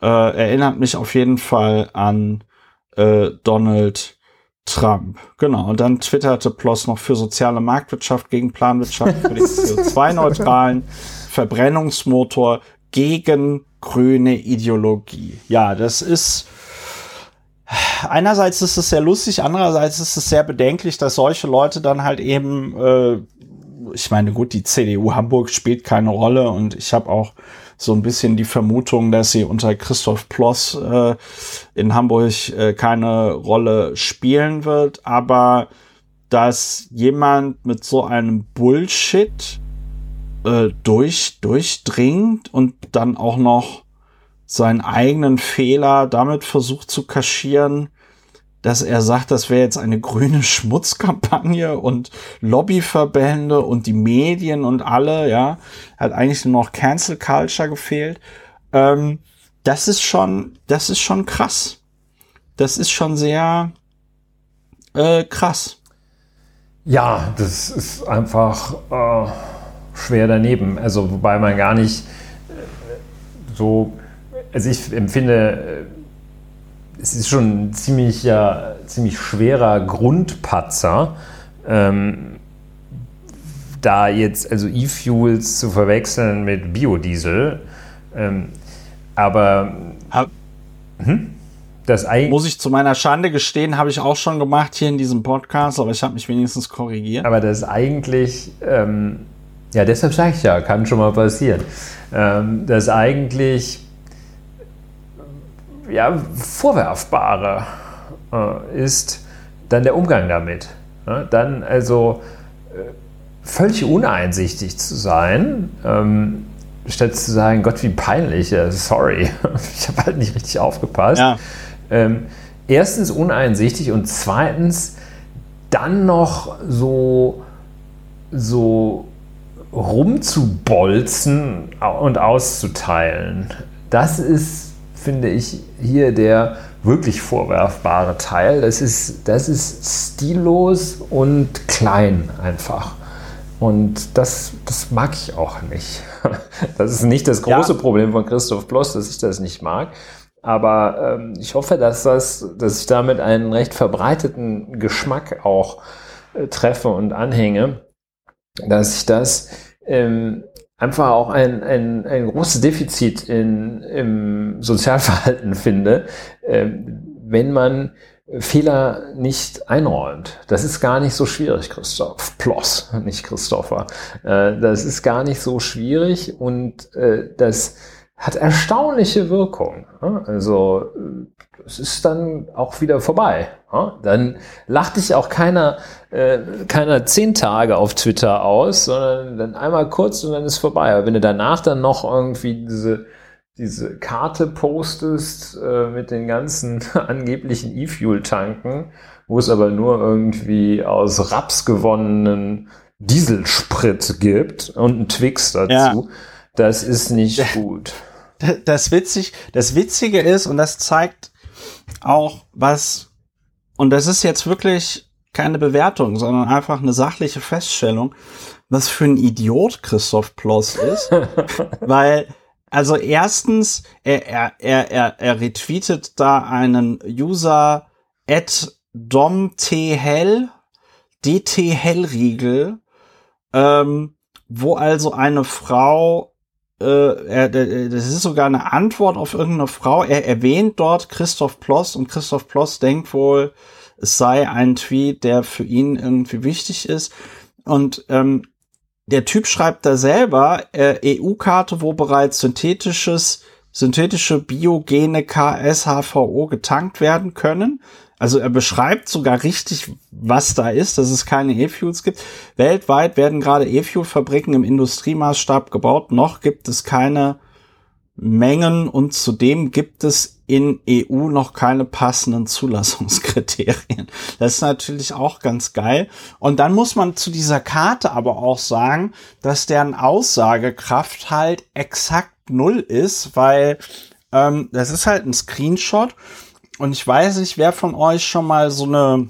Äh, 0.02 0.08
erinnert 0.08 0.80
mich 0.80 0.96
auf 0.96 1.14
jeden 1.14 1.38
Fall 1.38 1.90
an 1.94 2.44
äh, 2.96 3.30
Donald 3.44 4.18
Trump. 4.66 5.20
Genau. 5.38 5.70
Und 5.70 5.80
dann 5.80 6.00
twitterte 6.00 6.50
Ploss 6.50 6.88
noch 6.88 6.98
für 6.98 7.16
soziale 7.16 7.62
Marktwirtschaft 7.62 8.30
gegen 8.30 8.52
Planwirtschaft, 8.52 9.18
für 9.20 9.34
den 9.34 9.44
CO2-neutralen 9.46 10.84
Verbrennungsmotor 11.30 12.62
gegen 12.92 13.66
grüne 13.80 14.36
Ideologie. 14.36 15.40
Ja, 15.48 15.76
das 15.76 16.02
ist 16.02 16.48
einerseits 18.08 18.62
ist 18.62 18.78
es 18.78 18.90
sehr 18.90 19.02
lustig, 19.02 19.44
andererseits 19.44 20.00
ist 20.00 20.18
es 20.18 20.30
sehr 20.30 20.44
bedenklich, 20.44 20.98
dass 20.98 21.16
solche 21.16 21.48
Leute 21.48 21.82
dann 21.82 22.04
halt 22.04 22.20
eben 22.20 22.76
äh, 22.78 23.22
ich 23.94 24.12
meine, 24.12 24.32
gut, 24.32 24.54
die 24.54 24.64
CDU 24.64 25.14
Hamburg 25.14 25.50
spielt 25.50 25.84
keine 25.84 26.10
Rolle 26.10 26.50
und 26.50 26.76
ich 26.76 26.94
habe 26.94 27.10
auch 27.10 27.34
so 27.78 27.94
ein 27.94 28.02
bisschen 28.02 28.38
die 28.38 28.44
Vermutung, 28.44 29.12
dass 29.12 29.32
sie 29.32 29.44
unter 29.44 29.76
Christoph 29.76 30.30
Ploss 30.30 30.76
äh, 30.76 31.16
in 31.74 31.94
Hamburg 31.94 32.50
äh, 32.50 32.74
keine 32.74 33.32
Rolle 33.34 33.96
spielen 33.96 34.66
wird, 34.66 35.06
aber 35.06 35.70
dass 36.30 36.88
jemand 36.92 37.66
mit 37.66 37.84
so 37.84 38.06
einem 38.06 38.46
Bullshit 38.54 39.60
äh, 40.46 40.70
durch, 40.84 41.40
durchdringt 41.42 42.54
und 42.54 42.76
dann 42.92 43.18
auch 43.18 43.38
noch 43.38 43.84
seinen 44.46 44.82
eigenen 44.82 45.38
Fehler 45.38 46.08
damit 46.08 46.44
versucht 46.44 46.92
zu 46.92 47.08
kaschieren, 47.08 47.90
dass 48.62 48.82
er 48.82 49.02
sagt, 49.02 49.32
das 49.32 49.50
wäre 49.50 49.62
jetzt 49.62 49.78
eine 49.78 50.00
grüne 50.00 50.44
Schmutzkampagne 50.44 51.78
und 51.78 52.12
Lobbyverbände 52.42 53.62
und 53.62 53.88
die 53.88 53.94
Medien 53.94 54.64
und 54.64 54.82
alle, 54.82 55.30
ja, 55.30 55.58
hat 55.98 56.12
eigentlich 56.12 56.46
nur 56.46 56.64
noch 56.64 56.72
Cancel 56.72 57.18
Culture 57.18 57.70
gefehlt. 57.70 58.20
Ähm, 58.74 59.20
das 59.64 59.88
ist 59.88 60.02
schon, 60.02 60.58
das 60.68 60.90
ist 60.90 61.00
schon 61.00 61.26
krass. 61.26 61.82
Das 62.58 62.78
ist 62.78 62.92
schon 62.92 63.18
sehr 63.18 63.72
äh, 64.94 65.24
krass. 65.24 65.78
Ja, 66.84 67.34
das 67.38 67.70
ist 67.70 68.08
einfach 68.08 68.74
äh, 68.90 69.32
schwer 69.94 70.28
daneben. 70.28 70.80
Also 70.80 71.12
wobei 71.12 71.38
man 71.38 71.56
gar 71.58 71.76
nicht 71.76 72.04
äh, 72.50 72.54
so, 73.56 73.94
also 74.52 74.70
ich 74.70 74.92
empfinde, 74.92 75.86
äh, 75.88 76.01
es 77.02 77.16
ist 77.16 77.30
schon 77.30 77.70
ein 77.70 77.74
ziemlich, 77.74 78.24
ja, 78.24 78.76
ziemlich 78.86 79.18
schwerer 79.18 79.80
Grundpatzer, 79.80 81.16
ähm, 81.68 82.36
da 83.82 84.08
jetzt 84.08 84.52
also 84.52 84.68
E-Fuels 84.68 85.60
zu 85.60 85.72
verwechseln 85.72 86.44
mit 86.44 86.74
Biodiesel. 86.74 87.62
Ähm, 88.16 88.50
aber 89.16 89.74
hm? 91.00 91.32
das 91.86 92.06
muss 92.30 92.46
ich 92.46 92.60
zu 92.60 92.70
meiner 92.70 92.94
Schande 92.94 93.32
gestehen, 93.32 93.78
habe 93.78 93.90
ich 93.90 94.00
auch 94.00 94.16
schon 94.16 94.38
gemacht 94.38 94.76
hier 94.76 94.90
in 94.90 94.98
diesem 94.98 95.24
Podcast, 95.24 95.80
aber 95.80 95.92
ich 95.92 96.04
habe 96.04 96.14
mich 96.14 96.30
wenigstens 96.30 96.70
korrigiert. 96.70 97.26
Aber 97.26 97.42
das 97.42 97.64
eigentlich, 97.64 98.52
ähm, 98.62 99.22
ja, 99.74 99.86
deshalb 99.86 100.14
sage 100.14 100.36
ich 100.36 100.44
ja, 100.44 100.62
kann 100.62 100.86
schon 100.86 101.00
mal 101.00 101.12
passieren, 101.12 101.62
ähm, 102.14 102.66
das 102.68 102.90
eigentlich 102.90 103.80
ja, 105.92 106.18
vorwerfbare 106.36 107.66
äh, 108.32 108.84
ist 108.84 109.26
dann 109.70 109.84
der 109.84 109.96
Umgang 109.96 110.30
damit. 110.30 110.70
Ja, 111.06 111.24
dann 111.24 111.64
also 111.64 112.22
äh, 112.74 112.92
völlig 113.44 113.84
uneinsichtig 113.84 114.78
zu 114.78 114.96
sein, 114.96 115.70
ähm, 115.84 116.46
statt 116.88 117.16
zu 117.16 117.32
sagen, 117.32 117.64
Gott, 117.64 117.82
wie 117.84 117.90
peinlich, 117.90 118.52
äh, 118.54 118.72
sorry, 118.72 119.30
ich 119.78 119.88
habe 119.88 120.06
halt 120.06 120.18
nicht 120.18 120.36
richtig 120.36 120.60
aufgepasst. 120.60 121.20
Ja. 121.20 121.38
Ähm, 121.90 122.28
erstens 122.68 123.12
uneinsichtig 123.12 123.92
und 123.92 124.08
zweitens 124.08 124.98
dann 125.70 126.06
noch 126.06 126.58
so, 126.68 127.44
so 128.32 129.06
rumzubolzen 129.74 131.70
und 132.02 132.18
auszuteilen. 132.18 133.48
Das 133.90 134.20
ist, 134.20 134.71
finde 135.02 135.30
ich, 135.30 135.60
hier 135.82 136.14
der 136.14 136.58
wirklich 136.84 137.22
vorwerfbare 137.22 138.18
Teil. 138.18 138.62
Das 138.62 138.82
ist, 138.82 139.28
das 139.28 139.50
ist 139.50 140.14
stillos 140.16 140.98
und 141.10 141.68
klein 141.68 142.30
einfach. 142.42 142.96
Und 143.60 144.18
das, 144.18 144.54
das 144.66 144.92
mag 144.92 145.14
ich 145.14 145.38
auch 145.38 145.62
nicht. 145.64 146.04
Das 146.78 146.92
ist 146.92 147.04
nicht 147.04 147.28
das 147.28 147.42
große 147.42 147.74
ja. 147.74 147.80
Problem 147.80 148.12
von 148.12 148.26
Christoph 148.26 148.68
Bloss, 148.68 148.94
dass 148.94 149.10
ich 149.10 149.18
das 149.18 149.40
nicht 149.40 149.64
mag. 149.64 149.90
Aber 150.44 151.16
ähm, 151.16 151.34
ich 151.40 151.56
hoffe, 151.56 151.78
dass, 151.78 152.04
das, 152.04 152.48
dass 152.58 152.80
ich 152.80 152.86
damit 152.86 153.20
einen 153.20 153.52
recht 153.52 153.74
verbreiteten 153.74 154.80
Geschmack 154.80 155.44
auch 155.44 155.82
äh, 156.36 156.48
treffe 156.48 156.90
und 156.90 157.14
anhänge, 157.14 157.82
dass 158.68 158.98
ich 158.98 159.06
das 159.08 159.50
ähm, 159.86 160.44
einfach 160.82 161.12
auch 161.12 161.30
ein, 161.30 161.64
ein, 161.64 162.08
ein 162.08 162.26
großes 162.26 162.60
Defizit 162.60 163.30
in, 163.30 163.84
im 163.84 164.64
Sozialverhalten 164.64 165.54
finde, 165.54 166.08
ähm, 166.44 167.20
wenn 167.24 167.52
man 167.52 167.92
Fehler 168.40 169.14
nicht 169.14 169.70
einräumt. 169.70 170.40
Das 170.48 170.64
ist 170.64 170.80
gar 170.80 171.00
nicht 171.00 171.14
so 171.14 171.26
schwierig, 171.28 171.70
Christoph. 171.70 172.36
Ploss, 172.40 172.92
nicht 173.04 173.24
Christopher. 173.24 173.86
Äh, 174.24 174.60
das 174.60 174.84
ist 174.84 175.04
gar 175.04 175.24
nicht 175.24 175.40
so 175.40 175.60
schwierig 175.60 176.40
und 176.40 176.94
äh, 176.96 177.30
das 177.38 177.78
hat 178.18 178.36
erstaunliche 178.36 179.30
Wirkung. 179.30 179.86
Also 180.26 180.86
es 181.66 181.80
ist 181.80 182.06
dann 182.06 182.48
auch 182.54 182.82
wieder 182.82 183.00
vorbei. 183.02 183.48
Dann 184.04 184.38
lacht 184.68 184.98
dich 184.98 185.16
auch 185.16 185.30
keiner, 185.30 185.78
äh, 186.10 186.40
keiner 186.68 187.06
zehn 187.06 187.34
Tage 187.34 187.78
auf 187.78 187.96
Twitter 187.96 188.44
aus, 188.44 188.86
sondern 188.86 189.38
dann 189.38 189.56
einmal 189.56 189.90
kurz 189.90 190.24
und 190.24 190.34
dann 190.34 190.44
ist 190.44 190.58
vorbei. 190.58 190.94
Aber 190.94 191.06
wenn 191.06 191.14
du 191.14 191.22
danach 191.22 191.62
dann 191.62 191.82
noch 191.82 192.04
irgendwie 192.04 192.66
diese 192.66 193.06
diese 193.58 193.98
Karte 194.00 194.48
postest 194.48 195.58
äh, 195.62 195.88
mit 195.88 196.10
den 196.10 196.28
ganzen 196.28 196.84
angeblichen 196.94 197.78
E-Fuel-Tanken, 197.78 198.92
wo 199.28 199.40
es 199.40 199.50
aber 199.50 199.70
nur 199.70 200.00
irgendwie 200.00 200.84
aus 200.84 201.32
Raps 201.32 201.66
gewonnenen 201.66 202.70
Dieselsprit 203.00 204.20
gibt 204.20 204.70
und 204.70 205.02
ein 205.02 205.10
Twix 205.10 205.52
dazu. 205.52 205.72
Ja. 205.74 206.04
Das 206.56 206.84
ist 206.84 207.12
nicht 207.12 207.54
gut 207.54 207.94
das 208.66 208.92
witzig, 208.92 209.34
das 209.54 209.76
Witzige 209.76 210.22
ist, 210.22 210.48
und 210.48 210.58
das 210.58 210.78
zeigt 210.78 211.31
auch, 212.02 212.46
was, 212.54 213.12
und 213.78 213.90
das 213.90 214.08
ist 214.08 214.24
jetzt 214.24 214.48
wirklich 214.48 215.10
keine 215.34 215.60
Bewertung, 215.60 216.18
sondern 216.18 216.48
einfach 216.48 216.82
eine 216.82 216.94
sachliche 216.94 217.42
Feststellung, 217.42 218.16
was 218.70 218.90
für 218.90 219.06
ein 219.06 219.18
Idiot 219.18 219.84
Christoph 219.84 220.36
Ploss 220.36 220.76
ist. 220.76 221.12
weil, 221.82 222.28
also 222.70 222.96
erstens, 222.96 223.84
er, 224.04 224.28
er, 224.28 224.54
er, 224.60 224.92
er, 224.92 225.20
er 225.20 225.40
retweetet 225.40 226.20
da 226.20 226.40
einen 226.40 227.00
User 227.06 227.88
at 228.30 228.72
domthell, 228.94 230.50
dt 231.24 231.58
hellriegel, 231.58 232.80
ähm, 233.54 234.16
wo 234.48 234.76
also 234.76 235.14
eine 235.14 235.44
Frau 235.44 236.31
er, 236.82 237.50
das 237.50 238.08
ist 238.08 238.22
sogar 238.22 238.46
eine 238.46 238.72
Antwort 238.72 239.18
auf 239.18 239.34
irgendeine 239.34 239.68
Frau. 239.68 240.04
Er 240.04 240.28
erwähnt 240.28 240.80
dort 240.80 241.10
Christoph 241.10 241.60
Ploss 241.60 241.96
und 241.96 242.08
Christoph 242.08 242.48
Ploss 242.48 242.80
denkt 242.80 243.14
wohl, 243.14 243.54
es 243.98 244.18
sei 244.18 244.50
ein 244.50 244.76
Tweet, 244.76 245.24
der 245.24 245.44
für 245.44 245.64
ihn 245.64 245.96
irgendwie 245.96 246.44
wichtig 246.44 246.90
ist. 246.90 247.14
Und 247.64 248.06
ähm, 248.10 248.44
der 249.06 249.26
Typ 249.26 249.46
schreibt 249.46 249.86
da 249.86 249.98
selber 249.98 250.66
äh, 250.72 251.20
EU-Karte, 251.20 251.82
wo 251.82 251.94
bereits 251.94 252.40
synthetisches, 252.40 253.44
synthetische 253.72 254.40
biogene 254.40 255.24
KSHVO 255.24 256.48
getankt 256.48 257.02
werden 257.02 257.34
können. 257.34 257.82
Also 258.22 258.38
er 258.38 258.52
beschreibt 258.52 259.10
sogar 259.10 259.42
richtig, 259.42 259.94
was 260.12 260.54
da 260.54 260.70
ist, 260.70 261.00
dass 261.00 261.10
es 261.10 261.26
keine 261.26 261.54
E-Fuels 261.54 262.04
gibt. 262.04 262.24
Weltweit 262.56 263.18
werden 263.18 263.42
gerade 263.42 263.68
E-Fuel-Fabriken 263.68 264.54
im 264.54 264.64
Industriemaßstab 264.64 265.72
gebaut. 265.72 266.12
Noch 266.12 266.40
gibt 266.40 266.68
es 266.68 266.84
keine 266.84 267.40
Mengen 268.16 268.88
und 268.90 269.16
zudem 269.16 269.72
gibt 269.72 270.04
es 270.04 270.40
in 270.46 270.82
EU 270.88 271.30
noch 271.30 271.54
keine 271.54 271.84
passenden 271.84 272.46
Zulassungskriterien. 272.46 274.06
Das 274.38 274.54
ist 274.54 274.62
natürlich 274.62 275.14
auch 275.14 275.40
ganz 275.40 275.74
geil. 275.74 276.08
Und 276.38 276.60
dann 276.60 276.76
muss 276.76 276.96
man 276.96 277.16
zu 277.16 277.32
dieser 277.32 277.60
Karte 277.60 278.12
aber 278.12 278.38
auch 278.38 278.60
sagen, 278.60 279.14
dass 279.42 279.66
deren 279.66 279.96
Aussagekraft 279.96 281.32
halt 281.32 281.64
exakt 281.74 282.52
null 282.52 282.82
ist, 282.82 283.36
weil 283.36 283.80
ähm, 284.32 284.70
das 284.72 284.92
ist 284.92 285.08
halt 285.08 285.26
ein 285.26 285.34
Screenshot 285.34 286.14
und 286.82 286.94
ich 286.94 287.06
weiß 287.06 287.38
nicht, 287.38 287.60
wer 287.60 287.74
von 287.74 287.94
euch 287.94 288.26
schon 288.26 288.48
mal 288.48 288.72
so 288.72 288.86
eine, 288.86 289.28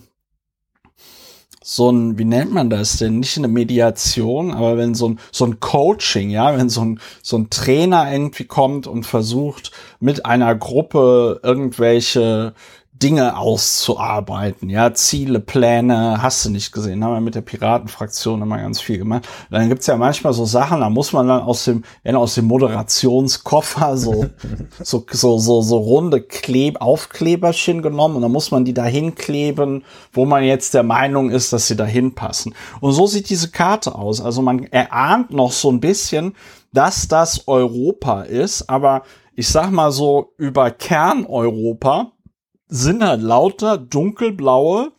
so 1.61 1.91
ein, 1.91 2.17
wie 2.17 2.23
nennt 2.23 2.53
man 2.53 2.69
das 2.69 2.97
denn? 2.97 3.19
Nicht 3.19 3.37
eine 3.37 3.49
Mediation, 3.49 4.53
aber 4.53 4.77
wenn 4.77 4.95
so 4.95 5.09
ein, 5.09 5.19
so 5.33 5.45
ein 5.45 5.59
Coaching, 5.59 6.29
ja, 6.29 6.57
wenn 6.57 6.69
so 6.69 6.81
ein, 6.81 7.01
so 7.21 7.37
ein 7.37 7.49
Trainer 7.49 8.11
irgendwie 8.11 8.45
kommt 8.45 8.87
und 8.87 9.05
versucht, 9.05 9.71
mit 9.99 10.25
einer 10.25 10.55
Gruppe 10.55 11.41
irgendwelche 11.43 12.53
Dinge 13.01 13.37
auszuarbeiten, 13.37 14.69
ja, 14.69 14.93
Ziele, 14.93 15.39
Pläne, 15.39 16.21
hast 16.21 16.45
du 16.45 16.49
nicht 16.51 16.71
gesehen, 16.71 17.03
haben 17.03 17.13
wir 17.13 17.21
mit 17.21 17.33
der 17.33 17.41
Piratenfraktion 17.41 18.41
immer 18.41 18.59
ganz 18.59 18.79
viel 18.79 18.99
gemacht. 18.99 19.27
Und 19.49 19.57
dann 19.57 19.69
gibt's 19.69 19.87
ja 19.87 19.97
manchmal 19.97 20.33
so 20.33 20.45
Sachen, 20.45 20.81
da 20.81 20.89
muss 20.89 21.11
man 21.11 21.27
dann 21.27 21.41
aus 21.41 21.65
dem, 21.65 21.83
ja, 22.03 22.15
aus 22.15 22.35
dem 22.35 22.45
Moderationskoffer 22.45 23.97
so, 23.97 24.25
so, 24.83 25.05
so, 25.09 25.37
so, 25.39 25.61
so 25.61 25.77
runde 25.77 26.21
Kleb 26.21 26.79
Aufkleberchen 26.79 27.81
genommen 27.81 28.17
und 28.17 28.21
dann 28.21 28.31
muss 28.31 28.51
man 28.51 28.65
die 28.65 28.73
dahin 28.73 29.15
kleben, 29.15 29.83
wo 30.13 30.25
man 30.25 30.43
jetzt 30.43 30.73
der 30.73 30.83
Meinung 30.83 31.31
ist, 31.31 31.53
dass 31.53 31.67
sie 31.67 31.75
dahin 31.75 32.13
passen. 32.13 32.53
Und 32.81 32.91
so 32.91 33.07
sieht 33.07 33.29
diese 33.29 33.49
Karte 33.49 33.95
aus. 33.95 34.21
Also 34.21 34.41
man 34.41 34.63
erahnt 34.65 35.31
noch 35.31 35.51
so 35.51 35.71
ein 35.71 35.79
bisschen, 35.79 36.35
dass 36.71 37.07
das 37.07 37.47
Europa 37.47 38.21
ist, 38.21 38.69
aber 38.69 39.03
ich 39.35 39.47
sag 39.47 39.71
mal 39.71 39.91
so 39.91 40.33
über 40.37 40.69
Kerneuropa 40.69 42.10
sind 42.71 43.03
halt 43.03 43.21
lauter 43.21 43.77
dunkelblaue, 43.77 44.93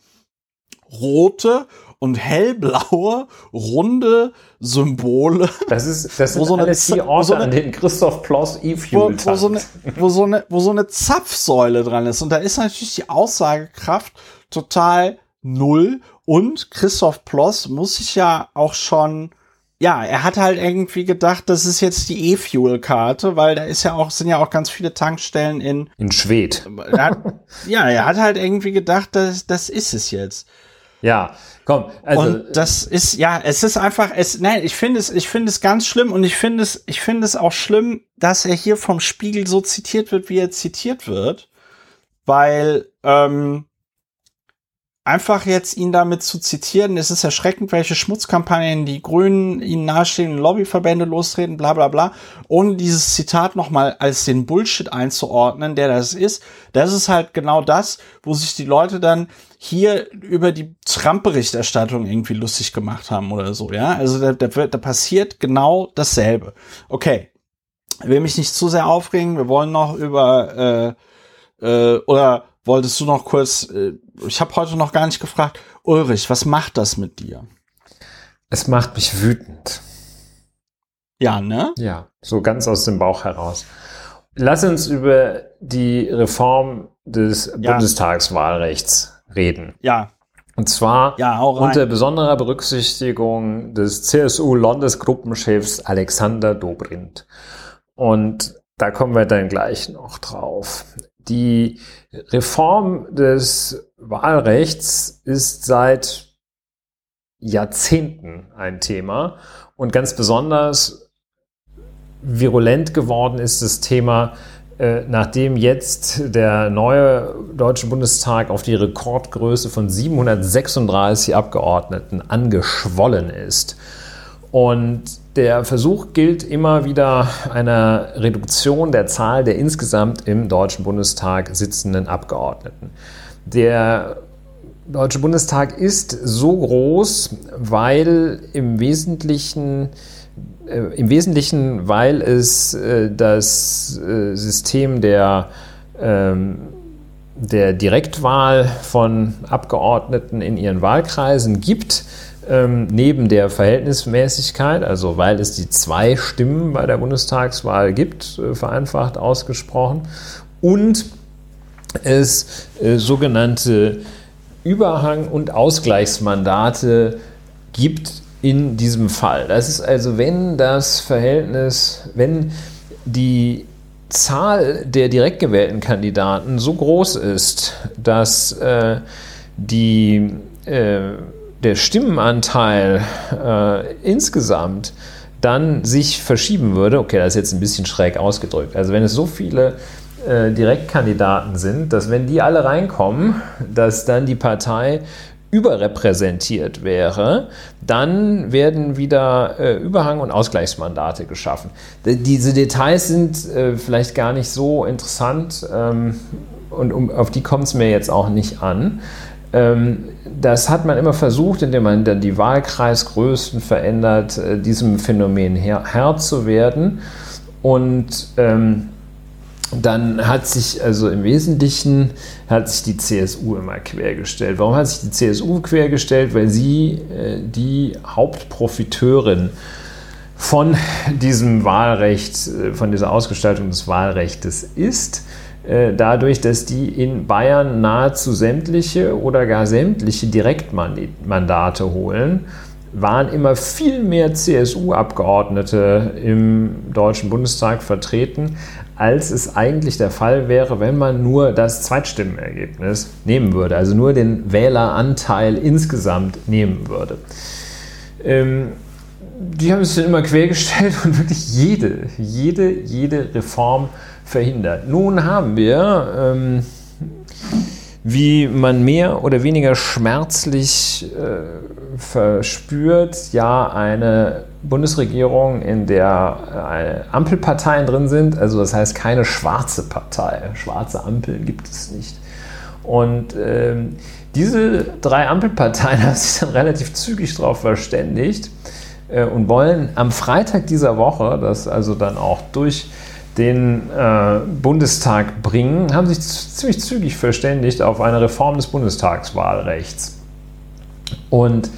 rote 0.91 1.67
und 1.97 2.15
hellblaue, 2.15 3.27
runde 3.51 4.31
Symbole. 4.59 5.49
Das 5.67 5.87
ist, 5.87 6.19
das 6.19 6.33
sind 6.33 6.45
so 6.45 6.55
alles 6.55 6.85
die 6.85 7.01
Orte, 7.01 7.27
so 7.27 7.33
eine, 7.33 7.45
an 7.45 7.51
denen 7.51 7.71
Christoph 7.71 8.21
Ploss 8.21 8.59
E-Fuel 8.63 9.17
wo, 9.17 9.31
wo, 9.31 9.35
so 9.35 9.47
eine, 9.47 9.61
wo, 9.95 10.09
so 10.09 10.23
eine, 10.23 10.45
wo 10.49 10.59
so 10.59 10.69
eine 10.69 10.87
Zapfsäule 10.87 11.83
dran 11.83 12.05
ist. 12.05 12.21
Und 12.21 12.29
da 12.29 12.37
ist 12.37 12.57
natürlich 12.57 12.95
die 12.95 13.09
Aussagekraft 13.09 14.13
total 14.51 15.17
null. 15.41 16.01
Und 16.25 16.69
Christoph 16.69 17.25
Ploss 17.25 17.69
muss 17.69 17.95
sich 17.95 18.13
ja 18.15 18.49
auch 18.53 18.75
schon 18.75 19.31
ja, 19.79 20.03
er 20.03 20.23
hat 20.23 20.37
halt 20.37 20.57
irgendwie 20.57 21.03
gedacht, 21.03 21.45
das 21.47 21.65
ist 21.65 21.81
jetzt 21.81 22.07
die 22.09 22.31
E-Fuel-Karte, 22.31 23.35
weil 23.35 23.55
da 23.55 23.63
ist 23.65 23.83
ja 23.83 23.93
auch, 23.93 24.11
sind 24.11 24.27
ja 24.27 24.37
auch 24.37 24.49
ganz 24.49 24.69
viele 24.69 24.93
Tankstellen 24.93 25.61
in. 25.61 25.89
In 25.97 26.11
Schwed. 26.11 26.65
ja, 27.67 27.89
er 27.89 28.05
hat 28.05 28.17
halt 28.17 28.37
irgendwie 28.37 28.71
gedacht, 28.71 29.09
das, 29.13 29.45
das 29.45 29.69
ist 29.69 29.93
es 29.93 30.11
jetzt. 30.11 30.47
Ja, 31.01 31.35
komm. 31.65 31.91
Also, 32.03 32.21
und 32.21 32.55
das 32.55 32.83
ist, 32.83 33.15
ja, 33.15 33.41
es 33.43 33.61
ist 33.63 33.75
einfach, 33.75 34.11
es, 34.15 34.39
nein, 34.39 34.63
ich 34.63 34.73
finde 34.73 35.01
es, 35.01 35.09
ich 35.09 35.27
finde 35.27 35.49
es 35.49 35.59
ganz 35.59 35.85
schlimm 35.85 36.13
und 36.13 36.23
ich 36.23 36.37
finde 36.37 36.63
es, 36.63 36.83
ich 36.85 37.01
finde 37.01 37.25
es 37.25 37.35
auch 37.35 37.51
schlimm, 37.51 38.01
dass 38.15 38.45
er 38.45 38.55
hier 38.55 38.77
vom 38.77 39.01
Spiegel 39.01 39.45
so 39.45 39.59
zitiert 39.59 40.13
wird, 40.13 40.29
wie 40.29 40.39
er 40.39 40.49
zitiert 40.49 41.09
wird, 41.09 41.49
weil, 42.25 42.87
ähm, 43.03 43.65
einfach 45.05 45.45
jetzt 45.45 45.75
ihn 45.75 45.91
damit 45.91 46.23
zu 46.23 46.39
zitieren, 46.39 46.95
es 46.95 47.11
ist 47.11 47.25
erschreckend, 47.25 47.73
welche 47.73 47.95
Schmutzkampagnen 47.95 48.85
die 48.85 49.01
Grünen 49.01 49.61
ihnen 49.61 49.83
nahestehenden 49.85 50.39
Lobbyverbände 50.39 51.03
lostreten, 51.03 51.57
bla 51.57 51.73
bla 51.73 51.89
bla, 51.89 52.13
ohne 52.47 52.77
dieses 52.77 53.13
Zitat 53.13 53.57
nochmal 53.57 53.97
als 53.99 54.23
den 54.23 54.45
Bullshit 54.45 54.93
einzuordnen, 54.93 55.75
der 55.75 55.89
das 55.89 56.13
ist. 56.13 56.41
Das 56.71 56.93
ist 56.93 57.09
halt 57.09 57.33
genau 57.33 57.61
das, 57.61 57.97
wo 58.21 58.33
sich 58.33 58.55
die 58.55 58.65
Leute 58.65 59.01
dann 59.01 59.27
hier 59.57 60.09
über 60.11 60.53
die 60.53 60.75
Trump-Berichterstattung 60.85 62.05
irgendwie 62.05 62.33
lustig 62.33 62.71
gemacht 62.71 63.11
haben 63.11 63.31
oder 63.33 63.53
so, 63.53 63.71
ja. 63.73 63.95
Also 63.95 64.19
da, 64.19 64.31
da, 64.31 64.67
da 64.67 64.77
passiert 64.77 65.39
genau 65.39 65.91
dasselbe. 65.95 66.53
Okay. 66.87 67.29
Will 68.01 68.21
mich 68.21 68.37
nicht 68.37 68.53
zu 68.53 68.69
sehr 68.69 68.87
aufregen. 68.87 69.37
Wir 69.37 69.47
wollen 69.47 69.71
noch 69.71 69.95
über 69.95 70.95
äh, 71.61 71.65
äh, 71.65 71.99
oder 72.05 72.45
wolltest 72.65 72.99
du 72.99 73.05
noch 73.05 73.25
kurz, 73.25 73.69
äh, 73.69 73.93
ich 74.27 74.41
habe 74.41 74.55
heute 74.55 74.75
noch 74.75 74.91
gar 74.91 75.05
nicht 75.05 75.19
gefragt, 75.19 75.59
Ulrich, 75.83 76.29
was 76.29 76.45
macht 76.45 76.77
das 76.77 76.97
mit 76.97 77.19
dir? 77.19 77.45
Es 78.49 78.67
macht 78.67 78.95
mich 78.95 79.21
wütend. 79.21 79.81
Ja, 81.19 81.41
ne? 81.41 81.73
Ja, 81.77 82.07
so 82.21 82.41
ganz 82.41 82.67
aus 82.67 82.85
dem 82.85 82.99
Bauch 82.99 83.23
heraus. 83.23 83.65
Lass 84.35 84.63
uns 84.63 84.87
über 84.87 85.41
die 85.59 86.09
Reform 86.09 86.89
des 87.05 87.53
ja. 87.59 87.71
Bundestagswahlrechts 87.71 89.23
reden. 89.35 89.75
Ja. 89.81 90.09
Und 90.55 90.69
zwar 90.69 91.19
ja, 91.19 91.41
unter 91.41 91.85
besonderer 91.85 92.35
Berücksichtigung 92.35 93.73
des 93.73 94.03
CSU-Landesgruppenchefs 94.03 95.81
Alexander 95.81 96.53
Dobrindt. 96.53 97.25
Und 97.95 98.55
da 98.77 98.91
kommen 98.91 99.15
wir 99.15 99.25
dann 99.25 99.49
gleich 99.49 99.89
noch 99.89 100.19
drauf. 100.19 100.85
Die 101.27 101.79
Reform 102.29 103.13
des 103.15 103.91
Wahlrechts 103.97 105.21
ist 105.23 105.65
seit 105.65 106.33
Jahrzehnten 107.39 108.47
ein 108.55 108.79
Thema 108.79 109.37
und 109.75 109.91
ganz 109.91 110.15
besonders 110.15 111.11
virulent 112.21 112.93
geworden 112.93 113.39
ist 113.39 113.61
das 113.61 113.81
Thema, 113.81 114.33
äh, 114.79 115.01
nachdem 115.07 115.57
jetzt 115.57 116.33
der 116.33 116.69
neue 116.69 117.35
Deutsche 117.53 117.87
Bundestag 117.87 118.49
auf 118.49 118.63
die 118.63 118.75
Rekordgröße 118.75 119.69
von 119.69 119.89
736 119.89 121.35
Abgeordneten 121.35 122.21
angeschwollen 122.21 123.29
ist. 123.29 123.77
Und 124.51 125.22
der 125.35 125.65
Versuch 125.65 126.13
gilt 126.13 126.43
immer 126.43 126.85
wieder 126.85 127.27
einer 127.49 128.09
Reduktion 128.15 128.91
der 128.91 129.07
Zahl 129.07 129.43
der 129.43 129.55
insgesamt 129.57 130.27
im 130.27 130.47
Deutschen 130.47 130.83
Bundestag 130.83 131.55
sitzenden 131.55 132.07
Abgeordneten. 132.07 132.91
Der 133.45 134.17
Deutsche 134.87 135.19
Bundestag 135.19 135.77
ist 135.77 136.11
so 136.11 136.57
groß, 136.57 137.37
weil 137.57 138.41
im 138.53 138.79
Wesentlichen 138.79 139.89
äh, 140.67 140.95
im 140.95 141.09
Wesentlichen, 141.09 141.87
weil 141.87 142.21
es 142.21 142.73
äh, 142.73 143.11
das 143.15 143.97
äh, 143.97 144.35
System 144.35 145.01
der, 145.01 145.49
ähm, 145.99 146.59
der 147.35 147.73
Direktwahl 147.73 148.65
von 148.65 149.33
Abgeordneten 149.49 150.41
in 150.41 150.57
ihren 150.57 150.81
Wahlkreisen 150.81 151.59
gibt, 151.61 152.05
ähm, 152.49 152.87
neben 152.87 153.29
der 153.29 153.49
Verhältnismäßigkeit, 153.49 154.83
also 154.83 155.17
weil 155.17 155.39
es 155.39 155.55
die 155.55 155.69
zwei 155.69 156.15
Stimmen 156.15 156.73
bei 156.73 156.85
der 156.85 156.97
Bundestagswahl 156.97 157.93
gibt, 157.93 158.39
äh, 158.39 158.55
vereinfacht 158.55 159.17
ausgesprochen, 159.17 160.03
und 160.61 161.05
es 162.03 162.67
äh, 162.81 162.97
sogenannte 162.97 163.99
Überhang- 164.63 165.27
und 165.27 165.51
Ausgleichsmandate 165.51 167.19
gibt 167.73 168.23
in 168.41 168.77
diesem 168.77 169.09
Fall. 169.09 169.47
Das 169.47 169.69
ist 169.69 169.81
also, 169.81 170.17
wenn 170.17 170.57
das 170.57 170.99
Verhältnis, 170.99 172.09
wenn 172.15 172.51
die 173.05 173.65
Zahl 174.09 174.85
der 174.85 175.09
direkt 175.09 175.39
gewählten 175.39 175.79
Kandidaten 175.79 176.59
so 176.59 176.73
groß 176.73 177.15
ist, 177.15 177.73
dass 177.97 178.51
äh, 178.53 178.97
die 179.57 180.35
äh, 180.65 181.13
der 181.63 181.75
Stimmenanteil 181.75 183.01
äh, 183.31 183.93
insgesamt 184.03 184.93
dann 185.41 185.83
sich 185.83 186.21
verschieben 186.21 186.75
würde, 186.75 186.99
okay, 186.99 187.17
das 187.17 187.29
ist 187.29 187.35
jetzt 187.35 187.53
ein 187.53 187.59
bisschen 187.59 187.85
schräg 187.85 188.17
ausgedrückt. 188.17 188.75
Also 188.75 188.93
wenn 188.93 189.03
es 189.03 189.13
so 189.13 189.25
viele 189.25 189.75
äh, 190.27 190.51
Direktkandidaten 190.51 191.57
sind, 191.57 191.91
dass 191.91 192.09
wenn 192.09 192.27
die 192.27 192.41
alle 192.41 192.63
reinkommen, 192.63 193.41
dass 193.73 194.05
dann 194.05 194.25
die 194.25 194.35
Partei 194.35 195.01
überrepräsentiert 195.51 196.83
wäre, 196.83 197.49
dann 197.85 198.51
werden 198.51 198.97
wieder 198.97 199.59
äh, 199.59 199.75
Überhang- 199.75 200.19
und 200.19 200.31
Ausgleichsmandate 200.31 201.25
geschaffen. 201.25 201.69
D 202.05 202.15
diese 202.15 202.53
Details 202.53 203.07
sind 203.07 203.49
äh, 203.49 203.75
vielleicht 203.77 204.15
gar 204.15 204.33
nicht 204.33 204.49
so 204.49 204.85
interessant 204.85 205.67
ähm, 205.71 206.19
und 206.71 206.91
um, 206.91 207.11
auf 207.11 207.29
die 207.29 207.43
kommt 207.43 207.65
es 207.65 207.75
mir 207.75 207.91
jetzt 207.91 208.09
auch 208.09 208.29
nicht 208.29 208.63
an. 208.63 209.01
Ähm, 209.53 210.05
das 210.41 210.69
hat 210.69 210.85
man 210.85 210.97
immer 210.97 211.13
versucht, 211.13 211.61
indem 211.61 211.83
man 211.83 212.03
dann 212.03 212.19
die 212.19 212.37
Wahlkreisgrößen 212.37 213.61
verändert, 213.61 214.37
äh, 214.37 214.59
diesem 214.59 214.97
Phänomen 214.99 215.55
Herr, 215.55 216.17
zu 216.17 216.45
werden. 216.45 216.99
Und 217.61 218.27
ähm, 218.37 218.89
dann 219.81 220.27
hat 220.27 220.45
sich 220.47 220.83
also 220.83 221.09
im 221.09 221.23
Wesentlichen 221.23 222.11
hat 222.49 222.69
sich 222.69 222.83
die 222.83 222.97
CSU 222.97 223.55
immer 223.55 223.79
quergestellt. 223.79 224.59
Warum 224.59 224.75
hat 224.75 224.87
sich 224.87 225.01
die 225.01 225.11
CSU 225.11 225.61
quergestellt? 225.61 226.33
Weil 226.33 226.49
sie 226.49 226.99
äh, 227.15 227.39
die 227.39 227.93
Hauptprofiteurin 228.05 229.49
von 230.35 230.75
diesem 231.21 231.63
Wahlrecht, 231.63 232.47
äh, 232.47 232.73
von 232.73 232.91
dieser 232.91 233.11
Ausgestaltung 233.11 233.69
des 233.69 233.87
Wahlrechts 233.87 234.67
ist. 234.75 235.23
Äh, 235.67 235.93
dadurch, 235.95 236.41
dass 236.41 236.65
die 236.65 236.89
in 236.89 237.25
Bayern 237.25 237.79
nahezu 237.79 238.33
sämtliche 238.33 239.17
oder 239.17 239.45
gar 239.45 239.65
sämtliche 239.65 240.27
Direktmandate 240.27 241.93
holen, 241.93 242.45
waren 242.91 243.29
immer 243.29 243.55
viel 243.55 244.03
mehr 244.03 244.33
CSU-Abgeordnete 244.33 246.11
im 246.23 246.75
Deutschen 246.93 247.29
Bundestag 247.29 247.81
vertreten, 247.81 248.57
als 248.95 249.31
es 249.31 249.55
eigentlich 249.55 249.97
der 249.97 250.11
Fall 250.11 250.47
wäre, 250.47 250.79
wenn 250.79 250.97
man 250.97 251.23
nur 251.23 251.53
das 251.53 251.81
Zweitstimmenergebnis 251.83 253.09
nehmen 253.25 253.53
würde, 253.53 253.75
also 253.75 253.95
nur 253.95 254.13
den 254.13 254.51
Wähleranteil 254.51 255.57
insgesamt 255.57 256.47
nehmen 256.47 256.87
würde. 256.87 257.17
Ähm, 258.23 258.73
die 259.39 259.73
haben 259.73 259.81
es 259.81 259.95
dann 259.95 260.05
immer 260.05 260.21
quergestellt 260.21 260.93
und 261.03 261.17
wirklich 261.17 261.53
jede, 261.53 262.07
jede, 262.17 262.69
jede 262.69 263.33
Reform 263.33 263.89
verhindert. 264.33 264.89
Nun 264.89 265.23
haben 265.23 265.55
wir, 265.55 266.07
ähm, 266.17 266.65
wie 268.03 268.47
man 268.47 268.83
mehr 268.83 269.23
oder 269.23 269.43
weniger 269.43 269.75
schmerzlich 269.75 271.09
äh, 271.15 271.97
verspürt, 271.97 273.31
ja 273.31 273.71
eine 273.71 274.45
Bundesregierung, 274.63 275.61
in 275.61 275.85
der 275.85 277.05
äh, 277.11 277.15
Ampelparteien 277.15 277.85
drin 277.85 278.07
sind. 278.07 278.37
Also 278.37 278.57
das 278.57 278.73
heißt 278.73 278.95
keine 278.95 279.23
schwarze 279.23 279.83
Partei. 279.83 280.49
Schwarze 280.55 281.03
Ampeln 281.03 281.45
gibt 281.45 281.69
es 281.69 281.91
nicht. 281.91 282.17
Und 282.81 283.35
ähm, 283.39 283.97
diese 284.33 284.85
drei 285.01 285.27
Ampelparteien 285.27 286.03
haben 286.05 286.15
sich 286.15 286.39
dann 286.39 286.49
relativ 286.49 286.93
zügig 286.93 287.35
darauf 287.35 287.61
verständigt 287.61 288.49
äh, 289.09 289.25
und 289.25 289.47
wollen 289.47 289.89
am 289.93 290.11
Freitag 290.11 290.65
dieser 290.67 290.97
Woche, 290.97 291.37
das 291.39 291.67
also 291.67 291.93
dann 291.93 292.17
auch 292.17 292.41
durch 292.51 292.87
den 293.37 293.89
äh, 293.89 294.39
Bundestag 294.61 295.41
bringen, 295.41 295.93
haben 295.93 296.07
sich 296.07 296.19
ziemlich 296.19 296.79
zügig 296.79 297.17
verständigt 297.17 297.81
auf 297.81 297.99
eine 297.99 298.21
Reform 298.21 298.55
des 298.55 298.67
Bundestagswahlrechts. 298.67 300.19
Und 301.29 301.69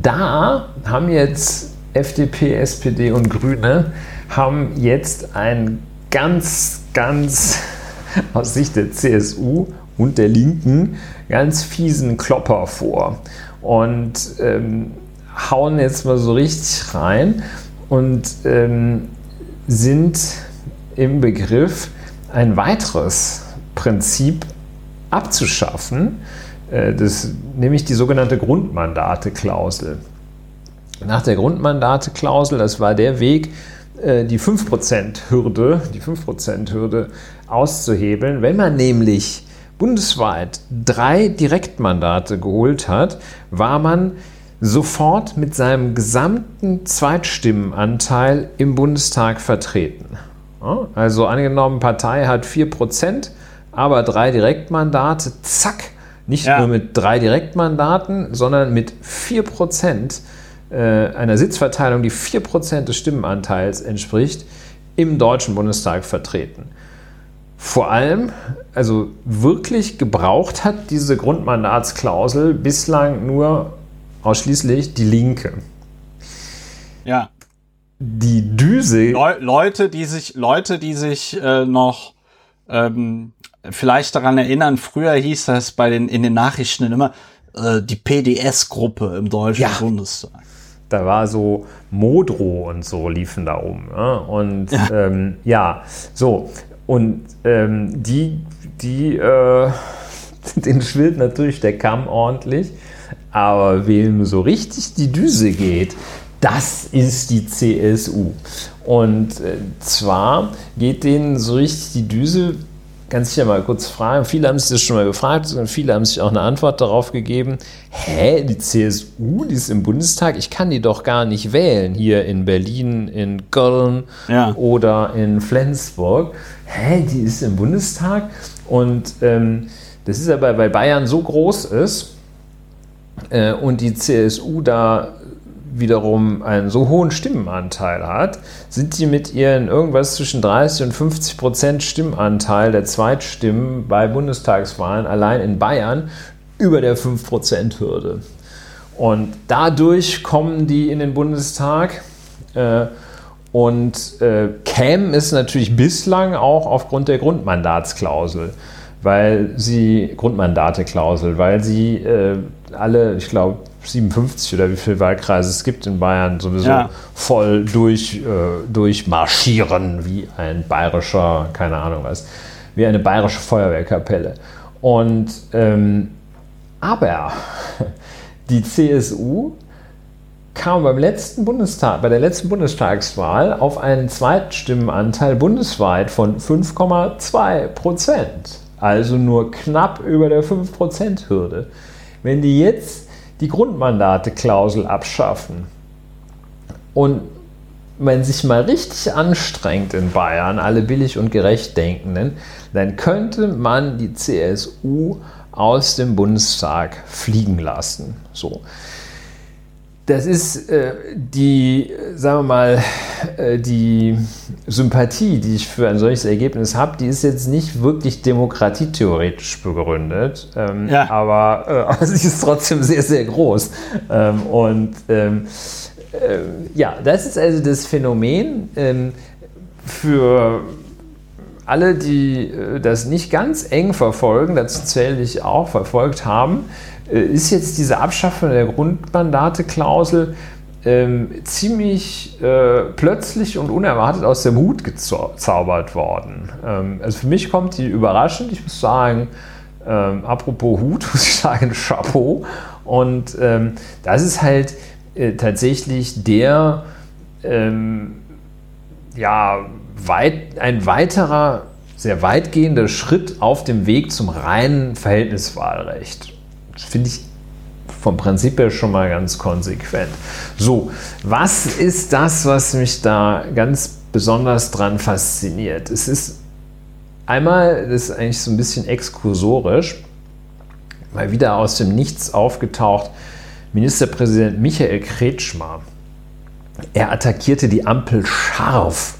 da 0.00 0.68
haben 0.84 1.08
jetzt 1.08 1.74
FDP, 1.92 2.54
SPD 2.54 3.10
und 3.10 3.30
Grüne 3.30 3.92
haben 4.28 4.72
jetzt 4.76 5.34
ein 5.34 5.82
ganz, 6.10 6.82
ganz 6.92 7.58
aus 8.34 8.54
Sicht 8.54 8.76
der 8.76 8.92
CSU 8.92 9.66
und 9.98 10.18
der 10.18 10.28
Linken 10.28 10.96
ganz 11.28 11.62
fiesen 11.62 12.16
Klopper 12.16 12.66
vor 12.66 13.20
und 13.62 14.12
ähm, 14.40 14.92
hauen 15.50 15.78
jetzt 15.78 16.04
mal 16.04 16.18
so 16.18 16.34
richtig 16.34 16.94
rein 16.94 17.42
und 17.88 18.28
ähm, 18.44 19.08
sind 19.68 20.18
im 20.96 21.20
Begriff, 21.20 21.90
ein 22.32 22.56
weiteres 22.56 23.44
Prinzip 23.74 24.44
abzuschaffen, 25.10 26.18
äh, 26.70 26.94
das, 26.94 27.30
nämlich 27.56 27.84
die 27.84 27.94
sogenannte 27.94 28.38
Grundmandate-Klausel. 28.38 29.98
Nach 31.06 31.22
der 31.22 31.36
Grundmandate-Klausel, 31.36 32.58
das 32.58 32.80
war 32.80 32.94
der 32.94 33.20
Weg, 33.20 33.50
äh, 34.02 34.24
die 34.24 34.38
5%-Hürde, 34.38 35.82
die 35.94 36.00
5%-Hürde 36.00 37.08
auszuhebeln. 37.46 38.42
Wenn 38.42 38.56
man 38.56 38.76
nämlich 38.76 39.46
bundesweit 39.78 40.60
drei 40.84 41.28
Direktmandate 41.28 42.38
geholt 42.38 42.88
hat, 42.88 43.18
war 43.50 43.78
man 43.78 44.12
sofort 44.60 45.36
mit 45.36 45.54
seinem 45.54 45.94
gesamten 45.94 46.86
Zweitstimmenanteil 46.86 48.48
im 48.56 48.74
Bundestag 48.74 49.40
vertreten. 49.40 50.16
Also 50.94 51.26
angenommen, 51.26 51.80
Partei 51.80 52.26
hat 52.26 52.44
4%, 52.44 53.30
aber 53.72 54.02
drei 54.02 54.30
Direktmandate, 54.30 55.32
zack, 55.42 55.84
nicht 56.26 56.46
ja. 56.46 56.58
nur 56.58 56.68
mit 56.68 56.96
drei 56.96 57.18
Direktmandaten, 57.18 58.34
sondern 58.34 58.74
mit 58.74 58.92
4% 59.04 60.20
äh, 60.70 60.76
einer 61.14 61.38
Sitzverteilung, 61.38 62.02
die 62.02 62.10
4% 62.10 62.82
des 62.82 62.96
Stimmenanteils 62.96 63.80
entspricht, 63.80 64.44
im 64.96 65.18
Deutschen 65.18 65.54
Bundestag 65.54 66.04
vertreten. 66.04 66.70
Vor 67.58 67.90
allem, 67.90 68.32
also 68.74 69.08
wirklich 69.24 69.98
gebraucht 69.98 70.64
hat 70.64 70.90
diese 70.90 71.16
Grundmandatsklausel 71.16 72.54
bislang 72.54 73.26
nur 73.26 73.74
ausschließlich 74.22 74.94
die 74.94 75.04
Linke. 75.04 75.54
Ja. 77.04 77.30
Die 77.98 78.56
Düse. 78.56 79.12
Le 79.12 79.38
Leute, 79.40 79.88
die 79.88 80.04
sich, 80.04 80.34
Leute, 80.34 80.78
die 80.78 80.94
sich 80.94 81.40
äh, 81.40 81.64
noch 81.64 82.14
ähm, 82.68 83.32
vielleicht 83.70 84.14
daran 84.14 84.38
erinnern, 84.38 84.76
früher 84.76 85.14
hieß 85.14 85.46
das 85.46 85.72
bei 85.72 85.90
den 85.90 86.08
in 86.08 86.22
den 86.22 86.34
Nachrichten 86.34 86.92
immer 86.92 87.12
äh, 87.56 87.80
die 87.82 87.96
PDS-Gruppe 87.96 89.16
im 89.16 89.30
Deutschen 89.30 89.62
ja. 89.62 89.76
Bundestag. 89.80 90.42
Da 90.88 91.04
war 91.04 91.26
so 91.26 91.66
Modro 91.90 92.68
und 92.70 92.84
so 92.84 93.08
liefen 93.08 93.46
da 93.46 93.54
um. 93.54 93.88
Ja? 93.90 94.14
Und 94.16 94.70
ja. 94.70 94.90
Ähm, 94.90 95.38
ja, 95.44 95.82
so. 96.14 96.50
Und 96.86 97.24
ähm, 97.44 98.02
die, 98.02 98.40
die, 98.80 99.16
äh, 99.16 99.70
den 100.56 100.82
schwillt 100.82 101.18
natürlich 101.18 101.60
der 101.60 101.76
Kamm 101.78 102.06
ordentlich. 102.06 102.70
Aber 103.32 103.86
wem 103.86 104.24
so 104.24 104.40
richtig 104.40 104.94
die 104.94 105.12
Düse 105.12 105.50
geht, 105.50 105.94
das 106.46 106.84
ist 106.92 107.30
die 107.30 107.44
CSU. 107.44 108.30
Und 108.84 109.40
äh, 109.40 109.56
zwar 109.80 110.52
geht 110.78 111.02
denen 111.02 111.40
so 111.40 111.54
richtig 111.54 111.92
die 111.94 112.06
Düse, 112.06 112.54
ganz 113.10 113.30
sicher 113.30 113.46
mal 113.46 113.62
kurz 113.62 113.88
fragen, 113.88 114.24
viele 114.24 114.46
haben 114.46 114.58
sich 114.60 114.68
das 114.68 114.82
schon 114.82 114.94
mal 114.94 115.04
gefragt 115.04 115.52
und 115.54 115.66
viele 115.66 115.92
haben 115.92 116.04
sich 116.04 116.20
auch 116.20 116.30
eine 116.30 116.40
Antwort 116.40 116.80
darauf 116.80 117.10
gegeben, 117.10 117.58
hä, 117.90 118.44
die 118.44 118.58
CSU, 118.58 119.44
die 119.44 119.56
ist 119.56 119.70
im 119.70 119.82
Bundestag, 119.82 120.38
ich 120.38 120.48
kann 120.48 120.70
die 120.70 120.80
doch 120.80 121.02
gar 121.02 121.24
nicht 121.24 121.52
wählen, 121.52 121.94
hier 121.94 122.24
in 122.24 122.44
Berlin, 122.44 123.08
in 123.08 123.50
Köln 123.50 124.04
ja. 124.28 124.54
oder 124.54 125.14
in 125.16 125.40
Flensburg. 125.40 126.32
Hä, 126.64 127.04
die 127.12 127.22
ist 127.22 127.42
im 127.42 127.56
Bundestag? 127.56 128.30
Und 128.68 129.14
ähm, 129.20 129.66
das 130.04 130.20
ist 130.20 130.28
aber, 130.28 130.56
weil 130.56 130.70
Bayern 130.70 131.08
so 131.08 131.22
groß 131.22 131.64
ist, 131.66 132.12
äh, 133.30 133.52
und 133.52 133.80
die 133.80 133.94
CSU 133.94 134.60
da 134.60 135.14
wiederum 135.72 136.42
einen 136.42 136.70
so 136.70 136.88
hohen 136.88 137.10
Stimmenanteil 137.10 138.06
hat, 138.06 138.38
sind 138.68 138.98
die 138.98 139.06
mit 139.06 139.34
ihren 139.34 139.68
irgendwas 139.68 140.16
zwischen 140.16 140.40
30 140.40 140.86
und 140.86 140.92
50 140.92 141.36
Prozent 141.36 141.82
Stimmenanteil 141.82 142.72
der 142.72 142.84
Zweitstimmen 142.84 143.88
bei 143.88 144.06
Bundestagswahlen 144.06 145.06
allein 145.06 145.40
in 145.40 145.58
Bayern 145.58 146.10
über 146.58 146.80
der 146.80 146.96
5 146.96 147.26
Prozent 147.26 147.80
Hürde. 147.80 148.20
Und 148.96 149.34
dadurch 149.48 150.22
kommen 150.22 150.66
die 150.66 150.90
in 150.90 150.98
den 150.98 151.12
Bundestag. 151.12 152.02
Äh, 152.54 152.86
und 153.56 154.20
äh, 154.20 154.48
kämen 154.66 155.14
es 155.14 155.32
natürlich 155.32 155.76
bislang 155.76 156.34
auch 156.34 156.66
aufgrund 156.66 157.08
der 157.08 157.16
Grundmandatsklausel, 157.16 158.52
weil 159.00 159.54
sie, 159.56 160.12
Grundmandateklausel, 160.14 161.38
weil 161.38 161.64
sie 161.64 161.96
äh, 161.96 162.36
alle, 162.72 163.16
ich 163.16 163.30
glaube, 163.30 163.60
57 163.88 164.54
oder 164.54 164.70
wie 164.70 164.76
viele 164.76 165.00
Wahlkreise 165.00 165.50
es 165.50 165.64
gibt 165.64 165.86
in 165.86 165.98
Bayern, 165.98 166.40
sowieso 166.40 166.68
ja. 166.68 166.90
voll 167.14 167.64
durch, 167.64 168.16
äh, 168.16 168.72
durchmarschieren 168.72 170.04
wie 170.04 170.28
ein 170.36 170.64
bayerischer, 170.68 171.48
keine 171.52 171.76
Ahnung 171.76 172.04
was, 172.04 172.26
wie 172.74 172.86
eine 172.86 172.98
bayerische 172.98 173.40
Feuerwehrkapelle. 173.40 174.34
Und 174.80 175.30
ähm, 175.52 176.10
aber 176.80 177.32
die 178.50 178.62
CSU 178.62 179.52
kam 180.54 180.82
beim 180.82 180.98
letzten 180.98 181.44
Bundestag, 181.44 182.02
bei 182.02 182.08
der 182.08 182.20
letzten 182.20 182.48
Bundestagswahl 182.48 183.52
auf 183.52 183.78
einen 183.78 184.08
Zweitstimmenanteil 184.08 185.36
bundesweit 185.36 186.10
von 186.10 186.38
5,2 186.38 187.68
Prozent. 187.68 188.58
Also 188.78 189.16
nur 189.16 189.50
knapp 189.50 190.00
über 190.00 190.28
der 190.28 190.44
5-Prozent-Hürde. 190.44 191.68
Wenn 192.22 192.42
die 192.42 192.60
jetzt 192.60 193.05
die 193.40 193.48
Grundmandate-Klausel 193.48 194.86
abschaffen 194.86 195.66
und 196.94 197.22
man 197.98 198.24
sich 198.24 198.44
mal 198.44 198.62
richtig 198.62 199.14
anstrengt 199.14 199.94
in 199.94 200.12
Bayern, 200.12 200.58
alle 200.58 200.82
billig 200.82 201.18
und 201.18 201.30
gerecht 201.30 201.76
Denkenden, 201.76 202.36
dann 202.72 202.96
könnte 202.96 203.48
man 203.48 203.98
die 203.98 204.12
CSU 204.12 205.18
aus 205.52 205.96
dem 205.96 206.14
Bundestag 206.16 207.02
fliegen 207.06 207.58
lassen. 207.58 208.16
So 208.32 208.60
das 210.06 210.24
ist 210.24 210.70
äh, 210.70 210.94
die, 211.14 211.92
sagen 212.14 212.38
wir 212.38 212.42
mal, 212.44 212.84
äh, 213.36 213.58
die 213.58 214.16
Sympathie, 214.68 215.38
die 215.40 215.56
ich 215.56 215.66
für 215.66 215.88
ein 215.88 215.98
solches 215.98 216.24
Ergebnis 216.24 216.76
habe, 216.76 216.96
die 216.96 217.08
ist 217.08 217.22
jetzt 217.22 217.48
nicht 217.48 217.82
wirklich 217.82 218.22
demokratietheoretisch 218.22 219.62
begründet, 219.62 220.48
ähm, 220.56 220.88
ja. 220.88 221.10
aber 221.10 221.98
äh, 222.00 222.06
sie 222.06 222.28
ist 222.28 222.40
trotzdem 222.40 222.84
sehr, 222.84 223.02
sehr 223.02 223.24
groß. 223.24 223.72
Ähm, 224.08 224.42
und 224.42 224.94
ähm, 225.08 225.48
äh, 226.12 226.38
ja, 226.74 226.94
das 227.02 227.26
ist 227.26 227.36
also 227.36 227.60
das 227.62 227.84
Phänomen 227.86 228.68
ähm, 228.76 229.12
für 229.84 230.60
alle, 231.64 231.96
die 231.96 232.48
äh, 232.48 232.80
das 232.80 233.06
nicht 233.06 233.30
ganz 233.30 233.66
eng 233.70 233.92
verfolgen, 233.92 234.54
dazu 234.54 234.84
zähle 234.84 235.20
ich 235.20 235.42
auch, 235.42 235.68
verfolgt 235.68 236.24
haben, 236.24 236.66
ist 237.10 237.50
jetzt 237.50 237.78
diese 237.78 237.98
Abschaffung 237.98 238.50
der 238.50 238.66
Grundmandateklausel 238.66 240.34
ähm, 240.86 241.30
ziemlich 241.44 242.40
äh, 242.40 242.84
plötzlich 242.94 243.58
und 243.58 243.70
unerwartet 243.70 244.22
aus 244.22 244.44
dem 244.44 244.56
Hut 244.56 244.84
gezaubert 244.84 245.94
worden. 245.96 246.48
Ähm, 246.64 247.00
also 247.02 247.18
für 247.18 247.26
mich 247.26 247.50
kommt 247.50 247.76
die 247.76 247.86
überraschend. 247.86 248.52
Ich 248.52 248.62
muss 248.62 248.80
sagen, 248.80 249.26
ähm, 249.84 250.24
apropos 250.24 250.80
Hut, 250.80 251.06
muss 251.12 251.26
ich 251.26 251.34
sagen, 251.34 251.72
Chapeau. 251.72 252.44
Und 252.84 253.36
ähm, 253.40 253.72
das 254.04 254.22
ist 254.22 254.42
halt 254.42 254.74
äh, 255.16 255.32
tatsächlich 255.32 256.22
der, 256.22 256.84
ähm, 257.42 258.18
ja, 259.16 259.66
weit, 259.96 260.60
ein 260.60 260.86
weiterer, 260.86 261.62
sehr 261.96 262.22
weitgehender 262.22 262.86
Schritt 262.86 263.36
auf 263.40 263.64
dem 263.64 263.86
Weg 263.86 264.12
zum 264.12 264.28
reinen 264.28 264.94
Verhältniswahlrecht 264.94 266.35
finde 266.76 267.08
ich 267.08 267.20
vom 268.00 268.16
Prinzip 268.16 268.58
her 268.58 268.70
schon 268.70 268.92
mal 268.92 269.08
ganz 269.08 269.38
konsequent. 269.38 270.10
So, 270.56 270.90
was 271.22 271.66
ist 271.66 272.12
das, 272.12 272.44
was 272.46 272.74
mich 272.74 273.02
da 273.02 273.44
ganz 273.54 273.98
besonders 274.12 274.70
dran 274.70 274.98
fasziniert? 274.98 275.90
Es 275.90 276.08
ist 276.08 276.40
einmal, 277.26 277.88
das 277.88 278.04
ist 278.04 278.10
eigentlich 278.12 278.40
so 278.40 278.50
ein 278.50 278.56
bisschen 278.56 278.86
exkursorisch, 278.86 280.02
mal 281.12 281.30
wieder 281.30 281.56
aus 281.56 281.78
dem 281.78 281.94
Nichts 281.94 282.32
aufgetaucht, 282.32 283.10
Ministerpräsident 283.72 284.60
Michael 284.60 285.00
Kretschmer. 285.00 285.80
Er 286.94 287.10
attackierte 287.12 287.68
die 287.68 287.86
Ampel 287.86 288.24
scharf. 288.24 289.14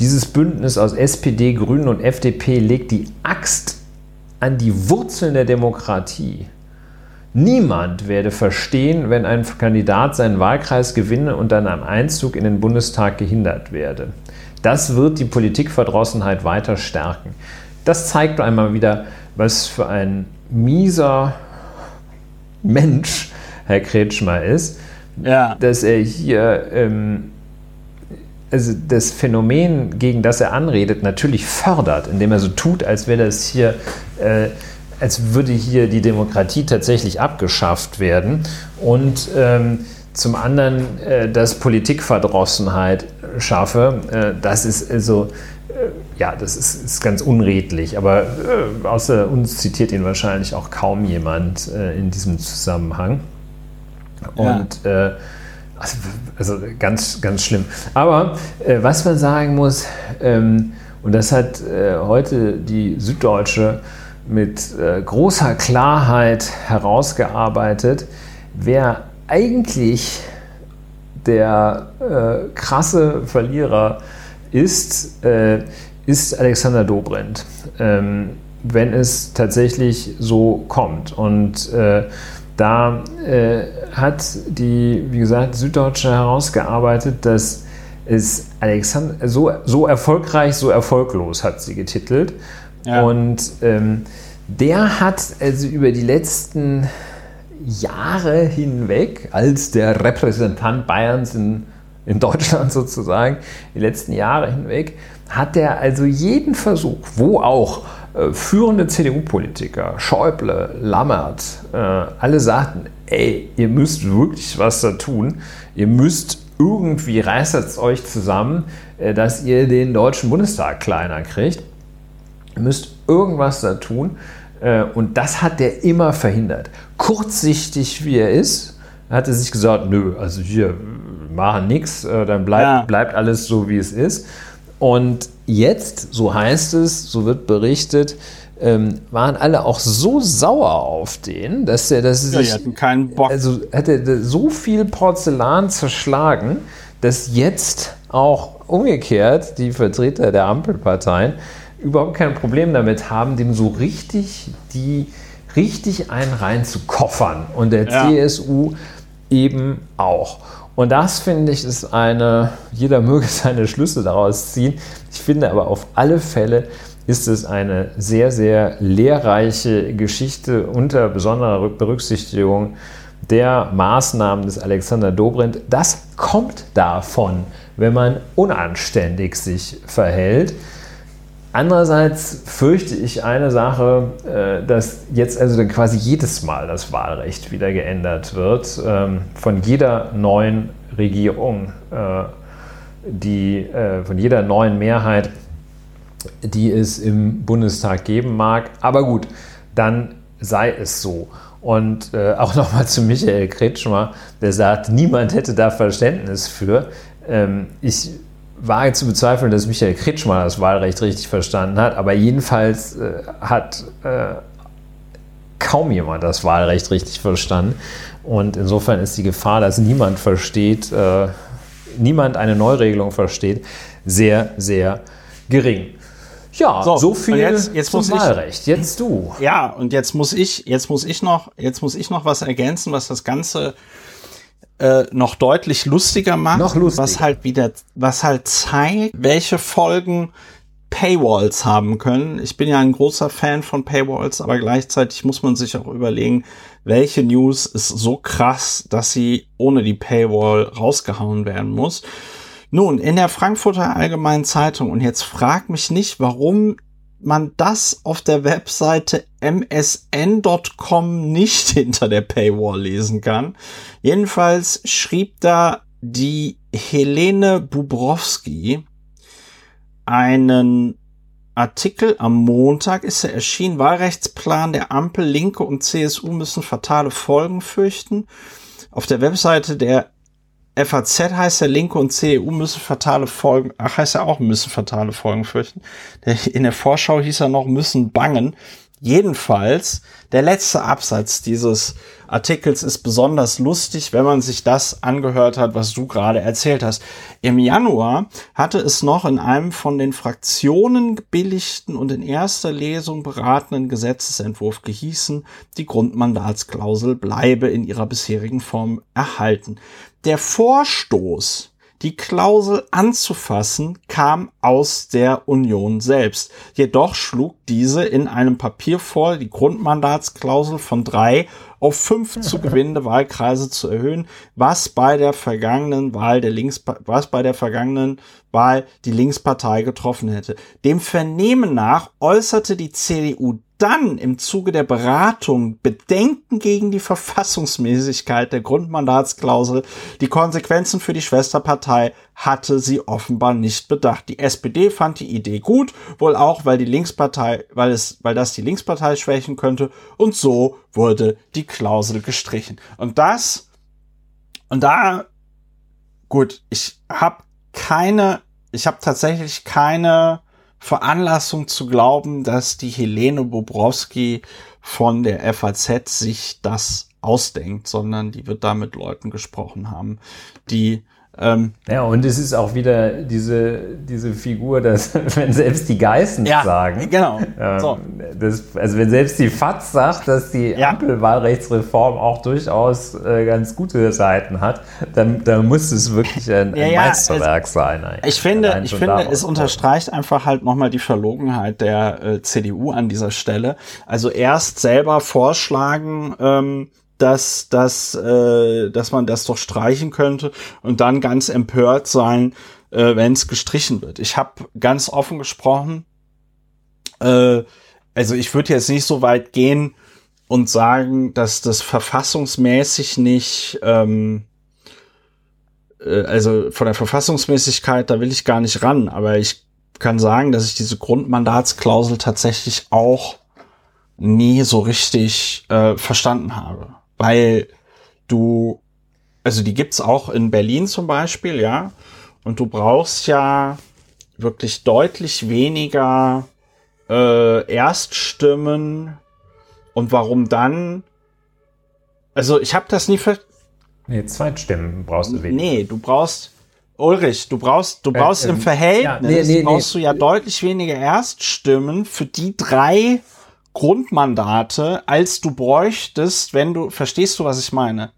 Dieses 0.00 0.26
Bündnis 0.26 0.78
aus 0.78 0.92
SPD, 0.92 1.54
Grünen 1.54 1.88
und 1.88 2.00
FDP 2.00 2.58
legt 2.58 2.90
die 2.90 3.08
Axt 3.22 3.78
an 4.40 4.58
die 4.58 4.88
Wurzeln 4.88 5.34
der 5.34 5.44
Demokratie. 5.44 6.46
Niemand 7.38 8.08
werde 8.08 8.32
verstehen, 8.32 9.10
wenn 9.10 9.24
ein 9.24 9.46
Kandidat 9.58 10.16
seinen 10.16 10.40
Wahlkreis 10.40 10.92
gewinne 10.94 11.36
und 11.36 11.52
dann 11.52 11.68
am 11.68 11.84
Einzug 11.84 12.34
in 12.34 12.42
den 12.42 12.58
Bundestag 12.58 13.16
gehindert 13.18 13.70
werde. 13.70 14.08
Das 14.62 14.96
wird 14.96 15.20
die 15.20 15.24
Politikverdrossenheit 15.24 16.42
weiter 16.42 16.76
stärken. 16.76 17.30
Das 17.84 18.08
zeigt 18.08 18.40
einmal 18.40 18.74
wieder, 18.74 19.04
was 19.36 19.68
für 19.68 19.86
ein 19.86 20.26
mieser 20.50 21.34
Mensch 22.64 23.30
Herr 23.66 23.80
Kretschmer 23.80 24.42
ist, 24.42 24.80
ja. 25.22 25.54
dass 25.60 25.84
er 25.84 26.00
hier 26.00 26.66
ähm, 26.72 27.30
also 28.50 28.72
das 28.88 29.12
Phänomen, 29.12 29.98
gegen 30.00 30.22
das 30.22 30.40
er 30.40 30.52
anredet, 30.52 31.04
natürlich 31.04 31.46
fördert, 31.46 32.08
indem 32.08 32.32
er 32.32 32.40
so 32.40 32.48
tut, 32.48 32.82
als 32.82 33.06
wäre 33.06 33.26
das 33.26 33.46
hier, 33.46 33.74
äh, 34.20 34.48
als 35.00 35.34
würde 35.34 35.52
hier 35.52 35.88
die 35.88 36.00
Demokratie 36.00 36.66
tatsächlich 36.66 37.20
abgeschafft 37.20 38.00
werden. 38.00 38.42
Und 38.80 39.28
ähm, 39.36 39.80
zum 40.12 40.34
anderen, 40.34 40.98
äh, 41.00 41.30
dass 41.30 41.54
Politikverdrossenheit 41.56 43.06
schaffe, 43.38 44.00
äh, 44.10 44.40
das 44.40 44.64
ist 44.64 44.90
also, 44.90 45.28
äh, 45.68 46.18
ja, 46.18 46.34
das 46.34 46.56
ist, 46.56 46.84
ist, 46.84 47.00
ganz 47.00 47.20
unredlich. 47.20 47.96
Aber 47.96 48.22
äh, 48.22 48.86
außer 48.86 49.28
uns 49.28 49.58
zitiert 49.58 49.92
ihn 49.92 50.04
wahrscheinlich 50.04 50.54
auch 50.54 50.70
kaum 50.70 51.04
jemand 51.04 51.68
äh, 51.68 51.96
in 51.96 52.10
diesem 52.10 52.38
Zusammenhang. 52.38 53.20
Und 54.34 54.80
ja. 54.84 55.12
Also, 55.78 55.96
also, 56.36 56.58
ganz, 56.80 57.20
ganz 57.20 57.44
schlimm. 57.44 57.64
Aber 57.94 58.36
äh, 58.66 58.78
was 58.82 59.04
man 59.04 59.16
sagen 59.16 59.54
muss, 59.54 59.86
ähm, 60.20 60.72
und 61.02 61.12
das 61.12 61.30
hat 61.30 61.60
äh, 61.60 61.96
heute 61.98 62.54
die 62.54 62.96
Süddeutsche 62.98 63.80
mit 64.28 64.78
äh, 64.78 65.00
großer 65.02 65.54
Klarheit 65.54 66.50
herausgearbeitet, 66.66 68.06
wer 68.54 69.04
eigentlich 69.26 70.20
der 71.26 71.90
äh, 72.00 72.48
krasse 72.54 73.22
Verlierer 73.26 73.98
ist, 74.50 75.24
äh, 75.24 75.64
ist 76.06 76.38
Alexander 76.38 76.84
Dobrindt, 76.84 77.44
ähm, 77.78 78.30
wenn 78.62 78.92
es 78.92 79.32
tatsächlich 79.34 80.14
so 80.18 80.64
kommt. 80.68 81.16
Und 81.16 81.72
äh, 81.72 82.04
da 82.56 83.04
äh, 83.24 83.64
hat 83.92 84.24
die, 84.48 85.06
wie 85.10 85.18
gesagt, 85.18 85.54
Süddeutsche 85.54 86.10
herausgearbeitet, 86.10 87.24
dass 87.24 87.64
es 88.06 88.46
Alexander 88.60 89.28
so, 89.28 89.50
so 89.64 89.86
erfolgreich, 89.86 90.54
so 90.54 90.70
erfolglos 90.70 91.44
hat 91.44 91.60
sie 91.60 91.74
getitelt. 91.74 92.32
Ja. 92.88 93.02
Und 93.02 93.52
ähm, 93.60 94.04
der 94.46 94.98
hat 94.98 95.22
also 95.40 95.68
über 95.68 95.92
die 95.92 96.02
letzten 96.02 96.88
Jahre 97.66 98.46
hinweg 98.46 99.28
als 99.32 99.70
der 99.70 100.02
Repräsentant 100.02 100.86
Bayerns 100.86 101.34
in, 101.34 101.64
in 102.06 102.18
Deutschland 102.18 102.72
sozusagen, 102.72 103.36
die 103.74 103.80
letzten 103.80 104.12
Jahre 104.12 104.50
hinweg, 104.50 104.96
hat 105.28 105.54
er 105.58 105.78
also 105.78 106.06
jeden 106.06 106.54
Versuch, 106.54 107.06
wo 107.16 107.40
auch 107.40 107.84
äh, 108.14 108.32
führende 108.32 108.86
CDU-Politiker, 108.86 109.94
Schäuble, 109.98 110.74
Lammert, 110.80 111.44
äh, 111.74 111.76
alle 111.76 112.40
sagten, 112.40 112.86
ey, 113.04 113.50
ihr 113.56 113.68
müsst 113.68 114.10
wirklich 114.10 114.58
was 114.58 114.80
da 114.80 114.92
tun, 114.92 115.42
ihr 115.74 115.86
müsst 115.86 116.38
irgendwie 116.58 117.20
reißt 117.20 117.54
es 117.54 117.78
euch 117.78 118.06
zusammen, 118.06 118.64
äh, 118.96 119.12
dass 119.12 119.44
ihr 119.44 119.68
den 119.68 119.92
Deutschen 119.92 120.30
Bundestag 120.30 120.80
kleiner 120.80 121.20
kriegt. 121.20 121.62
Ihr 122.58 122.64
müsst 122.64 122.96
irgendwas 123.06 123.60
da 123.60 123.74
tun. 123.74 124.16
Äh, 124.60 124.82
und 124.82 125.16
das 125.16 125.42
hat 125.42 125.60
der 125.60 125.84
immer 125.84 126.12
verhindert. 126.12 126.70
Kurzsichtig 126.96 128.04
wie 128.04 128.18
er 128.18 128.32
ist, 128.32 128.78
hat 129.08 129.28
er 129.28 129.34
sich 129.34 129.50
gesagt, 129.52 129.88
nö, 129.88 130.16
also 130.18 130.40
hier 130.40 130.74
machen 131.32 131.68
nichts, 131.68 132.04
äh, 132.04 132.26
dann 132.26 132.44
bleibt, 132.44 132.62
ja. 132.62 132.82
bleibt 132.82 133.14
alles 133.14 133.46
so, 133.46 133.68
wie 133.68 133.78
es 133.78 133.92
ist. 133.92 134.26
Und 134.78 135.28
jetzt, 135.46 136.12
so 136.12 136.34
heißt 136.34 136.74
es, 136.74 137.10
so 137.10 137.24
wird 137.24 137.46
berichtet, 137.46 138.16
ähm, 138.60 139.00
waren 139.12 139.36
alle 139.36 139.64
auch 139.64 139.78
so 139.78 140.20
sauer 140.20 140.82
auf 140.82 141.18
den, 141.18 141.64
dass 141.64 141.90
er, 141.92 142.02
dass 142.02 142.32
ja, 142.32 142.40
sich, 142.40 142.52
hatten 142.52 142.74
keinen 142.74 143.10
Bock. 143.10 143.30
Also 143.30 143.60
hat 143.72 143.88
er 143.88 144.22
so 144.22 144.50
viel 144.50 144.84
Porzellan 144.84 145.70
zerschlagen, 145.70 146.58
dass 147.00 147.34
jetzt 147.34 147.94
auch 148.08 148.68
umgekehrt 148.68 149.58
die 149.58 149.70
Vertreter 149.70 150.32
der 150.32 150.46
Ampelparteien 150.46 151.34
überhaupt 151.80 152.14
kein 152.14 152.34
Problem 152.34 152.72
damit 152.72 153.10
haben, 153.10 153.36
dem 153.36 153.54
so 153.54 153.68
richtig 153.68 154.50
die 154.74 155.06
richtig 155.56 156.10
einen 156.10 156.34
rein 156.34 156.64
zu 156.64 156.80
koffern 156.80 157.46
und 157.54 157.70
der 157.72 157.88
ja. 157.88 158.08
CSU 158.08 158.74
eben 159.30 159.80
auch. 159.96 160.38
Und 160.74 160.90
das 160.90 161.18
finde 161.18 161.50
ich 161.50 161.64
ist 161.64 161.92
eine, 161.92 162.52
jeder 162.72 163.00
möge 163.00 163.26
seine 163.26 163.66
Schlüsse 163.66 164.02
daraus 164.02 164.52
ziehen. 164.52 164.74
Ich 165.10 165.20
finde 165.20 165.50
aber 165.50 165.66
auf 165.66 165.86
alle 165.94 166.20
Fälle 166.20 166.68
ist 167.08 167.26
es 167.26 167.44
eine 167.44 167.90
sehr, 167.96 168.30
sehr 168.30 168.76
lehrreiche 168.80 169.94
Geschichte 169.94 170.66
unter 170.66 171.08
besonderer 171.08 171.68
Berücksichtigung 171.70 172.76
der 173.30 173.70
Maßnahmen 173.74 174.44
des 174.44 174.58
Alexander 174.58 175.10
Dobrindt. 175.10 175.58
Das 175.68 176.02
kommt 176.16 176.64
davon, 176.74 177.44
wenn 177.76 177.94
man 177.94 178.20
unanständig 178.36 179.36
sich 179.36 179.78
verhält. 179.86 180.54
Andererseits 181.58 182.42
fürchte 182.44 182.94
ich 182.94 183.24
eine 183.24 183.50
Sache, 183.50 184.12
äh, 184.24 184.64
dass 184.64 185.00
jetzt 185.12 185.40
also 185.40 185.56
dann 185.56 185.66
quasi 185.66 185.96
jedes 185.96 186.44
Mal 186.44 186.68
das 186.68 186.92
Wahlrecht 186.92 187.50
wieder 187.50 187.72
geändert 187.72 188.36
wird, 188.36 188.80
ähm, 188.86 189.22
von 189.34 189.62
jeder 189.62 190.12
neuen 190.12 190.68
Regierung, 190.96 191.72
äh, 191.90 192.22
die, 193.04 193.58
äh, 193.58 194.04
von 194.04 194.18
jeder 194.18 194.42
neuen 194.42 194.78
Mehrheit, 194.78 195.30
die 196.44 196.70
es 196.70 197.00
im 197.00 197.44
Bundestag 197.44 198.04
geben 198.04 198.36
mag. 198.36 198.70
Aber 198.80 199.02
gut, 199.02 199.26
dann 199.74 200.14
sei 200.38 200.70
es 200.70 201.02
so. 201.02 201.26
Und 201.60 202.14
äh, 202.14 202.34
auch 202.34 202.54
nochmal 202.54 202.86
zu 202.86 203.02
Michael 203.02 203.48
Kretschmer, 203.48 204.12
der 204.40 204.52
sagt, 204.52 204.90
niemand 204.90 205.34
hätte 205.34 205.54
da 205.54 205.72
Verständnis 205.72 206.46
für. 206.46 206.86
Ähm, 207.28 207.66
ich 207.80 208.12
wage 208.60 208.92
zu 208.92 209.06
bezweifeln, 209.06 209.50
dass 209.50 209.66
Michael 209.66 209.94
Kretschmer 209.94 210.44
das 210.44 210.60
Wahlrecht 210.60 211.00
richtig 211.02 211.28
verstanden 211.28 211.80
hat, 211.80 211.96
aber 211.96 212.12
jedenfalls 212.12 212.96
äh, 212.96 213.22
hat 213.40 213.84
äh, 214.04 214.34
kaum 215.58 215.90
jemand 215.90 216.22
das 216.22 216.44
Wahlrecht 216.44 216.90
richtig 216.90 217.20
verstanden. 217.20 217.78
Und 218.22 218.56
insofern 218.56 219.00
ist 219.00 219.16
die 219.16 219.22
Gefahr, 219.22 219.60
dass 219.60 219.78
niemand 219.78 220.18
versteht, 220.18 220.92
äh, 220.92 221.28
niemand 221.98 222.36
eine 222.36 222.56
Neuregelung 222.56 223.10
versteht, 223.10 223.64
sehr, 224.04 224.54
sehr 224.56 225.00
gering. 225.48 225.94
Ja, 226.52 226.82
so, 226.82 226.96
so 226.96 227.14
viel 227.14 227.36
jetzt, 227.36 227.72
jetzt 227.72 227.90
zum 227.90 228.10
Wahlrecht. 228.10 228.66
jetzt 228.66 228.98
du. 228.98 229.32
Ja, 229.38 229.66
und 229.66 229.92
jetzt 229.92 230.14
muss 230.14 230.32
ich, 230.32 230.64
jetzt 230.66 230.90
muss 230.90 231.04
ich 231.04 231.22
noch, 231.22 231.52
jetzt 231.56 231.82
muss 231.82 231.94
ich 231.94 232.10
noch 232.10 232.24
was 232.24 232.42
ergänzen, 232.42 232.92
was 232.92 233.08
das 233.08 233.22
Ganze 233.22 233.74
äh, 234.78 235.04
noch 235.12 235.34
deutlich 235.34 235.86
lustiger 235.86 236.36
macht. 236.36 236.58
Noch 236.58 236.74
lustiger. 236.74 237.02
Was 237.02 237.20
halt 237.20 237.44
wieder, 237.44 237.72
was 237.94 238.24
halt 238.24 238.48
zeigt, 238.48 239.12
welche 239.16 239.58
Folgen 239.58 240.32
Paywalls 240.90 241.64
haben 241.64 241.98
können. 241.98 242.40
Ich 242.42 242.56
bin 242.56 242.68
ja 242.68 242.78
ein 242.78 242.92
großer 242.92 243.28
Fan 243.28 243.62
von 243.62 243.84
Paywalls, 243.84 244.40
aber 244.40 244.58
gleichzeitig 244.58 245.24
muss 245.24 245.42
man 245.42 245.54
sich 245.54 245.76
auch 245.76 245.86
überlegen, 245.86 246.44
welche 246.84 247.22
News 247.22 247.66
ist 247.66 247.88
so 247.88 248.16
krass, 248.16 248.84
dass 248.88 249.12
sie 249.12 249.48
ohne 249.58 249.82
die 249.82 249.94
Paywall 249.94 250.62
rausgehauen 250.64 251.44
werden 251.44 251.70
muss. 251.70 252.02
Nun, 252.70 252.98
in 252.98 253.16
der 253.16 253.28
Frankfurter 253.28 253.96
Allgemeinen 253.96 254.44
Zeitung, 254.44 254.90
und 254.90 255.00
jetzt 255.00 255.22
frag 255.22 255.68
mich 255.68 255.90
nicht, 255.90 256.20
warum 256.20 256.76
man 257.20 257.52
das 257.56 258.00
auf 258.04 258.22
der 258.22 258.44
Webseite 258.44 259.26
msn.com 259.40 261.32
nicht 261.32 261.68
hinter 261.70 262.08
der 262.08 262.22
Paywall 262.22 262.80
lesen 262.80 263.20
kann. 263.20 263.56
Jedenfalls 264.02 264.80
schrieb 264.84 265.40
da 265.40 265.82
die 266.00 266.58
Helene 266.72 267.60
Bubrowski 267.60 268.84
einen 270.04 270.98
Artikel 271.54 272.14
am 272.18 272.34
Montag 272.34 273.02
ist 273.02 273.24
er 273.24 273.34
erschienen. 273.34 273.80
Wahlrechtsplan 273.80 274.72
der 274.72 274.92
Ampel, 274.92 275.24
Linke 275.24 275.64
und 275.64 275.82
CSU 275.82 276.30
müssen 276.30 276.62
fatale 276.62 277.10
Folgen 277.10 277.60
fürchten. 277.60 278.28
Auf 278.92 279.06
der 279.06 279.20
Webseite 279.20 279.76
der 279.76 280.12
FAZ 280.84 281.20
heißt 281.32 281.60
der 281.60 281.68
Linke 281.68 281.98
und 281.98 282.12
CDU 282.12 282.50
müssen 282.50 282.80
fatale 282.80 283.26
Folgen, 283.26 283.72
ach 283.78 283.98
heißt 283.98 284.16
er 284.16 284.24
auch 284.24 284.38
müssen 284.38 284.70
fatale 284.70 285.12
Folgen 285.12 285.44
fürchten. 285.44 285.80
in 286.52 286.62
der 286.62 286.72
Vorschau 286.72 287.20
hieß 287.20 287.40
er 287.40 287.48
noch 287.48 287.66
müssen 287.66 288.12
bangen. 288.12 288.56
Jedenfalls, 289.00 290.02
der 290.32 290.42
letzte 290.42 290.82
Absatz 290.82 291.40
dieses 291.42 291.94
Artikels 292.26 292.82
ist 292.82 292.98
besonders 292.98 293.58
lustig, 293.58 294.12
wenn 294.12 294.24
man 294.24 294.42
sich 294.42 294.64
das 294.64 295.02
angehört 295.02 295.56
hat, 295.56 295.74
was 295.74 295.94
du 295.94 296.06
gerade 296.06 296.40
erzählt 296.40 296.82
hast. 296.82 297.02
Im 297.40 297.58
Januar 297.58 298.28
hatte 298.54 298.78
es 298.78 299.02
noch 299.02 299.24
in 299.24 299.38
einem 299.38 299.72
von 299.72 299.98
den 299.98 300.12
Fraktionen 300.12 301.16
gebilligten 301.16 301.96
und 301.96 302.10
in 302.10 302.22
erster 302.22 302.72
Lesung 302.72 303.22
beratenen 303.22 303.88
Gesetzesentwurf 303.88 304.82
gehießen, 304.82 305.46
die 305.76 305.86
Grundmandatsklausel 305.86 307.14
bleibe 307.14 307.68
in 307.68 307.84
ihrer 307.84 308.06
bisherigen 308.06 308.60
Form 308.60 309.00
erhalten. 309.14 309.76
Der 310.24 310.38
Vorstoß 310.38 311.70
die 312.02 312.16
Klausel 312.16 312.86
anzufassen 312.90 313.98
kam 314.08 314.50
aus 314.60 315.08
der 315.08 315.48
Union 315.48 316.00
selbst. 316.00 316.52
Jedoch 316.74 317.14
schlug 317.14 317.56
diese 317.68 318.04
in 318.04 318.28
einem 318.28 318.58
Papier 318.58 318.98
vor, 318.98 319.36
die 319.36 319.50
Grundmandatsklausel 319.50 320.78
von 320.78 321.04
drei 321.04 321.48
auf 321.80 321.96
fünf 321.96 322.40
zu 322.40 322.58
gewinnende 322.60 323.04
Wahlkreise 323.04 323.70
zu 323.70 323.88
erhöhen, 323.88 324.26
was 324.56 324.88
bei 324.88 325.16
der 325.16 325.32
vergangenen 325.32 326.14
Wahl 326.14 326.40
der 326.40 326.50
Links, 326.50 326.82
was 327.04 327.28
bei 327.28 327.42
der 327.42 327.54
vergangenen 327.54 328.20
Wahl 328.52 328.86
die 329.04 329.12
Linkspartei 329.12 329.82
getroffen 329.82 330.28
hätte. 330.28 330.56
Dem 330.84 331.00
Vernehmen 331.00 331.74
nach 331.74 332.10
äußerte 332.20 332.76
die 332.76 332.92
CDU 332.92 333.58
dann 333.78 334.18
im 334.18 334.38
Zuge 334.38 334.72
der 334.72 334.82
Beratung 334.82 335.78
Bedenken 335.80 336.58
gegen 336.58 336.90
die 336.90 336.98
Verfassungsmäßigkeit 336.98 338.52
der 338.52 338.60
Grundmandatsklausel, 338.60 339.82
die 340.20 340.26
Konsequenzen 340.26 340.98
für 340.98 341.12
die 341.12 341.22
Schwesterpartei 341.22 342.12
hatte 342.34 342.80
sie 342.80 343.06
offenbar 343.06 343.54
nicht 343.54 343.88
bedacht. 343.88 344.28
Die 344.28 344.40
SPD 344.40 344.90
fand 344.90 345.20
die 345.20 345.34
Idee 345.34 345.60
gut, 345.60 345.92
wohl 346.18 346.34
auch, 346.34 346.64
weil 346.64 346.78
die 346.78 346.84
Linkspartei, 346.84 347.64
weil 347.72 347.92
es, 347.92 348.18
weil 348.22 348.34
das 348.34 348.52
die 348.52 348.62
Linkspartei 348.62 349.14
schwächen 349.14 349.56
könnte 349.56 349.90
und 350.16 350.34
so 350.34 350.76
wurde 350.92 351.36
die 351.54 351.64
Klausel 351.64 352.20
gestrichen. 352.20 352.80
Und 352.96 353.18
das, 353.18 353.70
und 354.68 354.82
da, 354.82 355.26
gut, 356.28 356.62
ich 356.68 357.00
habe 357.08 357.44
keine, 357.72 358.42
ich 358.72 358.88
habe 358.88 358.98
tatsächlich 359.00 359.64
keine 359.64 360.42
Veranlassung 360.78 361.68
zu 361.68 361.86
glauben, 361.86 362.44
dass 362.44 362.76
die 362.76 362.90
Helene 362.90 363.44
Bobrowski 363.44 364.42
von 364.80 365.22
der 365.22 365.52
FAZ 365.52 366.18
sich 366.18 366.60
das 366.62 367.08
ausdenkt, 367.20 367.88
sondern 367.88 368.30
die 368.30 368.46
wird 368.46 368.64
da 368.64 368.74
mit 368.74 368.94
Leuten 368.94 369.30
gesprochen 369.30 369.90
haben, 369.90 370.18
die 370.70 371.02
ähm, 371.40 371.72
ja, 371.88 372.02
und 372.02 372.24
es 372.24 372.38
ist 372.38 372.52
auch 372.52 372.74
wieder 372.74 373.22
diese, 373.22 373.78
diese 374.08 374.32
Figur, 374.32 374.80
dass 374.80 375.14
wenn 375.36 375.52
selbst 375.52 375.88
die 375.88 375.96
Geißen 375.96 376.44
ja, 376.46 376.64
sagen, 376.64 377.08
genau. 377.10 377.40
Ähm, 377.58 377.80
so. 377.80 377.98
das, 378.38 378.76
also 378.76 378.98
wenn 378.98 379.10
selbst 379.10 379.38
die 379.38 379.48
FAZ 379.48 379.92
sagt, 379.92 380.26
dass 380.26 380.50
die 380.50 380.70
ja. 380.70 380.90
Ampelwahlrechtsreform 380.90 382.18
auch 382.18 382.42
durchaus 382.42 383.14
äh, 383.14 383.44
ganz 383.44 383.76
gute 383.76 384.12
Seiten 384.12 384.60
hat, 384.60 384.82
dann, 385.14 385.44
dann 385.44 385.66
muss 385.66 385.92
es 385.92 386.12
wirklich 386.12 386.50
ein, 386.52 386.74
ein 386.74 386.92
ja, 386.92 387.02
Meisterwerk 387.02 387.64
es, 387.64 387.72
sein. 387.72 388.02
Ich 388.26 388.40
finde, 388.40 388.80
ich 388.82 388.94
finde 388.94 389.28
es 389.30 389.44
unterstreicht 389.44 390.12
einfach 390.12 390.44
halt 390.44 390.64
nochmal 390.64 390.90
die 390.90 390.98
Verlogenheit 390.98 391.80
der 391.80 392.22
äh, 392.22 392.42
CDU 392.42 392.90
an 392.90 393.08
dieser 393.08 393.30
Stelle. 393.30 393.76
Also 394.06 394.30
erst 394.30 394.80
selber 394.80 395.20
vorschlagen, 395.20 396.34
ähm, 396.40 396.88
dass, 397.18 397.68
dass, 397.68 398.14
äh, 398.14 398.90
dass 398.90 399.12
man 399.12 399.26
das 399.26 399.44
doch 399.44 399.58
streichen 399.58 400.10
könnte 400.10 400.52
und 400.82 401.00
dann 401.00 401.20
ganz 401.20 401.48
empört 401.48 402.06
sein, 402.06 402.54
äh, 402.90 403.16
wenn 403.16 403.32
es 403.32 403.48
gestrichen 403.48 404.00
wird. 404.00 404.18
Ich 404.18 404.36
habe 404.36 404.66
ganz 404.78 405.08
offen 405.08 405.38
gesprochen, 405.38 406.06
äh, 407.20 407.62
also 408.14 408.34
ich 408.34 408.54
würde 408.54 408.72
jetzt 408.72 408.88
nicht 408.88 409.04
so 409.04 409.22
weit 409.22 409.52
gehen 409.52 409.94
und 410.48 410.70
sagen, 410.70 411.34
dass 411.34 411.60
das 411.60 411.82
verfassungsmäßig 411.82 413.18
nicht, 413.18 413.78
ähm, 413.82 414.44
äh, 416.00 416.22
also 416.22 416.70
von 416.70 416.86
der 416.86 416.94
Verfassungsmäßigkeit, 416.94 418.08
da 418.08 418.20
will 418.20 418.32
ich 418.32 418.44
gar 418.44 418.60
nicht 418.60 418.82
ran, 418.82 419.08
aber 419.08 419.38
ich 419.38 419.64
kann 419.98 420.18
sagen, 420.18 420.52
dass 420.52 420.66
ich 420.66 420.74
diese 420.76 420.96
Grundmandatsklausel 420.96 422.18
tatsächlich 422.18 422.86
auch 422.90 423.36
nie 424.16 424.62
so 424.62 424.80
richtig 424.80 425.64
äh, 425.68 425.96
verstanden 425.96 426.56
habe 426.56 426.97
weil 427.18 427.68
du, 428.28 428.80
also 429.44 429.62
die 429.62 429.74
gibt's 429.74 430.00
auch 430.00 430.28
in 430.28 430.50
Berlin 430.50 430.86
zum 430.86 431.06
Beispiel, 431.06 431.60
ja, 431.60 431.92
und 432.44 432.58
du 432.60 432.66
brauchst 432.66 433.26
ja 433.26 433.76
wirklich 434.38 434.84
deutlich 434.84 435.48
weniger 435.48 436.48
äh, 437.10 437.72
Erststimmen 437.72 439.18
und 439.94 440.12
warum 440.12 440.48
dann? 440.48 441.02
Also 442.34 442.60
ich 442.60 442.74
habe 442.74 442.86
das 442.88 443.08
nie 443.08 443.18
ver 443.18 443.38
Nee, 444.06 444.24
Zweitstimmen 444.24 445.04
brauchst 445.04 445.32
du 445.32 445.42
weniger. 445.42 445.62
Nee, 445.62 445.84
du 445.84 445.98
brauchst 445.98 446.52
Ulrich, 446.96 447.48
du 447.48 447.58
brauchst 447.58 448.06
du 448.06 448.12
brauchst 448.12 448.44
äh, 448.44 448.48
ähm, 448.48 448.54
im 448.54 448.60
Verhältnis 448.60 449.04
ja, 449.04 449.20
nee, 449.20 449.42
nee, 449.42 449.62
brauchst 449.62 449.94
nee. 449.94 450.00
du 450.00 450.04
ja 450.06 450.14
deutlich 450.14 450.62
weniger 450.62 450.94
Erststimmen 450.94 452.04
für 452.04 452.24
die 452.24 452.56
drei 452.56 453.20
Grundmandate, 453.78 455.04
als 455.06 455.40
du 455.40 455.52
bräuchtest, 455.52 456.52
wenn 456.52 456.74
du, 456.74 456.90
verstehst 456.90 457.38
du, 457.38 457.44
was 457.44 457.60
ich 457.60 457.72
meine? 457.72 458.10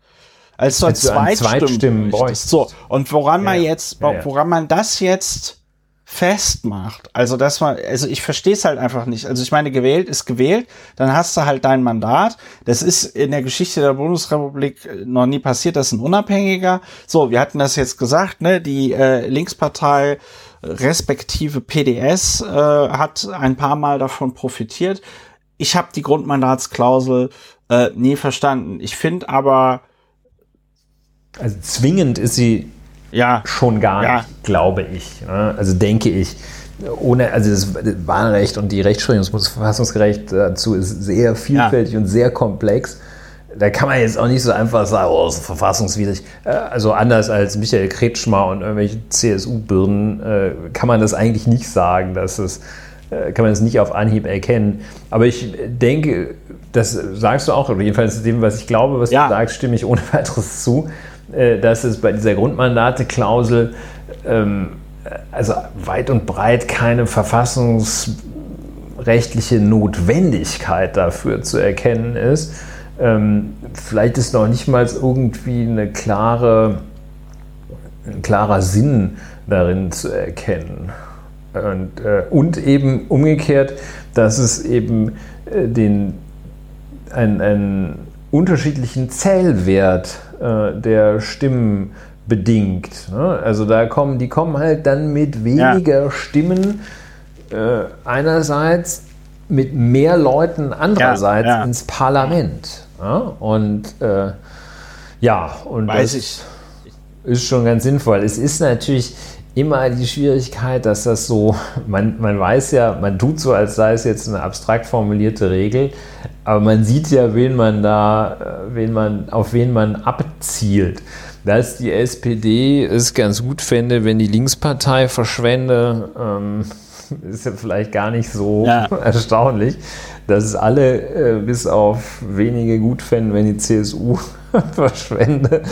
Als 0.56 0.78
du 0.78 0.86
als 0.86 1.02
Zweitstimmen, 1.02 1.60
Zweitstimmen 1.60 2.10
bräuchtest. 2.10 2.48
So, 2.48 2.68
und 2.88 3.12
woran 3.12 3.42
ja, 3.42 3.44
man 3.44 3.62
jetzt, 3.62 4.00
ja, 4.00 4.12
ja. 4.12 4.24
woran 4.24 4.48
man 4.48 4.68
das 4.68 5.00
jetzt 5.00 5.58
festmacht, 6.02 7.10
also 7.12 7.36
dass 7.36 7.60
man, 7.60 7.76
also 7.76 8.08
ich 8.08 8.22
verstehe 8.22 8.54
es 8.54 8.64
halt 8.64 8.78
einfach 8.78 9.04
nicht. 9.04 9.26
Also 9.26 9.42
ich 9.42 9.52
meine, 9.52 9.70
gewählt 9.70 10.08
ist 10.08 10.24
gewählt, 10.24 10.66
dann 10.96 11.12
hast 11.12 11.36
du 11.36 11.44
halt 11.44 11.66
dein 11.66 11.82
Mandat. 11.82 12.38
Das 12.64 12.82
ist 12.82 13.04
in 13.04 13.30
der 13.30 13.42
Geschichte 13.42 13.82
der 13.82 13.92
Bundesrepublik 13.92 14.88
noch 15.04 15.26
nie 15.26 15.40
passiert, 15.40 15.76
das 15.76 15.88
ist 15.88 15.92
ein 15.92 16.00
Unabhängiger. 16.00 16.80
So, 17.06 17.30
wir 17.30 17.38
hatten 17.38 17.58
das 17.58 17.76
jetzt 17.76 17.98
gesagt, 17.98 18.40
ne, 18.40 18.62
die 18.62 18.94
äh, 18.94 19.26
Linkspartei 19.28 20.18
respektive 20.62 21.60
PDS 21.60 22.40
äh, 22.40 22.46
hat 22.46 23.28
ein 23.30 23.56
paar 23.56 23.76
Mal 23.76 23.98
davon 23.98 24.32
profitiert 24.32 25.02
ich 25.60 25.76
habe 25.76 25.88
die 25.94 26.02
Grundmandatsklausel 26.02 27.30
äh, 27.68 27.90
nie 27.94 28.16
verstanden. 28.16 28.80
Ich 28.80 28.96
finde 28.96 29.28
aber. 29.28 29.82
Also 31.38 31.56
zwingend 31.60 32.18
ist 32.18 32.34
sie 32.34 32.70
ja 33.12 33.42
schon 33.44 33.80
gar 33.80 34.02
ja. 34.02 34.16
nicht, 34.16 34.42
glaube 34.42 34.82
ich. 34.82 35.20
Ne? 35.22 35.54
Also 35.56 35.74
denke 35.74 36.08
ich. 36.08 36.36
Ohne, 36.98 37.30
also 37.30 37.50
das 37.50 38.06
Wahlrecht 38.06 38.56
und 38.56 38.72
die 38.72 38.80
Rechtsprechung 38.80 39.20
des 39.20 39.48
Verfassungsgerecht 39.48 40.32
dazu 40.32 40.74
ist 40.74 41.02
sehr 41.02 41.36
vielfältig 41.36 41.92
ja. 41.92 42.00
und 42.00 42.06
sehr 42.06 42.30
komplex. 42.30 42.98
Da 43.54 43.68
kann 43.68 43.88
man 43.88 44.00
jetzt 44.00 44.16
auch 44.16 44.28
nicht 44.28 44.42
so 44.42 44.50
einfach 44.52 44.86
sagen, 44.86 45.10
oh, 45.12 45.26
das 45.26 45.36
ist 45.36 45.44
verfassungswidrig. 45.44 46.22
Äh, 46.44 46.50
also 46.50 46.92
anders 46.92 47.28
als 47.28 47.56
Michael 47.56 47.88
Kretschmer 47.88 48.46
und 48.46 48.62
irgendwelche 48.62 48.98
CSU-Birnen 49.10 50.20
äh, 50.22 50.52
kann 50.72 50.88
man 50.88 51.00
das 51.00 51.12
eigentlich 51.12 51.46
nicht 51.46 51.68
sagen, 51.68 52.14
dass 52.14 52.38
es 52.38 52.60
kann 53.32 53.44
man 53.44 53.52
es 53.52 53.60
nicht 53.60 53.80
auf 53.80 53.94
Anhieb 53.94 54.26
erkennen. 54.26 54.82
Aber 55.10 55.26
ich 55.26 55.54
denke, 55.66 56.34
das 56.72 56.92
sagst 56.92 57.48
du 57.48 57.52
auch, 57.52 57.68
oder 57.68 57.80
jedenfalls 57.80 58.22
dem, 58.22 58.42
was 58.42 58.60
ich 58.60 58.66
glaube, 58.66 59.00
was 59.00 59.10
ja. 59.10 59.24
du 59.24 59.30
sagst, 59.30 59.56
stimme 59.56 59.74
ich 59.74 59.84
ohne 59.84 60.00
weiteres 60.12 60.62
zu, 60.62 60.88
äh, 61.32 61.58
dass 61.58 61.84
es 61.84 62.00
bei 62.00 62.12
dieser 62.12 62.34
Grundmandateklausel 62.34 63.74
ähm, 64.26 64.68
also 65.32 65.54
weit 65.82 66.10
und 66.10 66.26
breit 66.26 66.68
keine 66.68 67.06
verfassungsrechtliche 67.06 69.60
Notwendigkeit 69.60 70.96
dafür 70.96 71.42
zu 71.42 71.58
erkennen 71.58 72.16
ist. 72.16 72.54
Ähm, 73.00 73.54
vielleicht 73.72 74.18
ist 74.18 74.34
noch 74.34 74.46
nicht 74.46 74.68
mal 74.68 74.86
irgendwie 74.86 75.62
eine 75.62 75.90
klare, 75.90 76.82
ein 78.06 78.22
klarer 78.22 78.60
Sinn 78.60 79.16
darin 79.46 79.90
zu 79.90 80.08
erkennen. 80.08 80.92
Und, 81.52 82.04
äh, 82.04 82.22
und 82.30 82.56
eben 82.58 83.06
umgekehrt, 83.08 83.74
dass 84.14 84.38
es 84.38 84.64
eben 84.64 85.16
äh, 85.46 85.66
den, 85.66 86.14
einen, 87.10 87.40
einen 87.40 87.98
unterschiedlichen 88.30 89.10
Zählwert 89.10 90.18
äh, 90.40 90.80
der 90.80 91.20
Stimmen 91.20 91.92
bedingt. 92.26 93.10
Ne? 93.10 93.40
Also 93.42 93.64
da 93.64 93.86
kommen, 93.86 94.18
die 94.18 94.28
kommen 94.28 94.58
halt 94.58 94.86
dann 94.86 95.12
mit 95.12 95.44
weniger 95.44 96.04
ja. 96.04 96.10
Stimmen 96.10 96.80
äh, 97.50 97.84
einerseits 98.04 99.02
mit 99.48 99.74
mehr 99.74 100.16
Leuten 100.16 100.72
andererseits 100.72 101.48
ja, 101.48 101.58
ja. 101.58 101.64
ins 101.64 101.82
Parlament. 101.82 102.86
Und 103.40 104.00
äh, 104.00 104.32
ja, 105.20 105.56
und 105.64 105.88
Weiß 105.88 106.12
das 106.12 106.14
ich. 106.14 106.42
ist 107.24 107.44
schon 107.44 107.64
ganz 107.64 107.82
sinnvoll. 107.82 108.18
Es 108.18 108.38
ist 108.38 108.60
natürlich 108.60 109.16
immer 109.54 109.90
die 109.90 110.06
Schwierigkeit, 110.06 110.86
dass 110.86 111.04
das 111.04 111.26
so, 111.26 111.56
man, 111.86 112.20
man 112.20 112.38
weiß 112.38 112.70
ja, 112.72 112.96
man 113.00 113.18
tut 113.18 113.40
so, 113.40 113.52
als 113.52 113.74
sei 113.74 113.94
es 113.94 114.04
jetzt 114.04 114.28
eine 114.28 114.40
abstrakt 114.40 114.86
formulierte 114.86 115.50
Regel, 115.50 115.90
aber 116.44 116.60
man 116.60 116.84
sieht 116.84 117.10
ja, 117.10 117.34
wen 117.34 117.56
man 117.56 117.82
da, 117.82 118.36
äh, 118.70 118.74
wen 118.74 118.92
man, 118.92 119.28
auf 119.30 119.52
wen 119.52 119.72
man 119.72 119.96
abzielt. 119.96 121.02
Dass 121.44 121.78
die 121.78 121.90
SPD 121.90 122.84
es 122.84 123.14
ganz 123.14 123.42
gut 123.42 123.62
fände, 123.62 124.04
wenn 124.04 124.18
die 124.18 124.26
Linkspartei 124.26 125.08
verschwende, 125.08 126.10
ähm, 126.18 126.64
ist 127.22 127.46
ja 127.46 127.52
vielleicht 127.52 127.92
gar 127.92 128.10
nicht 128.10 128.30
so 128.30 128.64
ja. 128.66 128.86
erstaunlich, 129.04 129.76
dass 130.26 130.44
es 130.44 130.54
alle 130.54 131.38
äh, 131.38 131.40
bis 131.40 131.66
auf 131.66 132.22
wenige 132.22 132.78
gut 132.78 133.02
fänden, 133.02 133.34
wenn 133.34 133.46
die 133.46 133.56
CSU 133.56 134.18
verschwende. 134.72 135.62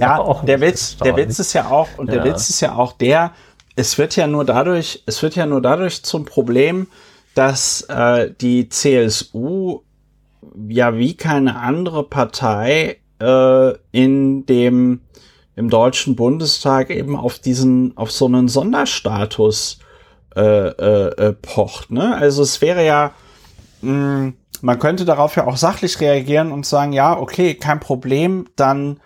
ja, 0.00 0.42
der 0.42 0.60
Witz, 0.60 0.96
der 0.98 1.16
Witz 1.16 1.38
ist 1.38 1.52
ja 1.52 1.66
auch, 1.68 1.88
und 1.96 2.08
der 2.08 2.18
ja. 2.18 2.24
Witz 2.24 2.50
ist 2.50 2.60
ja 2.60 2.74
auch 2.74 2.92
der, 2.92 3.32
es 3.76 3.98
wird 3.98 4.16
ja 4.16 4.26
nur 4.26 4.44
dadurch, 4.44 5.02
es 5.06 5.22
wird 5.22 5.34
ja 5.36 5.46
nur 5.46 5.60
dadurch 5.60 6.02
zum 6.02 6.24
Problem, 6.24 6.86
dass 7.34 7.82
äh, 7.82 8.30
die 8.40 8.68
CSU 8.68 9.80
ja 10.68 10.96
wie 10.96 11.16
keine 11.16 11.56
andere 11.56 12.04
Partei 12.04 12.98
äh, 13.20 13.72
in 13.92 14.46
dem 14.46 15.00
im 15.56 15.70
deutschen 15.70 16.16
Bundestag 16.16 16.90
eben 16.90 17.16
auf 17.16 17.38
diesen 17.38 17.96
auf 17.96 18.10
so 18.10 18.26
einen 18.26 18.48
Sonderstatus 18.48 19.78
äh, 20.36 20.68
äh, 20.68 21.28
äh, 21.28 21.32
pocht. 21.32 21.90
Ne? 21.90 22.16
Also 22.16 22.42
es 22.42 22.60
wäre 22.60 22.84
ja 22.84 23.12
mh, 23.82 23.90
hm, 23.90 24.34
man 24.64 24.78
könnte 24.78 25.04
darauf 25.04 25.36
ja 25.36 25.46
auch 25.46 25.58
sachlich 25.58 26.00
reagieren 26.00 26.50
und 26.50 26.64
sagen, 26.64 26.94
ja, 26.94 27.18
okay, 27.18 27.54
kein 27.54 27.80
Problem, 27.80 28.46
dann 28.56 28.98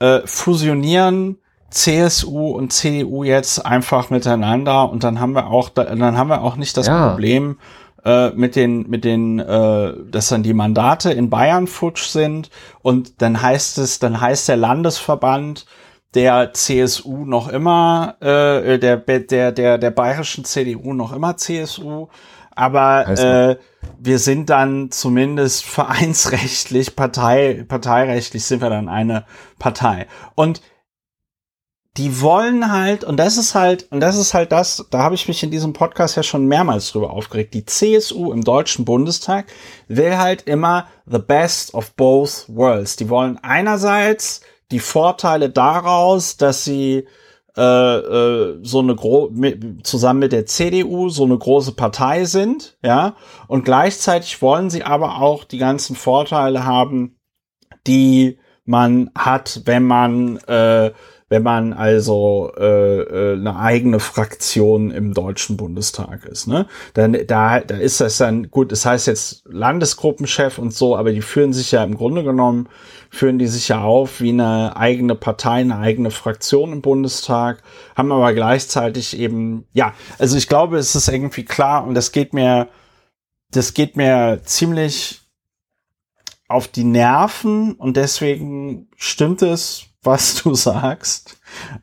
äh, 0.00 0.20
fusionieren 0.24 1.38
CSU 1.70 2.48
und 2.48 2.72
CDU 2.72 3.22
jetzt 3.22 3.64
einfach 3.64 4.10
miteinander 4.10 4.90
und 4.90 5.04
dann 5.04 5.20
haben 5.20 5.34
wir 5.34 5.48
auch, 5.48 5.68
dann 5.68 6.16
haben 6.16 6.28
wir 6.28 6.42
auch 6.42 6.56
nicht 6.56 6.76
das 6.76 6.88
ja. 6.88 7.10
Problem 7.10 7.58
äh, 8.04 8.30
mit 8.30 8.56
den, 8.56 8.88
mit 8.88 9.04
den, 9.04 9.38
äh, 9.38 9.92
dass 10.10 10.28
dann 10.28 10.42
die 10.42 10.54
Mandate 10.54 11.12
in 11.12 11.30
Bayern 11.30 11.66
futsch 11.68 12.06
sind 12.08 12.50
und 12.82 13.22
dann 13.22 13.40
heißt 13.40 13.78
es, 13.78 14.00
dann 14.00 14.20
heißt 14.20 14.48
der 14.48 14.56
Landesverband 14.56 15.66
der 16.14 16.52
CSU 16.54 17.24
noch 17.24 17.48
immer, 17.48 18.16
äh, 18.20 18.78
der, 18.78 18.96
der, 18.96 19.52
der, 19.52 19.78
der 19.78 19.90
bayerischen 19.90 20.44
CDU 20.44 20.94
noch 20.94 21.12
immer 21.12 21.36
CSU, 21.36 22.08
aber 22.58 23.06
äh, 23.08 23.56
wir 24.00 24.18
sind 24.18 24.50
dann 24.50 24.90
zumindest 24.90 25.64
vereinsrechtlich, 25.64 26.96
Partei, 26.96 27.64
parteirechtlich 27.68 28.44
sind 28.44 28.62
wir 28.62 28.70
dann 28.70 28.88
eine 28.88 29.24
Partei. 29.58 30.08
Und 30.34 30.60
die 31.96 32.20
wollen 32.20 32.70
halt, 32.70 33.02
und 33.04 33.16
das 33.16 33.36
ist 33.36 33.54
halt, 33.54 33.90
und 33.90 34.00
das 34.00 34.16
ist 34.16 34.32
halt 34.32 34.52
das, 34.52 34.86
da 34.90 34.98
habe 35.00 35.16
ich 35.16 35.26
mich 35.26 35.42
in 35.42 35.50
diesem 35.50 35.72
Podcast 35.72 36.16
ja 36.16 36.22
schon 36.22 36.46
mehrmals 36.46 36.92
drüber 36.92 37.10
aufgeregt. 37.10 37.54
Die 37.54 37.64
CSU 37.64 38.32
im 38.32 38.42
Deutschen 38.42 38.84
Bundestag 38.84 39.46
will 39.88 40.16
halt 40.16 40.42
immer 40.42 40.86
the 41.06 41.18
best 41.18 41.74
of 41.74 41.94
both 41.94 42.44
worlds. 42.48 42.96
Die 42.96 43.08
wollen 43.08 43.38
einerseits 43.42 44.42
die 44.70 44.80
Vorteile 44.80 45.50
daraus, 45.50 46.36
dass 46.36 46.64
sie 46.64 47.06
äh, 47.56 47.60
äh, 47.62 48.58
so 48.62 48.80
eine 48.80 48.94
gro 48.94 49.30
mit, 49.32 49.86
zusammen 49.86 50.20
mit 50.20 50.32
der 50.32 50.46
CDU 50.46 51.08
so 51.08 51.24
eine 51.24 51.36
große 51.36 51.72
Partei 51.72 52.24
sind, 52.24 52.76
ja, 52.84 53.16
und 53.48 53.64
gleichzeitig 53.64 54.40
wollen 54.42 54.70
sie 54.70 54.84
aber 54.84 55.20
auch 55.20 55.44
die 55.44 55.58
ganzen 55.58 55.96
Vorteile 55.96 56.64
haben, 56.64 57.16
die 57.86 58.38
man 58.64 59.10
hat, 59.16 59.62
wenn 59.64 59.84
man 59.84 60.36
äh, 60.46 60.92
wenn 61.28 61.42
man 61.42 61.72
also 61.72 62.52
äh, 62.56 63.00
äh, 63.00 63.32
eine 63.34 63.58
eigene 63.58 64.00
Fraktion 64.00 64.90
im 64.90 65.12
Deutschen 65.12 65.56
Bundestag 65.56 66.24
ist. 66.24 66.46
Ne? 66.46 66.66
Dann, 66.94 67.16
da, 67.26 67.60
da 67.60 67.76
ist 67.76 68.00
das 68.00 68.18
dann, 68.18 68.50
gut, 68.50 68.72
das 68.72 68.86
heißt 68.86 69.06
jetzt 69.06 69.42
Landesgruppenchef 69.46 70.58
und 70.58 70.72
so, 70.72 70.96
aber 70.96 71.12
die 71.12 71.22
führen 71.22 71.52
sich 71.52 71.72
ja 71.72 71.84
im 71.84 71.96
Grunde 71.96 72.24
genommen, 72.24 72.68
führen 73.10 73.38
die 73.38 73.46
sich 73.46 73.68
ja 73.68 73.82
auf 73.82 74.20
wie 74.20 74.30
eine 74.30 74.76
eigene 74.76 75.14
Partei, 75.14 75.60
eine 75.60 75.78
eigene 75.78 76.10
Fraktion 76.10 76.72
im 76.72 76.82
Bundestag, 76.82 77.62
haben 77.96 78.12
aber 78.12 78.34
gleichzeitig 78.34 79.18
eben, 79.18 79.66
ja, 79.72 79.94
also 80.18 80.36
ich 80.36 80.48
glaube, 80.48 80.78
es 80.78 80.94
ist 80.94 81.08
irgendwie 81.08 81.44
klar 81.44 81.86
und 81.86 81.94
das 81.94 82.12
geht 82.12 82.34
mir, 82.34 82.68
das 83.50 83.74
geht 83.74 83.96
mir 83.96 84.40
ziemlich 84.44 85.20
auf 86.48 86.68
die 86.68 86.84
Nerven 86.84 87.74
und 87.74 87.96
deswegen 87.96 88.88
stimmt 88.96 89.42
es, 89.42 89.84
was 90.02 90.42
du 90.42 90.54
sagst. 90.54 91.37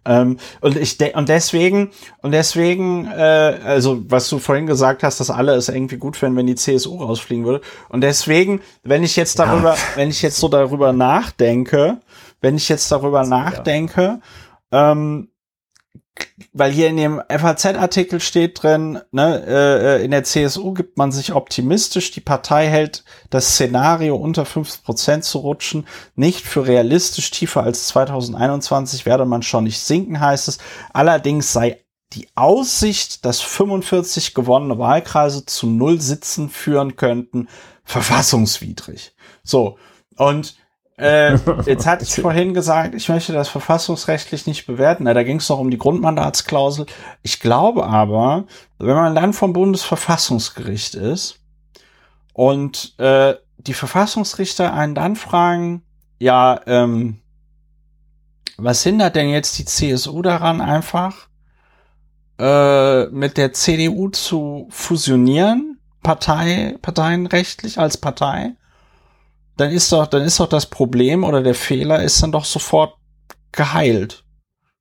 Ähm, 0.05 0.37
und 0.61 0.77
ich 0.77 0.97
und 1.15 1.29
deswegen 1.29 1.91
und 2.21 2.31
deswegen, 2.31 3.05
äh, 3.07 3.59
also 3.63 4.03
was 4.09 4.29
du 4.29 4.39
vorhin 4.39 4.65
gesagt 4.65 5.03
hast, 5.03 5.19
dass 5.19 5.29
alle 5.29 5.53
es 5.53 5.69
irgendwie 5.69 5.97
gut 5.97 6.17
finden, 6.17 6.37
wenn 6.37 6.47
die 6.47 6.55
CSU 6.55 6.97
rausfliegen 6.97 7.45
würde. 7.45 7.61
Und 7.89 8.01
deswegen, 8.01 8.61
wenn 8.83 9.03
ich 9.03 9.15
jetzt 9.15 9.39
darüber, 9.39 9.73
ja. 9.73 9.79
wenn 9.95 10.09
ich 10.09 10.21
jetzt 10.21 10.37
so 10.37 10.47
darüber 10.47 10.93
nachdenke, 10.93 11.99
wenn 12.41 12.55
ich 12.55 12.69
jetzt 12.69 12.91
darüber 12.91 13.25
nachdenke, 13.25 14.19
ähm, 14.71 15.29
weil 16.53 16.71
hier 16.71 16.87
in 16.87 16.97
dem 16.97 17.21
FAZ-Artikel 17.29 18.19
steht 18.19 18.61
drin, 18.63 19.01
ne, 19.11 19.43
äh, 19.47 20.03
in 20.03 20.11
der 20.11 20.23
CSU 20.23 20.73
gibt 20.73 20.97
man 20.97 21.11
sich 21.11 21.33
optimistisch, 21.33 22.11
die 22.11 22.21
Partei 22.21 22.67
hält 22.67 23.03
das 23.29 23.53
Szenario 23.53 24.15
unter 24.15 24.43
50% 24.43 25.21
zu 25.21 25.39
rutschen 25.39 25.87
nicht 26.15 26.45
für 26.45 26.67
realistisch, 26.67 27.31
tiefer 27.31 27.63
als 27.63 27.87
2021 27.87 29.05
werde 29.05 29.25
man 29.25 29.43
schon 29.43 29.65
nicht 29.65 29.79
sinken, 29.79 30.19
heißt 30.19 30.47
es. 30.47 30.57
Allerdings 30.93 31.51
sei 31.51 31.81
die 32.13 32.27
Aussicht, 32.35 33.25
dass 33.25 33.41
45 33.41 34.33
gewonnene 34.33 34.79
Wahlkreise 34.79 35.45
zu 35.45 35.67
null 35.67 35.99
Sitzen 35.99 36.49
führen 36.49 36.95
könnten, 36.95 37.49
verfassungswidrig. 37.83 39.13
So, 39.43 39.77
und 40.17 40.55
äh, 40.97 41.37
jetzt 41.65 41.85
hatte 41.85 42.03
ich 42.03 42.15
vorhin 42.15 42.53
gesagt, 42.53 42.95
ich 42.95 43.09
möchte 43.09 43.33
das 43.33 43.49
verfassungsrechtlich 43.49 44.47
nicht 44.47 44.65
bewerten. 44.65 45.03
Na, 45.03 45.13
da 45.13 45.23
ging 45.23 45.37
es 45.37 45.49
noch 45.49 45.59
um 45.59 45.71
die 45.71 45.77
Grundmandatsklausel. 45.77 46.85
Ich 47.21 47.39
glaube 47.39 47.85
aber, 47.85 48.45
wenn 48.79 48.95
man 48.95 49.15
dann 49.15 49.33
vom 49.33 49.53
Bundesverfassungsgericht 49.53 50.95
ist 50.95 51.39
und 52.33 52.97
äh, 52.99 53.35
die 53.57 53.73
Verfassungsrichter 53.73 54.73
einen 54.73 54.95
dann 54.95 55.15
fragen, 55.15 55.83
ja, 56.19 56.59
ähm, 56.65 57.19
was 58.57 58.83
hindert 58.83 59.15
denn 59.15 59.29
jetzt 59.29 59.57
die 59.57 59.65
CSU 59.65 60.21
daran, 60.21 60.61
einfach 60.61 61.27
äh, 62.39 63.07
mit 63.07 63.37
der 63.37 63.51
CDU 63.53 64.09
zu 64.09 64.67
fusionieren, 64.69 65.77
Partei, 66.03 66.77
parteienrechtlich 66.81 67.79
als 67.79 67.97
Partei? 67.97 68.53
Dann 69.57 69.71
ist 69.71 69.91
doch, 69.91 70.07
dann 70.07 70.23
ist 70.23 70.39
doch 70.39 70.49
das 70.49 70.65
Problem 70.65 71.23
oder 71.23 71.41
der 71.41 71.55
Fehler 71.55 72.03
ist 72.03 72.21
dann 72.21 72.31
doch 72.31 72.45
sofort 72.45 72.95
geheilt. 73.51 74.23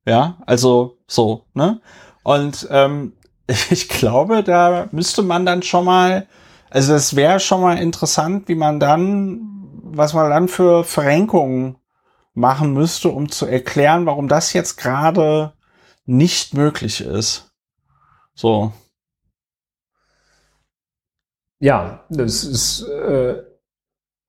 Ja, 0.06 0.38
also 0.46 0.98
so, 1.06 1.46
ne? 1.55 1.80
Und 2.22 2.66
ähm, 2.70 3.14
ich 3.70 3.88
glaube, 3.88 4.42
da 4.42 4.88
müsste 4.92 5.22
man 5.22 5.46
dann 5.46 5.62
schon 5.62 5.84
mal, 5.84 6.26
also 6.70 6.94
es 6.94 7.16
wäre 7.16 7.40
schon 7.40 7.60
mal 7.60 7.78
interessant, 7.78 8.48
wie 8.48 8.55
man 8.55 8.80
dann, 8.80 9.40
was 9.82 10.14
man 10.14 10.30
dann 10.30 10.48
für 10.48 10.84
Verrenkungen 10.84 11.76
machen 12.34 12.72
müsste, 12.72 13.10
um 13.10 13.30
zu 13.30 13.46
erklären, 13.46 14.06
warum 14.06 14.28
das 14.28 14.52
jetzt 14.52 14.76
gerade 14.76 15.52
nicht 16.05 16.55
möglich 16.55 17.01
ist. 17.01 17.52
So. 18.34 18.72
Ja, 21.60 22.05
das 22.10 22.44
ist 22.44 22.82
äh, 22.82 23.42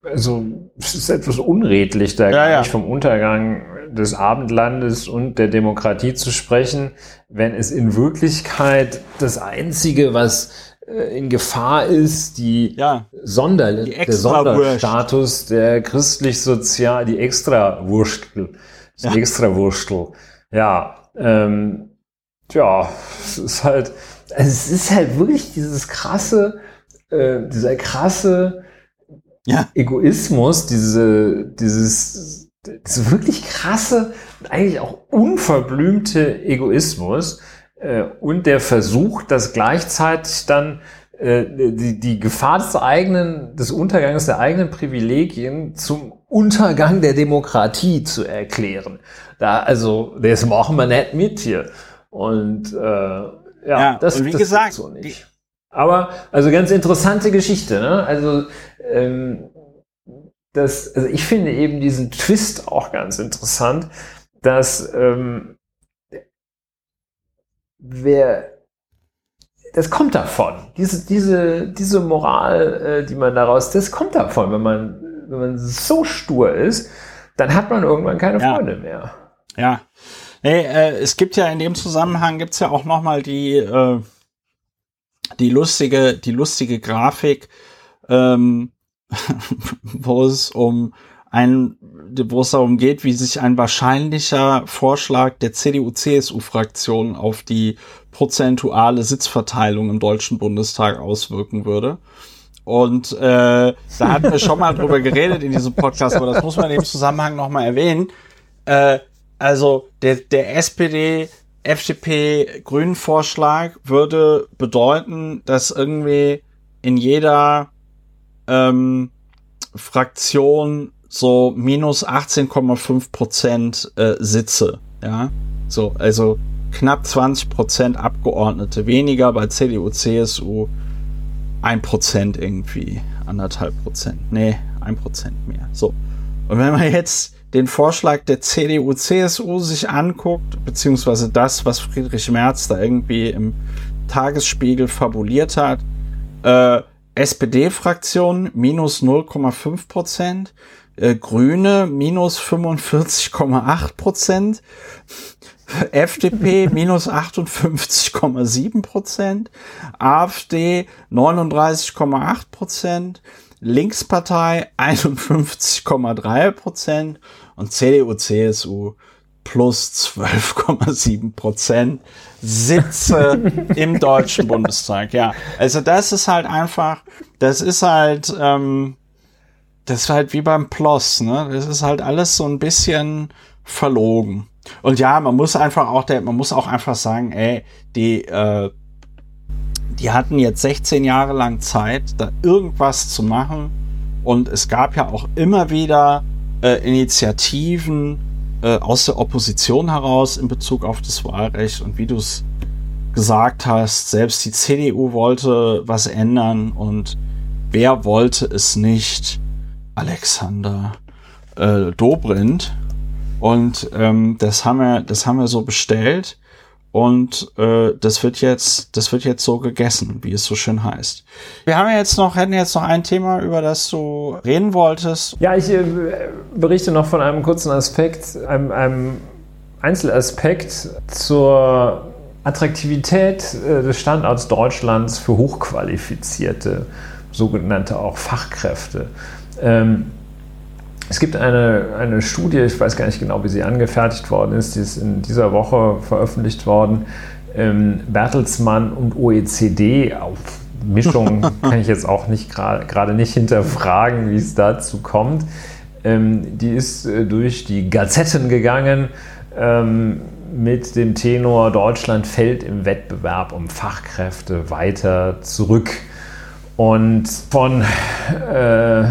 also 0.06 0.46
es 0.78 0.96
ist 0.96 1.10
etwas 1.10 1.40
unredlich, 1.40 2.16
da 2.16 2.30
ja, 2.30 2.50
ja. 2.50 2.64
vom 2.64 2.90
Untergang 2.90 3.66
des 3.94 4.14
Abendlandes 4.14 5.08
und 5.08 5.36
der 5.40 5.48
Demokratie 5.48 6.14
zu 6.14 6.32
sprechen, 6.32 6.92
wenn 7.30 7.54
es 7.54 7.72
in 7.72 7.96
Wirklichkeit 7.96 9.02
das 9.20 9.38
Einzige, 9.38 10.14
was 10.14 10.52
äh, 10.88 11.18
in 11.18 11.30
Gefahr 11.30 11.86
ist, 11.86 12.38
die 12.38 12.76
ja, 12.76 13.08
Sonder, 13.24 13.84
die 13.86 13.92
der 13.92 14.14
Sonderstatus 14.14 15.46
der 15.46 15.82
christlich-sozial, 15.82 17.06
die 17.06 17.20
Extrawurstel, 17.20 18.54
das 18.96 19.14
ja. 19.14 19.20
Extrawurstel. 19.20 20.08
Ja, 20.52 20.96
ähm, 21.18 21.90
ja, 22.52 22.90
es 23.24 23.38
ist 23.38 23.64
halt, 23.64 23.92
also 24.36 24.50
es 24.50 24.72
ist 24.72 24.92
halt 24.92 25.18
wirklich 25.18 25.54
dieses 25.54 25.88
krasse, 25.88 26.60
äh, 27.10 27.48
dieser 27.48 27.76
krasse 27.76 28.65
ja. 29.46 29.70
Egoismus, 29.74 30.66
diese, 30.66 31.46
dieses, 31.46 32.50
diese 32.66 33.12
wirklich 33.12 33.44
krasse, 33.44 34.14
eigentlich 34.50 34.80
auch 34.80 34.98
unverblümte 35.12 36.44
Egoismus 36.44 37.42
äh, 37.80 38.04
und 38.20 38.46
der 38.46 38.60
Versuch, 38.60 39.24
das 39.24 39.54
gleichzeitig 39.54 40.46
dann 40.46 40.82
äh, 41.18 41.46
die, 41.72 42.00
die 42.00 42.20
Gefahr 42.20 42.58
des 42.58 42.76
eigenen, 42.76 43.56
des 43.56 43.72
Untergangs 43.72 44.26
der 44.26 44.40
eigenen 44.40 44.70
Privilegien 44.70 45.76
zum 45.76 46.12
Untergang 46.28 47.02
der 47.02 47.14
Demokratie 47.14 48.04
zu 48.04 48.26
erklären. 48.26 49.00
Da, 49.40 49.60
also, 49.60 50.16
das 50.20 50.46
machen 50.46 50.76
wir 50.76 50.88
nicht 50.88 51.14
mit 51.14 51.40
hier. 51.40 51.70
Und 52.10 52.74
äh, 52.74 52.76
ja, 52.76 53.32
ja 53.66 53.98
das, 54.00 54.20
und 54.20 54.26
wie 54.26 54.32
das 54.32 54.40
gesagt, 54.40 54.74
so 54.74 54.90
nicht. 54.90 55.06
Die, 55.06 55.35
aber, 55.76 56.10
also 56.32 56.52
ganz 56.52 56.72
interessante 56.72 57.32
Geschichte, 57.32 57.80
ne? 57.80 58.06
Also, 58.06 58.46
ähm, 58.90 59.50
das, 60.54 60.96
also 60.96 61.08
ich 61.10 61.26
finde 61.26 61.52
eben 61.52 61.82
diesen 61.82 62.12
Twist 62.12 62.70
auch 62.70 62.94
ganz 62.94 63.20
interessant, 63.20 63.90
dass 64.42 64.94
ähm, 64.94 65.58
wer 67.78 68.56
das 69.74 69.90
kommt 69.90 70.16
davon. 70.16 70.72
Diese, 70.78 71.06
diese, 71.06 71.68
diese 71.68 72.00
Moral, 72.00 72.82
äh, 72.82 73.06
die 73.06 73.16
man 73.16 73.36
daraus, 73.36 73.72
das 73.72 73.92
kommt 73.92 74.16
davon. 74.16 74.54
Wenn 74.54 74.62
man, 74.62 75.02
wenn 75.28 75.40
man 75.40 75.58
so 75.58 76.06
stur 76.06 76.54
ist, 76.54 76.90
dann 77.36 77.54
hat 77.54 77.70
man 77.70 77.84
irgendwann 77.84 78.18
keine 78.18 78.40
ja. 78.40 78.56
Freunde 78.56 78.78
mehr. 78.78 79.12
Ja. 79.58 79.82
Nee, 80.44 80.62
äh, 80.62 80.92
es 81.00 81.18
gibt 81.18 81.36
ja 81.36 81.48
in 81.48 81.60
dem 81.60 81.76
Zusammenhang 81.76 82.40
gibt's 82.40 82.60
ja 82.60 82.70
auch 82.70 82.86
noch 82.86 83.02
mal 83.02 83.22
die 83.22 83.58
äh, 83.58 84.00
die 85.40 85.50
lustige 85.50 86.18
die 86.18 86.32
lustige 86.32 86.80
Grafik, 86.80 87.50
ähm, 88.10 88.72
wo 89.84 90.26
es 90.26 90.52
um 90.52 90.94
ein, 91.36 91.76
wo 91.82 92.42
es 92.42 92.52
darum 92.52 92.78
geht, 92.78 93.04
wie 93.04 93.12
sich 93.12 93.42
ein 93.42 93.58
wahrscheinlicher 93.58 94.64
Vorschlag 94.68 95.38
der 95.40 95.52
CDU-CSU-Fraktion 95.52 97.18
auf 97.18 97.44
die 97.44 97.76
prozentuale 98.12 99.04
Sitzverteilung 99.04 99.90
im 99.90 100.00
Deutschen 100.00 100.38
Bundestag 100.38 100.98
auswirken 100.98 101.66
würde. 101.66 101.98
Und 102.64 103.12
äh, 103.12 103.20
da 103.20 103.76
hatten 104.00 104.32
wir 104.32 104.40
schon 104.40 104.60
mal 104.60 104.74
drüber 104.74 105.02
geredet 105.02 105.44
in 105.44 105.52
diesem 105.52 105.74
Podcast, 105.74 106.16
aber 106.16 106.28
das 106.28 106.42
muss 106.42 106.56
man 106.56 106.72
in 106.72 106.78
dem 106.78 106.86
Zusammenhang 106.86 107.36
nochmal 107.36 107.66
erwähnen. 107.66 108.08
Äh, 108.64 109.00
also 109.38 109.90
der, 110.02 110.16
der 110.16 110.56
SPD, 110.56 111.28
FDP, 111.66 112.62
Grünen 112.64 112.96
Vorschlag 112.96 113.72
würde 113.84 114.48
bedeuten, 114.58 115.42
dass 115.46 115.72
irgendwie 115.72 116.44
in 116.82 116.98
jeder 116.98 117.70
ähm, 118.48 119.10
Fraktion 119.74 120.92
so 121.10 121.54
minus 121.56 122.06
18,5 122.08 123.12
Prozent 123.12 123.92
äh, 123.96 124.14
Sitze. 124.20 124.80
Ja, 125.02 125.32
so, 125.68 125.94
also 125.98 126.38
knapp 126.72 127.06
20 127.06 127.50
Prozent 127.50 127.98
Abgeordnete 127.98 128.86
weniger 128.86 129.34
bei 129.34 129.48
CDU, 129.48 129.90
CSU. 129.90 130.68
Ein 131.62 131.82
Prozent 131.82 132.38
irgendwie, 132.38 133.02
anderthalb 133.26 133.74
Prozent. 133.84 134.32
Nee, 134.32 134.56
ein 134.82 134.96
Prozent 134.96 135.48
mehr. 135.48 135.68
So. 135.74 135.94
Und 136.48 136.60
wenn 136.60 136.74
man 136.74 136.92
jetzt 136.92 137.35
den 137.54 137.68
Vorschlag 137.68 138.26
der 138.26 138.42
CDU, 138.42 138.94
CSU 138.94 139.60
sich 139.60 139.90
anguckt, 139.90 140.64
beziehungsweise 140.66 141.30
das, 141.30 141.66
was 141.66 141.80
Friedrich 141.80 142.30
Merz 142.30 142.68
da 142.68 142.82
irgendwie 142.82 143.30
im 143.30 143.54
Tagesspiegel 144.08 144.88
fabuliert 144.88 145.58
hat, 145.58 145.80
äh, 146.44 146.82
SPD-Fraktion 147.16 148.52
minus 148.54 149.02
0,5 149.02 149.88
Prozent, 149.88 150.54
äh, 150.98 151.16
Grüne 151.16 151.88
minus 151.88 152.40
45,8 152.40 153.96
Prozent, 153.96 154.62
FDP 155.92 156.70
minus 156.72 157.10
58,7 157.10 158.82
Prozent, 158.82 159.50
AfD 159.98 160.88
39,8 161.12 162.38
Prozent, 162.52 163.22
Linkspartei 163.66 164.70
51,3 164.78 166.52
Prozent 166.52 167.20
und 167.56 167.72
CDU, 167.72 168.14
CSU 168.14 168.94
plus 169.44 169.92
12,7 170.16 171.34
Prozent 171.36 172.02
Sitze 172.44 173.42
im 173.76 174.00
Deutschen 174.00 174.48
Bundestag. 174.48 175.14
Ja, 175.14 175.34
also 175.58 175.82
das 175.82 176.12
ist 176.12 176.28
halt 176.28 176.46
einfach, 176.46 177.02
das 177.40 177.62
ist 177.62 177.82
halt, 177.82 178.32
ähm, 178.40 178.98
das 179.86 180.04
ist 180.04 180.10
halt 180.12 180.34
wie 180.34 180.42
beim 180.42 180.70
Ploss, 180.70 181.22
ne? 181.22 181.50
Das 181.52 181.66
ist 181.66 181.82
halt 181.82 182.02
alles 182.02 182.38
so 182.38 182.48
ein 182.48 182.60
bisschen 182.60 183.34
verlogen. 183.64 184.48
Und 184.84 185.00
ja, 185.00 185.20
man 185.20 185.36
muss 185.36 185.56
einfach 185.56 185.88
auch, 185.88 186.04
der, 186.04 186.22
man 186.22 186.36
muss 186.36 186.54
auch 186.54 186.68
einfach 186.68 186.96
sagen, 186.96 187.32
ey, 187.32 187.64
die, 187.96 188.26
äh, 188.26 188.70
die 189.90 190.12
hatten 190.12 190.40
jetzt 190.40 190.62
16 190.62 191.04
Jahre 191.04 191.34
lang 191.34 191.60
Zeit, 191.60 192.16
da 192.18 192.32
irgendwas 192.42 193.10
zu 193.10 193.24
machen. 193.24 193.70
Und 194.24 194.48
es 194.48 194.68
gab 194.68 194.96
ja 194.96 195.08
auch 195.08 195.28
immer 195.36 195.70
wieder 195.70 196.24
äh, 196.62 196.86
Initiativen 196.88 198.18
äh, 198.62 198.78
aus 198.78 199.06
der 199.06 199.18
Opposition 199.18 199.90
heraus 199.92 200.38
in 200.38 200.48
Bezug 200.48 200.84
auf 200.84 201.02
das 201.02 201.24
Wahlrecht. 201.24 201.82
Und 201.82 201.98
wie 201.98 202.08
du 202.08 202.16
es 202.16 202.44
gesagt 203.14 203.66
hast, 203.66 204.12
selbst 204.12 204.44
die 204.46 204.52
CDU 204.52 205.14
wollte 205.14 205.84
was 205.86 206.08
ändern. 206.08 206.72
Und 206.72 207.18
wer 207.72 208.04
wollte 208.04 208.46
es 208.46 208.76
nicht? 208.76 209.40
Alexander 209.96 210.94
äh, 211.56 211.92
Dobrindt. 211.96 212.76
Und 213.40 213.90
ähm, 213.94 214.38
das 214.40 214.66
haben 214.66 214.80
wir, 214.80 215.02
das 215.02 215.26
haben 215.26 215.38
wir 215.38 215.48
so 215.48 215.62
bestellt. 215.62 216.38
Und 216.96 217.52
äh, 217.58 217.92
das 218.00 218.24
wird 218.24 218.40
jetzt, 218.40 218.96
das 218.96 219.12
wird 219.12 219.26
jetzt 219.26 219.44
so 219.44 219.60
gegessen, 219.60 220.20
wie 220.22 220.32
es 220.32 220.46
so 220.46 220.56
schön 220.56 220.82
heißt. 220.82 221.26
Wir 221.66 221.78
haben 221.78 221.90
ja 221.90 221.98
jetzt 221.98 222.18
noch, 222.18 222.38
hätten 222.38 222.54
jetzt 222.54 222.74
noch 222.74 222.84
ein 222.84 223.04
Thema, 223.04 223.42
über 223.42 223.62
das 223.62 223.90
du 223.90 224.38
reden 224.46 224.74
wolltest. 224.74 225.36
Ja, 225.42 225.58
ich 225.58 225.70
äh, 225.70 225.84
berichte 226.56 226.94
noch 226.94 227.06
von 227.06 227.20
einem 227.20 227.44
kurzen 227.44 227.70
Aspekt, 227.70 228.38
einem, 228.48 228.72
einem 228.72 229.18
Einzelaspekt 229.82 230.88
zur 231.08 232.14
Attraktivität 232.46 233.44
äh, 233.56 233.84
des 233.84 234.00
Standorts 234.00 234.48
Deutschlands 234.48 235.20
für 235.20 235.36
hochqualifizierte, 235.36 236.86
sogenannte 237.34 238.00
auch 238.00 238.16
Fachkräfte. 238.16 239.08
Ähm, 239.62 240.12
es 241.10 241.20
gibt 241.20 241.36
eine, 241.36 241.96
eine 242.00 242.22
Studie, 242.22 242.60
ich 242.60 242.80
weiß 242.80 242.96
gar 242.96 243.06
nicht 243.06 243.20
genau, 243.20 243.44
wie 243.44 243.50
sie 243.50 243.64
angefertigt 243.64 244.30
worden 244.32 244.58
ist, 244.58 244.76
die 244.76 244.80
ist 244.80 244.98
in 244.98 245.22
dieser 245.22 245.52
Woche 245.52 245.98
veröffentlicht 246.02 246.66
worden. 246.66 247.06
Ähm, 247.56 248.02
Bertelsmann 248.08 248.92
und 248.92 249.16
OECD 249.16 250.14
auf 250.14 250.40
Mischung 250.84 251.42
kann 251.62 251.80
ich 251.80 251.88
jetzt 251.88 252.08
auch 252.08 252.28
nicht 252.28 252.54
gerade 252.54 253.14
nicht 253.14 253.34
hinterfragen, 253.34 254.32
wie 254.32 254.36
es 254.36 254.56
dazu 254.56 255.02
kommt. 255.02 255.46
Ähm, 256.04 256.58
die 256.58 256.72
ist 256.72 257.06
äh, 257.06 257.26
durch 257.26 257.66
die 257.66 257.90
Gazetten 257.90 258.50
gegangen 258.50 259.10
ähm, 259.58 260.22
mit 260.56 260.96
dem 260.96 261.16
Tenor 261.16 261.72
Deutschland 261.72 262.28
fällt 262.28 262.64
im 262.64 262.86
Wettbewerb 262.86 263.52
um 263.52 263.70
Fachkräfte 263.70 264.70
weiter 264.70 265.42
zurück. 265.42 265.92
Und 266.78 267.28
von 267.28 267.82
äh, 267.82 269.04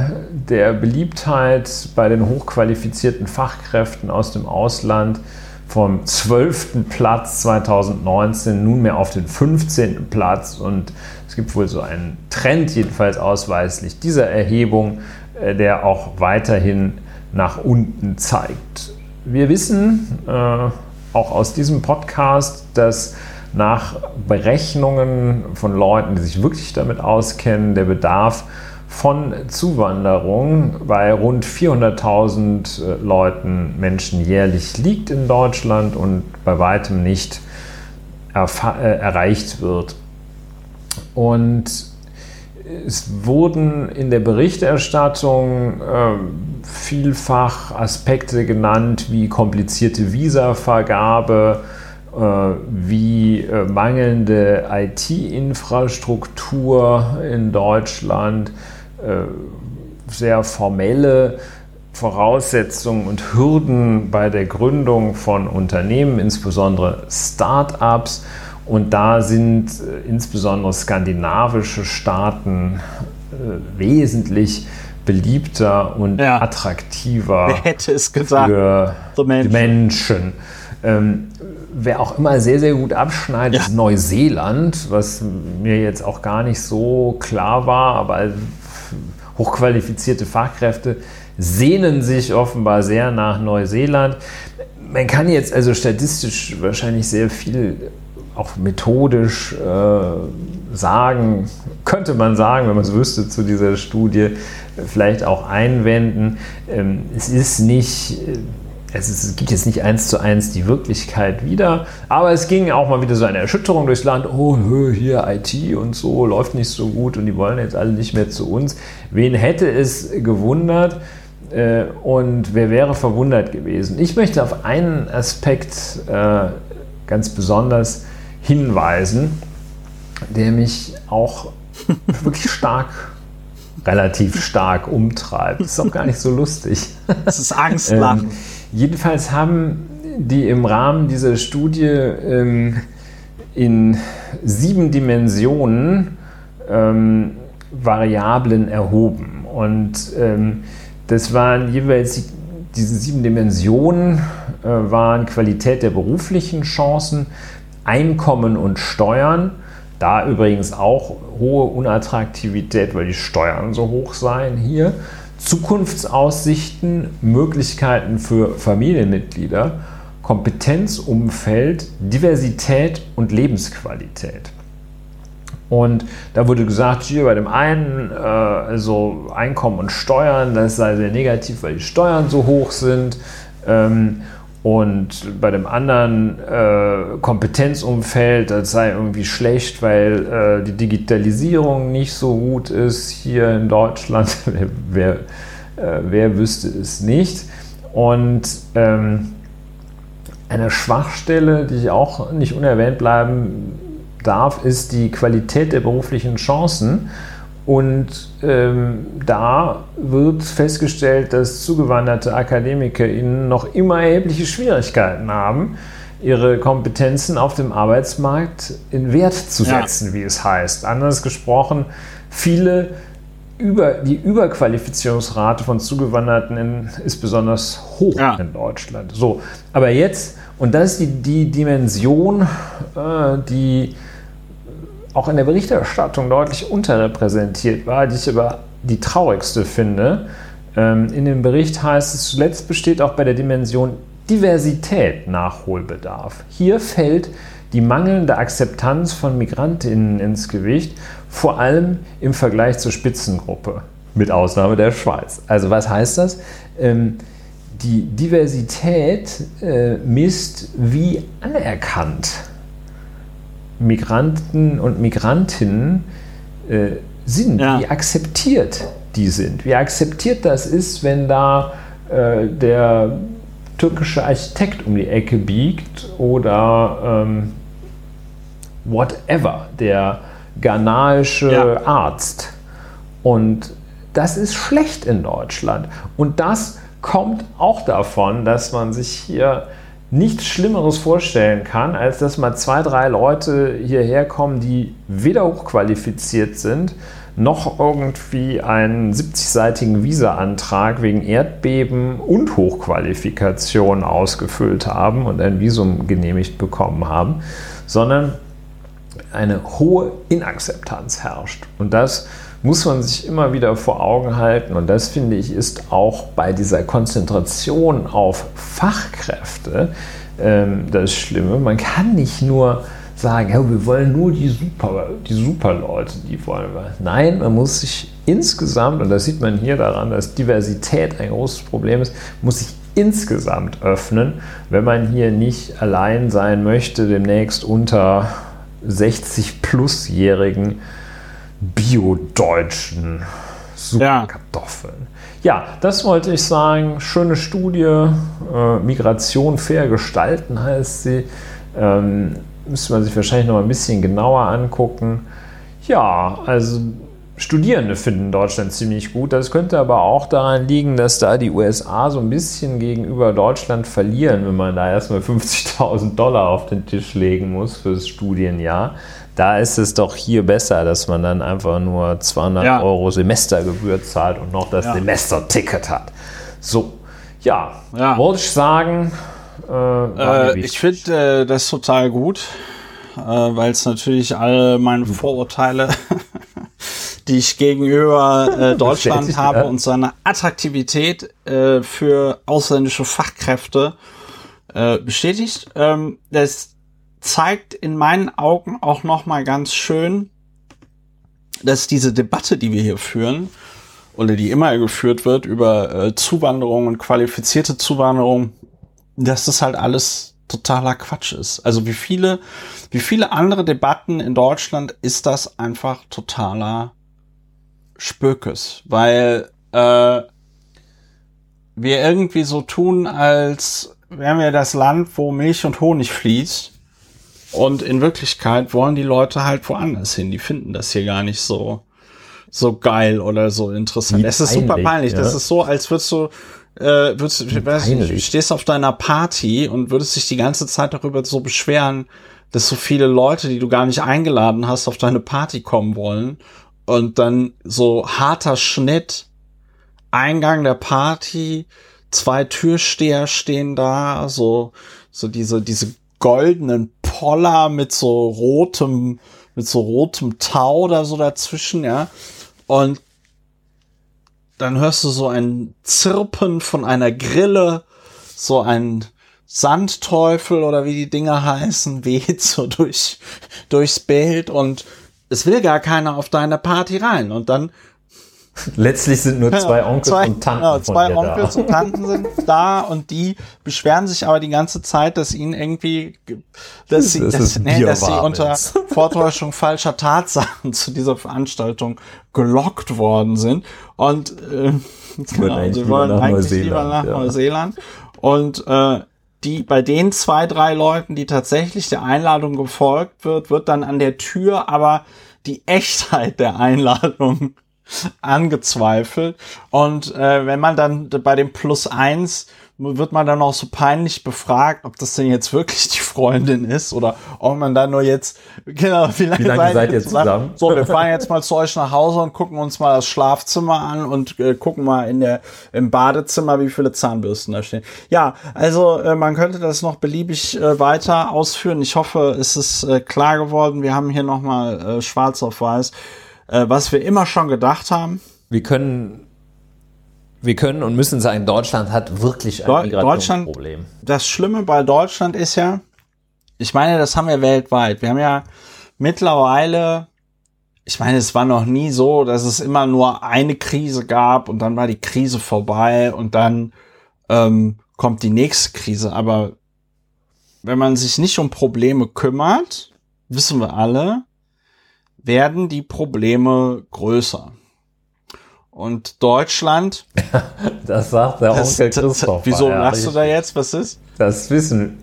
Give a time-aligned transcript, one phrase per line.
[0.48, 5.20] der Beliebtheit bei den hochqualifizierten Fachkräften aus dem Ausland
[5.66, 6.88] vom 12.
[6.90, 10.08] Platz 2019 nunmehr auf den 15.
[10.10, 10.58] Platz.
[10.58, 10.92] Und
[11.26, 14.98] es gibt wohl so einen Trend, jedenfalls ausweislich dieser Erhebung,
[15.40, 16.98] äh, der auch weiterhin
[17.32, 18.92] nach unten zeigt.
[19.24, 23.14] Wir wissen äh, auch aus diesem Podcast, dass
[23.54, 28.44] nach Berechnungen von Leuten, die sich wirklich damit auskennen, der Bedarf
[28.88, 37.02] von Zuwanderung bei rund 400.000 äh, Leuten, Menschen jährlich liegt in Deutschland und bei weitem
[37.02, 37.40] nicht
[38.34, 39.96] äh, erreicht wird.
[41.14, 41.64] Und
[42.86, 45.84] es wurden in der Berichterstattung äh,
[46.62, 51.60] vielfach Aspekte genannt wie komplizierte Visavergabe,
[52.70, 58.52] wie äh, mangelnde IT-Infrastruktur in Deutschland,
[59.02, 59.24] äh,
[60.06, 61.38] sehr formelle
[61.92, 68.24] Voraussetzungen und Hürden bei der Gründung von Unternehmen, insbesondere Start-ups.
[68.66, 69.70] Und da sind
[70.08, 72.80] insbesondere skandinavische Staaten
[73.76, 74.66] wesentlich
[75.04, 76.40] beliebter und ja.
[76.40, 78.48] attraktiver Wer hätte es gesagt?
[78.48, 79.52] für die Menschen.
[79.52, 80.32] Menschen.
[80.82, 81.28] Ähm,
[81.74, 83.66] wer auch immer sehr, sehr gut abschneidet, ja.
[83.66, 85.22] ist Neuseeland, was
[85.62, 88.30] mir jetzt auch gar nicht so klar war, aber
[89.38, 90.96] hochqualifizierte Fachkräfte
[91.36, 94.16] sehnen sich offenbar sehr nach Neuseeland.
[94.92, 97.90] Man kann jetzt also statistisch wahrscheinlich sehr viel
[98.36, 101.48] auch methodisch äh, sagen,
[101.84, 104.30] könnte man sagen, wenn man es wüsste zu dieser Studie,
[104.86, 106.38] vielleicht auch einwenden.
[106.68, 108.38] Ähm, es ist nicht, äh,
[108.94, 112.70] es, ist, es, gibt jetzt nicht eins zu eins die Wirklichkeit wieder, aber es ging
[112.70, 114.26] auch mal wieder so eine Erschütterung durchs Land.
[114.26, 114.56] Oh,
[114.92, 118.30] hier IT und so läuft nicht so gut und die wollen jetzt alle nicht mehr
[118.30, 118.76] zu uns.
[119.10, 121.00] Wen hätte es gewundert?
[121.50, 123.98] Äh, und wer wäre verwundert gewesen?
[123.98, 126.46] Ich möchte auf einen Aspekt äh,
[127.06, 128.04] ganz besonders
[128.42, 129.42] hinweisen,
[130.30, 131.52] der mich auch
[132.22, 133.10] wirklich stark,
[133.84, 135.60] relativ stark umtreibt.
[135.60, 136.90] Das ist auch gar nicht so lustig.
[137.24, 138.30] Das ist Angstlachen.
[138.74, 139.88] Jedenfalls haben
[140.18, 142.80] die im Rahmen dieser Studie ähm,
[143.54, 143.96] in
[144.44, 146.16] sieben Dimensionen
[146.68, 147.32] ähm,
[147.70, 149.44] Variablen erhoben.
[149.52, 150.64] Und ähm,
[151.06, 152.24] das waren jeweils die,
[152.76, 154.18] diese sieben Dimensionen,
[154.62, 157.26] äh, waren Qualität der beruflichen Chancen,
[157.84, 159.52] Einkommen und Steuern.
[159.98, 164.94] Da übrigens auch hohe Unattraktivität, weil die Steuern so hoch seien hier.
[165.44, 169.80] Zukunftsaussichten, Möglichkeiten für Familienmitglieder,
[170.22, 174.52] Kompetenzumfeld, Diversität und Lebensqualität.
[175.68, 180.96] Und da wurde gesagt, hier bei dem einen, äh, also Einkommen und Steuern, das sei
[180.96, 183.18] sehr negativ, weil die Steuern so hoch sind.
[183.66, 184.22] Ähm,
[184.64, 192.14] und bei dem anderen äh, Kompetenzumfeld, das sei irgendwie schlecht, weil äh, die Digitalisierung nicht
[192.14, 194.34] so gut ist hier in Deutschland.
[194.90, 195.16] wer,
[195.76, 197.44] äh, wer wüsste es nicht?
[197.92, 199.32] Und ähm,
[200.48, 203.78] eine Schwachstelle, die ich auch nicht unerwähnt bleiben
[204.22, 207.10] darf, ist die Qualität der beruflichen Chancen.
[207.66, 215.78] Und ähm, da wird festgestellt, dass zugewanderte AkademikerInnen noch immer erhebliche Schwierigkeiten haben,
[216.20, 220.14] ihre Kompetenzen auf dem Arbeitsmarkt in Wert zu setzen, ja.
[220.14, 220.84] wie es heißt.
[220.84, 221.86] Anders gesprochen,
[222.28, 222.90] viele
[223.56, 228.36] über, die Überqualifizierungsrate von Zugewanderten in, ist besonders hoch ja.
[228.36, 229.12] in Deutschland.
[229.14, 229.40] So,
[229.72, 233.94] aber jetzt, und das ist die, die Dimension, äh, die
[235.14, 240.26] auch in der Berichterstattung deutlich unterrepräsentiert war, die ich aber die traurigste finde.
[240.76, 243.96] Ähm, in dem Bericht heißt es, zuletzt besteht auch bei der Dimension
[244.28, 246.44] Diversität Nachholbedarf.
[246.48, 247.28] Hier fällt
[247.72, 250.96] die mangelnde Akzeptanz von Migrantinnen ins Gewicht,
[251.28, 253.82] vor allem im Vergleich zur Spitzengruppe,
[254.14, 255.42] mit Ausnahme der Schweiz.
[255.46, 256.40] Also was heißt das?
[256.78, 257.18] Ähm,
[257.82, 259.28] die Diversität
[259.60, 262.30] äh, misst, wie anerkannt
[263.78, 266.04] Migranten und Migrantinnen
[266.68, 266.96] äh,
[267.26, 267.80] sind, ja.
[267.80, 268.86] wie akzeptiert
[269.16, 271.72] die sind, wie akzeptiert das ist, wenn da
[272.08, 273.18] äh, der
[273.78, 277.52] türkische Architekt um die Ecke biegt oder ähm,
[278.84, 280.20] whatever, der
[280.60, 281.86] ghanaische ja.
[281.86, 282.52] Arzt.
[283.22, 283.72] Und
[284.12, 285.88] das ist schlecht in Deutschland.
[286.16, 289.66] Und das kommt auch davon, dass man sich hier
[290.10, 296.58] nichts Schlimmeres vorstellen kann, als dass mal zwei, drei Leute hierher kommen, die weder hochqualifiziert
[296.58, 296.94] sind,
[297.36, 306.58] noch irgendwie einen 70-seitigen Visa-Antrag wegen Erdbeben und Hochqualifikation ausgefüllt haben und ein Visum genehmigt
[306.58, 307.42] bekommen haben,
[307.86, 308.34] sondern
[309.32, 311.64] eine hohe Inakzeptanz herrscht.
[311.78, 312.28] Und das
[312.64, 314.74] muss man sich immer wieder vor Augen halten.
[314.74, 319.90] Und das finde ich ist auch bei dieser Konzentration auf Fachkräfte
[320.40, 321.58] ähm, das Schlimme.
[321.58, 322.84] Man kann nicht nur
[323.16, 325.74] sagen, ja, wir wollen nur die super, die super
[326.26, 326.94] die wollen wir.
[327.00, 331.64] Nein, man muss sich insgesamt, und das sieht man hier daran, dass Diversität ein großes
[331.64, 334.34] Problem ist, muss sich insgesamt öffnen,
[334.70, 338.30] wenn man hier nicht allein sein möchte, demnächst unter
[338.86, 340.80] 60 plusjährigen
[341.74, 343.22] biodeutschen
[343.76, 345.08] Superkartoffeln.
[345.42, 345.56] Ja.
[345.56, 347.00] ja, das wollte ich sagen.
[347.00, 347.82] Schöne Studie.
[347.82, 351.24] Äh, Migration fair gestalten heißt sie.
[351.76, 352.36] Ähm,
[352.66, 355.26] müsste man sich wahrscheinlich noch ein bisschen genauer angucken.
[355.86, 356.80] Ja, also
[357.36, 359.32] Studierende finden Deutschland ziemlich gut.
[359.32, 363.88] Das könnte aber auch daran liegen, dass da die USA so ein bisschen gegenüber Deutschland
[363.88, 368.94] verlieren, wenn man da erstmal 50.000 Dollar auf den Tisch legen muss fürs Studienjahr.
[369.36, 372.82] Da ist es doch hier besser, dass man dann einfach nur 200 ja.
[372.82, 374.94] Euro Semestergebühr zahlt und noch das ja.
[374.94, 376.12] Semesterticket hat.
[376.60, 376.92] So,
[377.40, 378.16] ja, ja.
[378.16, 379.10] wollte ich sagen.
[379.68, 382.46] Äh, äh, ich finde äh, das total gut,
[383.16, 385.88] äh, weil es natürlich all meine Vorurteile,
[387.28, 393.94] die ich gegenüber äh, Deutschland habe und seine Attraktivität äh, für ausländische Fachkräfte
[395.04, 395.66] bestätigt.
[395.76, 396.73] Ähm, das
[397.24, 400.28] zeigt in meinen Augen auch noch mal ganz schön,
[401.62, 403.48] dass diese Debatte, die wir hier führen,
[404.14, 408.52] oder die immer geführt wird über äh, Zuwanderung und qualifizierte Zuwanderung,
[409.16, 411.60] dass das halt alles totaler Quatsch ist.
[411.60, 412.40] Also wie viele,
[412.90, 416.92] wie viele andere Debatten in Deutschland ist das einfach totaler
[417.96, 420.20] Spökes, weil äh,
[421.76, 426.73] wir irgendwie so tun, als wären wir das Land, wo Milch und Honig fließt.
[427.56, 430.30] Und in Wirklichkeit wollen die Leute halt woanders hin.
[430.30, 431.82] Die finden das hier gar nicht so,
[432.50, 434.24] so geil oder so interessant.
[434.24, 435.12] Es ist super peinlich.
[435.12, 435.18] Ja.
[435.18, 436.28] Das ist so, als würdest du,
[436.76, 436.84] äh,
[437.18, 441.24] würdest, du, weißt, du stehst auf deiner Party und würdest dich die ganze Zeit darüber
[441.24, 442.06] so beschweren,
[442.50, 446.38] dass so viele Leute, die du gar nicht eingeladen hast, auf deine Party kommen wollen.
[446.86, 449.26] Und dann so harter Schnitt,
[450.10, 451.66] Eingang der Party,
[452.10, 454.72] zwei Türsteher stehen da, so,
[455.10, 455.94] so diese, diese
[456.24, 459.20] goldenen Poller mit so rotem,
[459.54, 462.08] mit so rotem Tau oder so dazwischen, ja.
[462.66, 463.02] Und
[464.56, 467.84] dann hörst du so ein Zirpen von einer Grille,
[468.34, 469.04] so ein
[469.44, 473.18] Sandteufel oder wie die Dinger heißen, weht so durch,
[473.68, 474.86] durchs Bild und
[475.28, 477.32] es will gar keiner auf deine Party rein.
[477.32, 477.70] Und dann
[478.76, 480.64] Letztlich sind nur zwei Onkels zwei, und Tanten.
[480.64, 481.60] Ja, zwei Onkels da.
[481.60, 486.18] und Tanten sind da und die beschweren sich aber die ganze Zeit, dass ihnen irgendwie,
[486.88, 488.54] dass sie, das dass, nee, dass sie unter
[488.88, 492.00] Vortäuschung falscher Tatsachen zu dieser Veranstaltung
[492.32, 493.64] gelockt worden sind.
[493.96, 494.72] Und äh,
[495.16, 497.18] genau, sie wollen eigentlich lieber nach ja.
[497.18, 497.76] Neuseeland.
[498.20, 499.00] Und äh,
[499.42, 503.98] die bei den zwei, drei Leuten, die tatsächlich der Einladung gefolgt wird, wird dann an
[503.98, 505.04] der Tür aber
[505.44, 507.54] die Echtheit der Einladung
[508.20, 509.36] angezweifelt.
[509.70, 512.46] Und äh, wenn man dann bei dem Plus eins
[512.76, 516.92] wird man dann auch so peinlich befragt, ob das denn jetzt wirklich die Freundin ist
[516.92, 520.24] oder ob man da nur jetzt, genau, wie lange, wie lange seid, ihr zusammen?
[520.24, 520.50] zusammen?
[520.56, 523.78] So, wir fahren jetzt mal zu euch nach Hause und gucken uns mal das Schlafzimmer
[523.78, 525.40] an und äh, gucken mal in der,
[525.72, 527.84] im Badezimmer, wie viele Zahnbürsten da stehen.
[528.10, 531.80] Ja, also äh, man könnte das noch beliebig äh, weiter ausführen.
[531.80, 533.82] Ich hoffe, es ist äh, klar geworden.
[533.82, 535.92] Wir haben hier nochmal äh, schwarz auf weiß
[536.48, 538.20] äh, was wir immer schon gedacht haben.
[538.50, 539.26] Wir können,
[540.42, 543.86] wir können und müssen sagen, Deutschland hat wirklich ein Do Migrationsproblem.
[544.02, 545.80] Das Schlimme bei Deutschland ist ja,
[546.58, 548.02] ich meine, das haben wir weltweit.
[548.02, 548.44] Wir haben ja
[548.98, 550.08] mittlerweile,
[550.84, 554.58] ich meine, es war noch nie so, dass es immer nur eine Krise gab und
[554.60, 556.72] dann war die Krise vorbei und dann
[557.28, 559.12] ähm, kommt die nächste Krise.
[559.12, 559.52] Aber
[560.62, 562.92] wenn man sich nicht um Probleme kümmert,
[563.28, 564.24] wissen wir alle,
[565.24, 567.52] werden die Probleme größer.
[568.70, 570.06] Und Deutschland.
[570.86, 572.42] das sagt der das, Onkel Christoph.
[572.44, 573.54] Wieso ja, lachst du da jetzt?
[573.56, 574.00] Was ist?
[574.18, 574.98] Das wissen.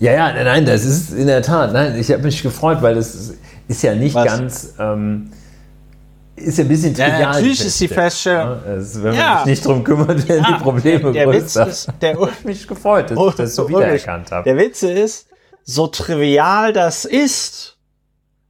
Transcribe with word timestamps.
Ja, 0.00 0.12
ja, 0.12 0.44
nein, 0.44 0.66
das 0.66 0.84
ist 0.84 1.12
in 1.12 1.26
der 1.26 1.42
Tat. 1.42 1.72
Nein, 1.72 1.96
ich 1.98 2.10
habe 2.10 2.22
mich 2.22 2.42
gefreut, 2.42 2.82
weil 2.82 2.96
das 2.96 3.34
ist 3.68 3.82
ja 3.82 3.94
nicht 3.94 4.14
Was? 4.14 4.24
ganz. 4.24 4.74
Ähm, 4.78 5.30
ist 6.36 6.58
ja 6.58 6.64
ein 6.64 6.68
bisschen 6.68 6.94
trivial. 6.94 7.20
Ja, 7.20 7.32
natürlich 7.32 7.64
ist 7.64 7.80
die 7.80 7.88
Feststellung. 7.88 8.58
Also, 8.66 9.04
wenn 9.04 9.16
man 9.16 9.38
sich 9.38 9.46
nicht 9.46 9.66
drum 9.66 9.84
kümmert, 9.84 10.28
werden 10.28 10.44
ja, 10.48 10.56
die 10.56 10.62
Probleme 10.62 11.12
der 11.12 11.26
größer. 11.26 11.66
Witz 11.66 11.86
ist, 11.86 11.88
der, 12.00 12.16
mich 12.44 12.66
gefreut, 12.66 13.10
dass 13.10 13.18
ich 13.28 13.34
das 13.34 13.54
so 13.54 13.68
wiedererkannt 13.68 14.32
habe. 14.32 14.44
Der 14.44 14.56
Witz 14.56 14.82
ist, 14.82 15.28
so 15.62 15.86
trivial 15.86 16.72
das 16.72 17.04
ist, 17.04 17.73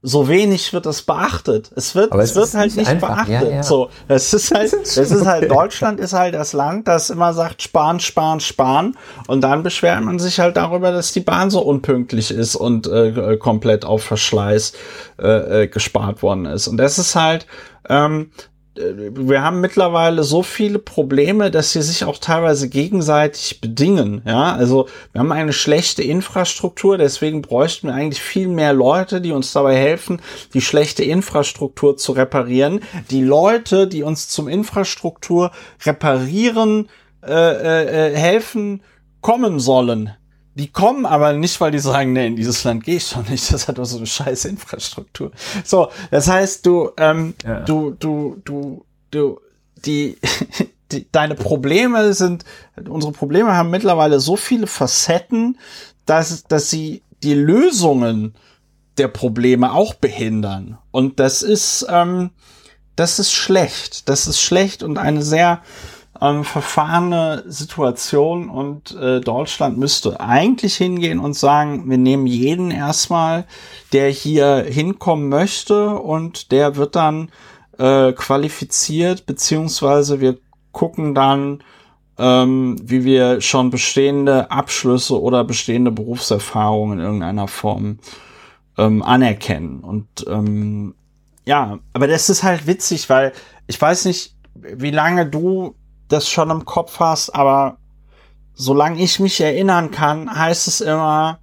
so 0.06 0.28
wenig 0.28 0.74
wird 0.74 0.84
das 0.84 1.00
beachtet. 1.00 1.70
Es 1.74 1.94
wird, 1.94 2.14
es, 2.14 2.30
es 2.30 2.36
wird 2.36 2.54
halt 2.54 2.76
nicht 2.76 2.88
einfach. 2.88 3.08
beachtet. 3.08 3.48
Ja, 3.48 3.56
ja. 3.56 3.62
So, 3.62 3.88
es 4.06 4.34
ist 4.34 4.54
halt, 4.54 4.70
es 4.74 4.96
ist 4.98 5.24
halt, 5.24 5.50
Deutschland 5.50 5.98
ist 5.98 6.12
halt 6.12 6.34
das 6.34 6.52
Land, 6.52 6.86
das 6.86 7.08
immer 7.08 7.32
sagt, 7.32 7.62
sparen, 7.62 8.00
sparen, 8.00 8.40
sparen. 8.40 8.98
Und 9.28 9.40
dann 9.40 9.62
beschwert 9.62 10.04
man 10.04 10.18
sich 10.18 10.40
halt 10.40 10.58
darüber, 10.58 10.92
dass 10.92 11.12
die 11.12 11.20
Bahn 11.20 11.48
so 11.48 11.62
unpünktlich 11.62 12.30
ist 12.30 12.54
und 12.54 12.86
äh, 12.86 13.38
komplett 13.38 13.86
auf 13.86 14.02
Verschleiß 14.02 14.74
äh, 15.22 15.62
äh 15.62 15.68
gespart 15.68 16.22
worden 16.22 16.44
ist. 16.44 16.68
Und 16.68 16.76
das 16.76 16.98
ist 16.98 17.16
halt, 17.16 17.46
ähm, 17.88 18.30
wir 18.76 19.42
haben 19.42 19.60
mittlerweile 19.60 20.24
so 20.24 20.42
viele 20.42 20.80
Probleme, 20.80 21.50
dass 21.50 21.72
sie 21.72 21.82
sich 21.82 22.04
auch 22.04 22.18
teilweise 22.18 22.68
gegenseitig 22.68 23.60
bedingen. 23.60 24.22
Ja, 24.26 24.52
also 24.52 24.88
wir 25.12 25.20
haben 25.20 25.30
eine 25.30 25.52
schlechte 25.52 26.02
Infrastruktur, 26.02 26.98
deswegen 26.98 27.40
bräuchten 27.40 27.88
wir 27.88 27.94
eigentlich 27.94 28.22
viel 28.22 28.48
mehr 28.48 28.72
Leute, 28.72 29.20
die 29.20 29.32
uns 29.32 29.52
dabei 29.52 29.76
helfen, 29.76 30.20
die 30.54 30.60
schlechte 30.60 31.04
Infrastruktur 31.04 31.96
zu 31.96 32.12
reparieren. 32.12 32.80
Die 33.10 33.22
Leute, 33.22 33.86
die 33.86 34.02
uns 34.02 34.28
zum 34.28 34.48
Infrastruktur 34.48 35.52
reparieren 35.84 36.88
äh, 37.24 37.32
äh, 37.32 38.12
äh 38.12 38.16
helfen, 38.16 38.82
kommen 39.20 39.60
sollen. 39.60 40.10
Die 40.56 40.70
kommen 40.70 41.04
aber 41.04 41.32
nicht, 41.32 41.60
weil 41.60 41.72
die 41.72 41.80
sagen, 41.80 42.12
nee, 42.12 42.28
in 42.28 42.36
dieses 42.36 42.62
Land 42.64 42.84
gehe 42.84 42.96
ich 42.96 43.10
doch 43.10 43.28
nicht. 43.28 43.50
Das 43.52 43.68
hat 43.68 43.78
doch 43.78 43.84
so 43.84 43.98
eine 43.98 44.06
scheiß 44.06 44.44
Infrastruktur. 44.46 45.32
So, 45.64 45.90
das 46.10 46.28
heißt, 46.28 46.64
du, 46.64 46.90
ähm, 46.96 47.34
ja. 47.44 47.60
du, 47.60 47.90
du, 47.90 48.40
du, 48.44 48.84
du, 49.10 49.40
die, 49.84 50.18
die, 50.92 51.06
deine 51.10 51.34
Probleme 51.34 52.14
sind, 52.14 52.44
unsere 52.88 53.12
Probleme 53.12 53.56
haben 53.56 53.70
mittlerweile 53.70 54.20
so 54.20 54.36
viele 54.36 54.66
Facetten, 54.66 55.58
dass, 56.06 56.44
dass 56.44 56.70
sie 56.70 57.02
die 57.22 57.34
Lösungen 57.34 58.34
der 58.98 59.08
Probleme 59.08 59.72
auch 59.72 59.94
behindern. 59.94 60.78
Und 60.92 61.18
das 61.18 61.42
ist, 61.42 61.86
ähm, 61.88 62.30
das 62.96 63.18
ist 63.18 63.32
schlecht. 63.32 64.08
Das 64.08 64.28
ist 64.28 64.40
schlecht 64.40 64.82
und 64.82 64.98
eine 64.98 65.22
sehr, 65.22 65.62
ähm, 66.24 66.44
verfahrene 66.44 67.44
Situation 67.46 68.48
und 68.48 68.96
äh, 68.96 69.20
Deutschland 69.20 69.76
müsste 69.76 70.20
eigentlich 70.20 70.76
hingehen 70.76 71.18
und 71.18 71.34
sagen, 71.34 71.90
wir 71.90 71.98
nehmen 71.98 72.26
jeden 72.26 72.70
erstmal, 72.70 73.44
der 73.92 74.08
hier 74.08 74.64
hinkommen 74.66 75.28
möchte 75.28 75.90
und 75.90 76.50
der 76.50 76.76
wird 76.76 76.96
dann 76.96 77.30
äh, 77.78 78.12
qualifiziert, 78.12 79.26
beziehungsweise 79.26 80.20
wir 80.20 80.38
gucken 80.72 81.14
dann, 81.14 81.62
ähm, 82.16 82.76
wie 82.82 83.04
wir 83.04 83.42
schon 83.42 83.68
bestehende 83.68 84.50
Abschlüsse 84.50 85.20
oder 85.20 85.44
bestehende 85.44 85.90
Berufserfahrungen 85.90 87.00
in 87.00 87.04
irgendeiner 87.04 87.48
Form 87.48 87.98
ähm, 88.78 89.02
anerkennen. 89.02 89.80
Und 89.80 90.06
ähm, 90.26 90.94
ja, 91.44 91.80
aber 91.92 92.06
das 92.06 92.30
ist 92.30 92.44
halt 92.44 92.66
witzig, 92.66 93.10
weil 93.10 93.32
ich 93.66 93.78
weiß 93.78 94.06
nicht, 94.06 94.34
wie 94.54 94.90
lange 94.90 95.26
du 95.26 95.74
das 96.14 96.28
schon 96.28 96.50
im 96.50 96.64
Kopf 96.64 97.00
hast, 97.00 97.30
aber 97.30 97.76
solange 98.54 99.02
ich 99.02 99.18
mich 99.20 99.40
erinnern 99.40 99.90
kann, 99.90 100.32
heißt 100.32 100.68
es 100.68 100.80
immer, 100.80 101.40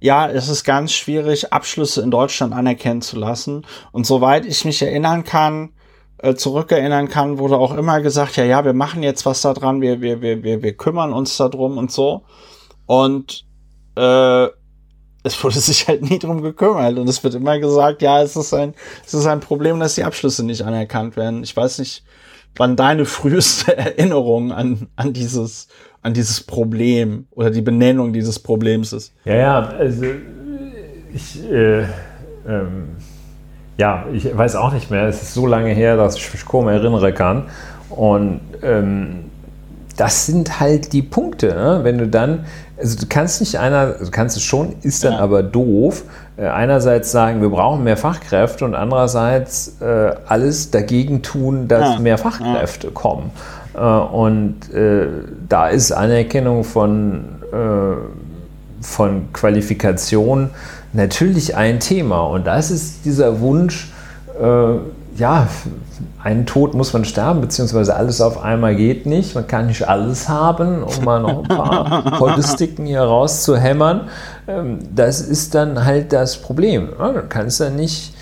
ja, 0.00 0.28
es 0.28 0.48
ist 0.48 0.64
ganz 0.64 0.92
schwierig, 0.92 1.52
Abschlüsse 1.52 2.02
in 2.02 2.10
Deutschland 2.10 2.52
anerkennen 2.52 3.02
zu 3.02 3.18
lassen. 3.18 3.66
Und 3.92 4.06
soweit 4.06 4.46
ich 4.46 4.64
mich 4.64 4.82
erinnern 4.82 5.24
kann, 5.24 5.70
äh, 6.18 6.34
zurückerinnern 6.34 7.08
kann, 7.08 7.38
wurde 7.38 7.56
auch 7.56 7.74
immer 7.74 8.00
gesagt, 8.00 8.36
ja, 8.36 8.44
ja, 8.44 8.64
wir 8.64 8.72
machen 8.72 9.02
jetzt 9.02 9.26
was 9.26 9.42
da 9.42 9.54
dran, 9.54 9.80
wir, 9.80 10.00
wir, 10.00 10.20
wir, 10.20 10.42
wir, 10.42 10.62
wir 10.62 10.76
kümmern 10.76 11.12
uns 11.12 11.36
darum 11.36 11.78
und 11.78 11.92
so. 11.92 12.22
Und 12.86 13.44
äh, 13.96 14.46
es 15.24 15.42
wurde 15.42 15.60
sich 15.60 15.86
halt 15.86 16.02
nie 16.02 16.18
drum 16.18 16.42
gekümmert. 16.42 16.98
Und 16.98 17.08
es 17.08 17.22
wird 17.22 17.34
immer 17.34 17.58
gesagt, 17.58 18.02
ja, 18.02 18.22
es 18.22 18.36
ist 18.36 18.54
ein, 18.54 18.74
es 19.06 19.14
ist 19.14 19.26
ein 19.26 19.40
Problem, 19.40 19.78
dass 19.80 19.94
die 19.94 20.04
Abschlüsse 20.04 20.44
nicht 20.44 20.62
anerkannt 20.62 21.16
werden. 21.16 21.42
Ich 21.42 21.56
weiß 21.56 21.78
nicht, 21.78 22.04
wann 22.56 22.76
deine 22.76 23.04
früheste 23.04 23.76
Erinnerung 23.76 24.52
an, 24.52 24.88
an 24.96 25.12
dieses, 25.12 25.68
an 26.02 26.14
dieses 26.14 26.42
Problem 26.42 27.26
oder 27.30 27.50
die 27.50 27.62
Benennung 27.62 28.12
dieses 28.12 28.38
Problems 28.38 28.92
ist. 28.92 29.14
Ja, 29.24 29.34
ja, 29.34 29.58
also 29.60 30.04
ich, 31.14 31.50
äh, 31.50 31.82
ähm, 32.46 32.96
ja, 33.78 34.06
ich 34.12 34.36
weiß 34.36 34.56
auch 34.56 34.72
nicht 34.72 34.90
mehr. 34.90 35.04
Es 35.08 35.22
ist 35.22 35.34
so 35.34 35.46
lange 35.46 35.70
her, 35.70 35.96
dass 35.96 36.16
ich 36.16 36.32
mich 36.32 36.44
kaum 36.44 36.68
erinnern 36.68 37.14
kann. 37.14 37.48
Und 37.90 38.40
ähm, 38.62 39.24
das 39.96 40.26
sind 40.26 40.60
halt 40.60 40.92
die 40.92 41.02
Punkte, 41.02 41.48
ne? 41.48 41.80
wenn 41.82 41.98
du 41.98 42.08
dann, 42.08 42.46
also 42.78 42.98
du 42.98 43.06
kannst 43.06 43.40
nicht 43.40 43.58
einer, 43.58 43.92
du 43.92 44.10
kannst 44.10 44.36
es 44.36 44.42
schon, 44.42 44.76
ist 44.82 45.04
dann 45.04 45.14
ja. 45.14 45.18
aber 45.18 45.42
doof, 45.42 46.04
einerseits 46.40 47.12
sagen, 47.12 47.42
wir 47.42 47.50
brauchen 47.50 47.84
mehr 47.84 47.96
Fachkräfte 47.96 48.64
und 48.64 48.74
andererseits 48.74 49.80
äh, 49.80 50.14
alles 50.26 50.70
dagegen 50.70 51.22
tun, 51.22 51.68
dass 51.68 51.94
ja. 51.94 51.98
mehr 51.98 52.18
Fachkräfte 52.18 52.88
ja. 52.88 52.92
kommen. 52.92 53.30
Äh, 53.74 53.80
und 53.80 54.72
äh, 54.72 55.06
da 55.48 55.68
ist 55.68 55.92
Anerkennung 55.92 56.64
von, 56.64 57.24
äh, 57.52 58.84
von 58.84 59.32
Qualifikation 59.32 60.50
natürlich 60.92 61.56
ein 61.56 61.80
Thema. 61.80 62.22
Und 62.22 62.46
das 62.46 62.70
ist 62.70 63.04
dieser 63.04 63.40
Wunsch, 63.40 63.92
äh, 64.40 64.74
ja, 65.16 65.46
einen 66.22 66.46
Tod 66.46 66.74
muss 66.74 66.92
man 66.92 67.04
sterben, 67.04 67.40
beziehungsweise 67.40 67.94
alles 67.94 68.20
auf 68.20 68.42
einmal 68.42 68.76
geht 68.76 69.06
nicht. 69.06 69.34
Man 69.34 69.46
kann 69.46 69.66
nicht 69.66 69.88
alles 69.88 70.28
haben, 70.28 70.82
um 70.82 71.04
mal 71.04 71.20
noch 71.20 71.42
ein 71.42 71.48
paar 71.48 72.18
Holistiken 72.20 72.86
hier 72.86 73.02
rauszuhämmern. 73.02 74.08
Ähm, 74.48 74.78
das 74.94 75.20
ist 75.20 75.54
dann 75.54 75.84
halt 75.84 76.12
das 76.12 76.36
Problem. 76.40 76.90
Man 76.98 77.28
kann 77.28 77.46
es 77.46 77.58
dann 77.58 77.76
nicht, 77.76 78.14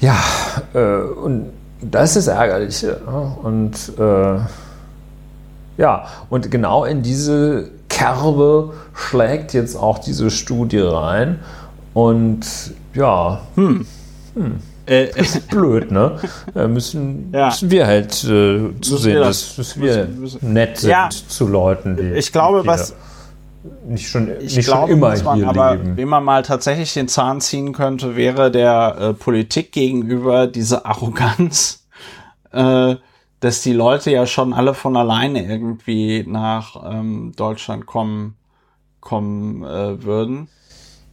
ja, 0.00 0.16
äh, 0.74 1.02
und 1.02 1.50
das 1.80 2.16
ist 2.16 2.26
ärgerlich. 2.26 2.84
Und 3.42 3.74
äh, 3.98 4.38
ja, 5.78 6.06
und 6.28 6.50
genau 6.50 6.84
in 6.84 7.02
diese 7.02 7.70
Kerbe 7.88 8.74
schlägt 8.94 9.54
jetzt 9.54 9.76
auch 9.76 9.98
diese 9.98 10.30
Studie 10.30 10.80
rein. 10.80 11.38
Und 11.94 12.46
ja, 12.94 13.40
hm. 13.54 13.86
Hm. 14.34 14.56
Äh, 14.86 15.10
ist 15.20 15.48
blöd, 15.48 15.90
ne? 15.90 16.18
Da 16.54 16.68
müssen, 16.68 17.30
ja. 17.32 17.46
müssen 17.46 17.70
wir 17.70 17.86
halt 17.86 18.24
äh, 18.24 18.70
zusehen, 18.80 19.20
das, 19.20 19.54
dass, 19.54 19.56
dass 19.56 19.80
wir 19.80 20.06
müssen, 20.06 20.52
nett 20.52 20.78
sind 20.78 20.90
ja. 20.90 21.08
zu 21.10 21.46
Leuten, 21.46 21.96
die. 21.96 22.12
Ich 22.14 22.32
glaube, 22.32 22.66
was. 22.66 22.94
Nicht 23.86 24.08
schon, 24.08 24.30
ich 24.40 24.56
nicht 24.56 24.66
glaube, 24.66 24.88
schon 24.88 24.98
immer 24.98 25.22
man, 25.22 25.36
hier 25.36 25.48
aber 25.48 25.76
leben. 25.76 25.96
Wenn 25.96 26.08
man 26.08 26.24
mal 26.24 26.42
tatsächlich 26.42 26.94
den 26.94 27.08
Zahn 27.08 27.40
ziehen 27.40 27.72
könnte, 27.72 28.16
wäre 28.16 28.50
der 28.50 28.96
äh, 28.98 29.14
Politik 29.14 29.72
gegenüber 29.72 30.46
diese 30.46 30.86
Arroganz, 30.86 31.86
äh, 32.52 32.96
dass 33.40 33.62
die 33.62 33.72
Leute 33.72 34.10
ja 34.10 34.26
schon 34.26 34.54
alle 34.54 34.74
von 34.74 34.96
alleine 34.96 35.44
irgendwie 35.44 36.24
nach 36.26 36.76
ähm, 36.90 37.32
Deutschland 37.36 37.86
kommen, 37.86 38.36
kommen 39.00 39.62
äh, 39.62 40.02
würden. 40.02 40.48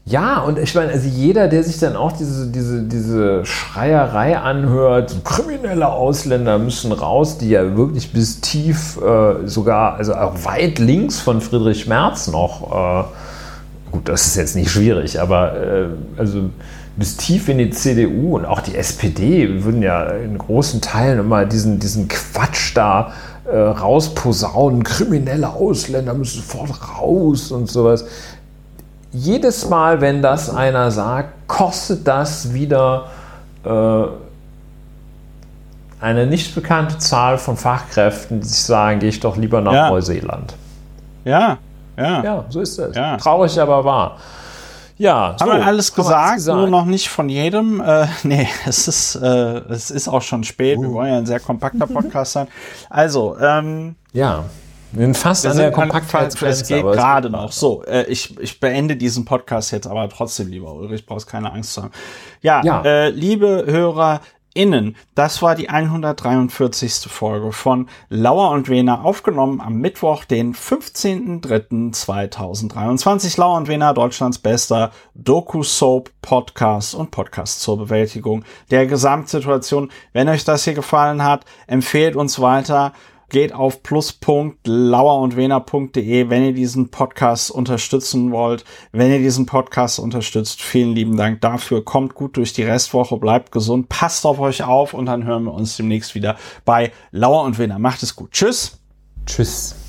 Ja, 0.10 0.40
und 0.40 0.58
ich 0.58 0.74
meine, 0.74 0.94
also 0.94 1.06
jeder, 1.06 1.50
der 1.50 1.66
sich 1.66 1.80
dann 1.80 1.98
auch 1.98 2.14
diese, 2.14 2.48
diese, 2.48 2.82
diese 2.84 3.46
Schreierei 3.46 4.38
anhört, 4.38 5.18
kriminelle 5.26 5.90
Ausländer 5.90 6.58
müssen 6.60 6.94
raus, 6.94 7.40
die 7.40 7.50
ja 7.50 7.76
wirklich 7.76 8.14
bis 8.14 8.40
tief, 8.40 8.98
äh, 9.02 9.46
sogar, 9.46 9.96
also 9.96 10.14
auch 10.16 10.46
weit 10.46 10.80
links 10.80 11.20
von 11.20 11.42
Friedrich 11.42 11.88
Merz 11.88 12.28
noch, 12.28 12.72
äh, 12.72 13.92
gut, 13.92 14.08
das 14.08 14.28
ist 14.28 14.38
jetzt 14.38 14.56
nicht 14.56 14.72
schwierig, 14.72 15.20
aber 15.20 15.62
äh, 15.62 15.88
also 16.16 16.52
bis 16.96 17.18
tief 17.18 17.50
in 17.50 17.58
die 17.58 17.72
CDU 17.72 18.38
und 18.38 18.46
auch 18.46 18.62
die 18.62 18.78
SPD 18.78 19.66
würden 19.66 19.82
ja 19.82 20.04
in 20.04 20.38
großen 20.38 20.80
Teilen 20.80 21.20
immer 21.20 21.46
diesen, 21.46 21.80
diesen 21.80 22.08
Quatsch 22.08 22.72
da 22.76 23.12
äh, 23.44 23.58
rausposaunen, 23.58 24.84
kriminelle 24.84 25.50
Ausländer 25.50 26.14
müssen 26.14 26.42
sofort 26.42 26.72
raus 26.98 27.52
und 27.52 27.70
sowas 27.70 28.06
jedes 29.18 29.68
Mal, 29.68 30.02
wenn 30.02 30.22
das 30.22 30.54
einer 30.54 30.92
sagt, 30.92 31.48
kostet 31.48 32.08
das 32.08 32.54
wieder 32.54 33.08
äh, 33.66 34.04
eine 36.00 36.28
nicht 36.28 36.54
bekannte 36.54 37.00
Zahl 37.00 37.38
von 37.38 37.58
Fachkräften, 37.58 38.42
die 38.42 38.48
sagen, 38.48 39.00
gehe 39.00 39.10
ich 39.10 39.20
doch 39.20 39.36
lieber 39.36 39.62
nach 39.62 39.74
ja. 39.74 39.90
Neuseeland. 39.90 40.54
Ja, 41.26 41.58
ja. 41.98 42.24
Ja, 42.24 42.46
so 42.50 42.62
ist 42.62 42.78
es. 42.78 42.96
Ja. 42.96 43.18
Traurig, 43.18 43.60
aber 43.60 43.84
wahr. 43.84 44.18
Ja, 45.00 45.36
haben 45.40 45.52
so, 45.52 45.58
wir 45.58 45.66
alles 45.66 45.94
gesagt, 45.94 46.36
gesagt, 46.36 46.58
nur 46.58 46.70
noch 46.70 46.86
nicht 46.86 47.10
von 47.10 47.30
jedem. 47.30 47.82
Äh, 47.82 48.08
nee, 48.24 48.48
es 48.66 48.88
ist, 48.88 49.16
äh, 49.16 49.60
es 49.70 49.92
ist 49.92 50.08
auch 50.08 50.22
schon 50.22 50.44
spät. 50.44 50.78
Uh. 50.78 50.84
Wir 50.84 50.92
wollen 50.92 51.12
ja 51.12 51.18
ein 51.18 51.26
sehr 51.26 51.40
kompakter 51.40 51.88
Podcast 51.88 52.34
sein. 52.34 52.48
Also, 52.90 53.38
ähm, 53.40 53.96
ja. 54.14 54.44
Wir 54.92 55.06
sind 55.06 55.18
fast 55.18 55.44
wir 55.44 55.52
an 55.52 55.58
der 55.58 55.72
Kompaktheit. 55.72 56.42
Es 56.42 56.68
geht 56.68 56.84
gerade 56.84 57.30
noch. 57.30 57.52
So, 57.52 57.84
äh, 57.84 58.06
ich, 58.06 58.38
ich 58.40 58.60
beende 58.60 58.96
diesen 58.96 59.26
Podcast 59.26 59.72
jetzt 59.72 59.88
aber 59.88 60.08
trotzdem, 60.10 60.50
lieber 60.50 60.74
Ulrich, 60.74 61.06
brauchst 61.06 61.28
keine 61.28 61.52
Angst 61.52 61.74
zu 61.74 61.84
haben. 61.84 61.92
Ja, 62.42 62.64
ja. 62.64 62.82
Äh, 62.84 63.10
liebe 63.10 63.66
Hörer, 63.68 64.22
Innen. 64.58 64.96
Das 65.14 65.44
war 65.44 65.54
die 65.54 65.70
143. 65.70 67.06
Folge 67.08 67.52
von 67.52 67.88
Lauer 68.10 68.50
und 68.50 68.70
Wena, 68.70 69.04
aufgenommen 69.04 69.62
am 69.62 69.76
Mittwoch, 69.76 70.26
den 70.26 70.56
15.03.2023. 70.56 73.40
Lauer 73.40 73.58
und 73.58 73.68
Wena, 73.68 73.94
Deutschlands 73.94 74.40
bester 74.40 74.90
Doku-Soap-Podcast 75.14 76.96
und 76.96 77.12
Podcast 77.12 77.62
zur 77.62 77.78
Bewältigung 77.78 78.44
der 78.72 78.88
Gesamtsituation. 78.88 79.92
Wenn 80.12 80.28
euch 80.28 80.44
das 80.44 80.64
hier 80.64 80.74
gefallen 80.74 81.24
hat, 81.24 81.46
empfehlt 81.68 82.16
uns 82.16 82.42
weiter 82.42 82.94
geht 83.30 83.54
auf 83.54 83.84
plus.lauerundwener.de, 83.84 86.30
wenn 86.30 86.46
ihr 86.46 86.54
diesen 86.54 86.90
Podcast 86.90 87.52
unterstützen 87.52 88.32
wollt. 88.32 88.64
Wenn 88.92 89.12
ihr 89.12 89.20
diesen 89.20 89.46
Podcast 89.46 90.00
unterstützt, 90.00 90.62
vielen 90.62 90.96
lieben 90.96 91.18
Dank 91.18 91.42
dafür. 91.42 91.84
Kommt 91.84 92.16
gut 92.16 92.38
durch 92.38 92.54
die 92.54 92.64
Restwoche, 92.64 93.18
bleibt 93.18 93.52
gesund, 93.52 93.90
passt 93.90 94.26
auf 94.26 94.40
euch 94.40 94.64
auf 94.64 94.94
und 94.94 95.08
dann 95.08 95.26
hören 95.26 95.44
wir 95.44 95.54
uns 95.54 95.76
demnächst 95.78 96.16
wieder 96.16 96.38
bei 96.66 96.92
Lauer 97.12 97.44
und 97.44 97.60
Wener. 97.60 97.80
Macht 97.80 98.04
es 98.04 98.16
gut. 98.16 98.32
Tschüss. 98.32 98.80
Tschüss. 99.26 99.87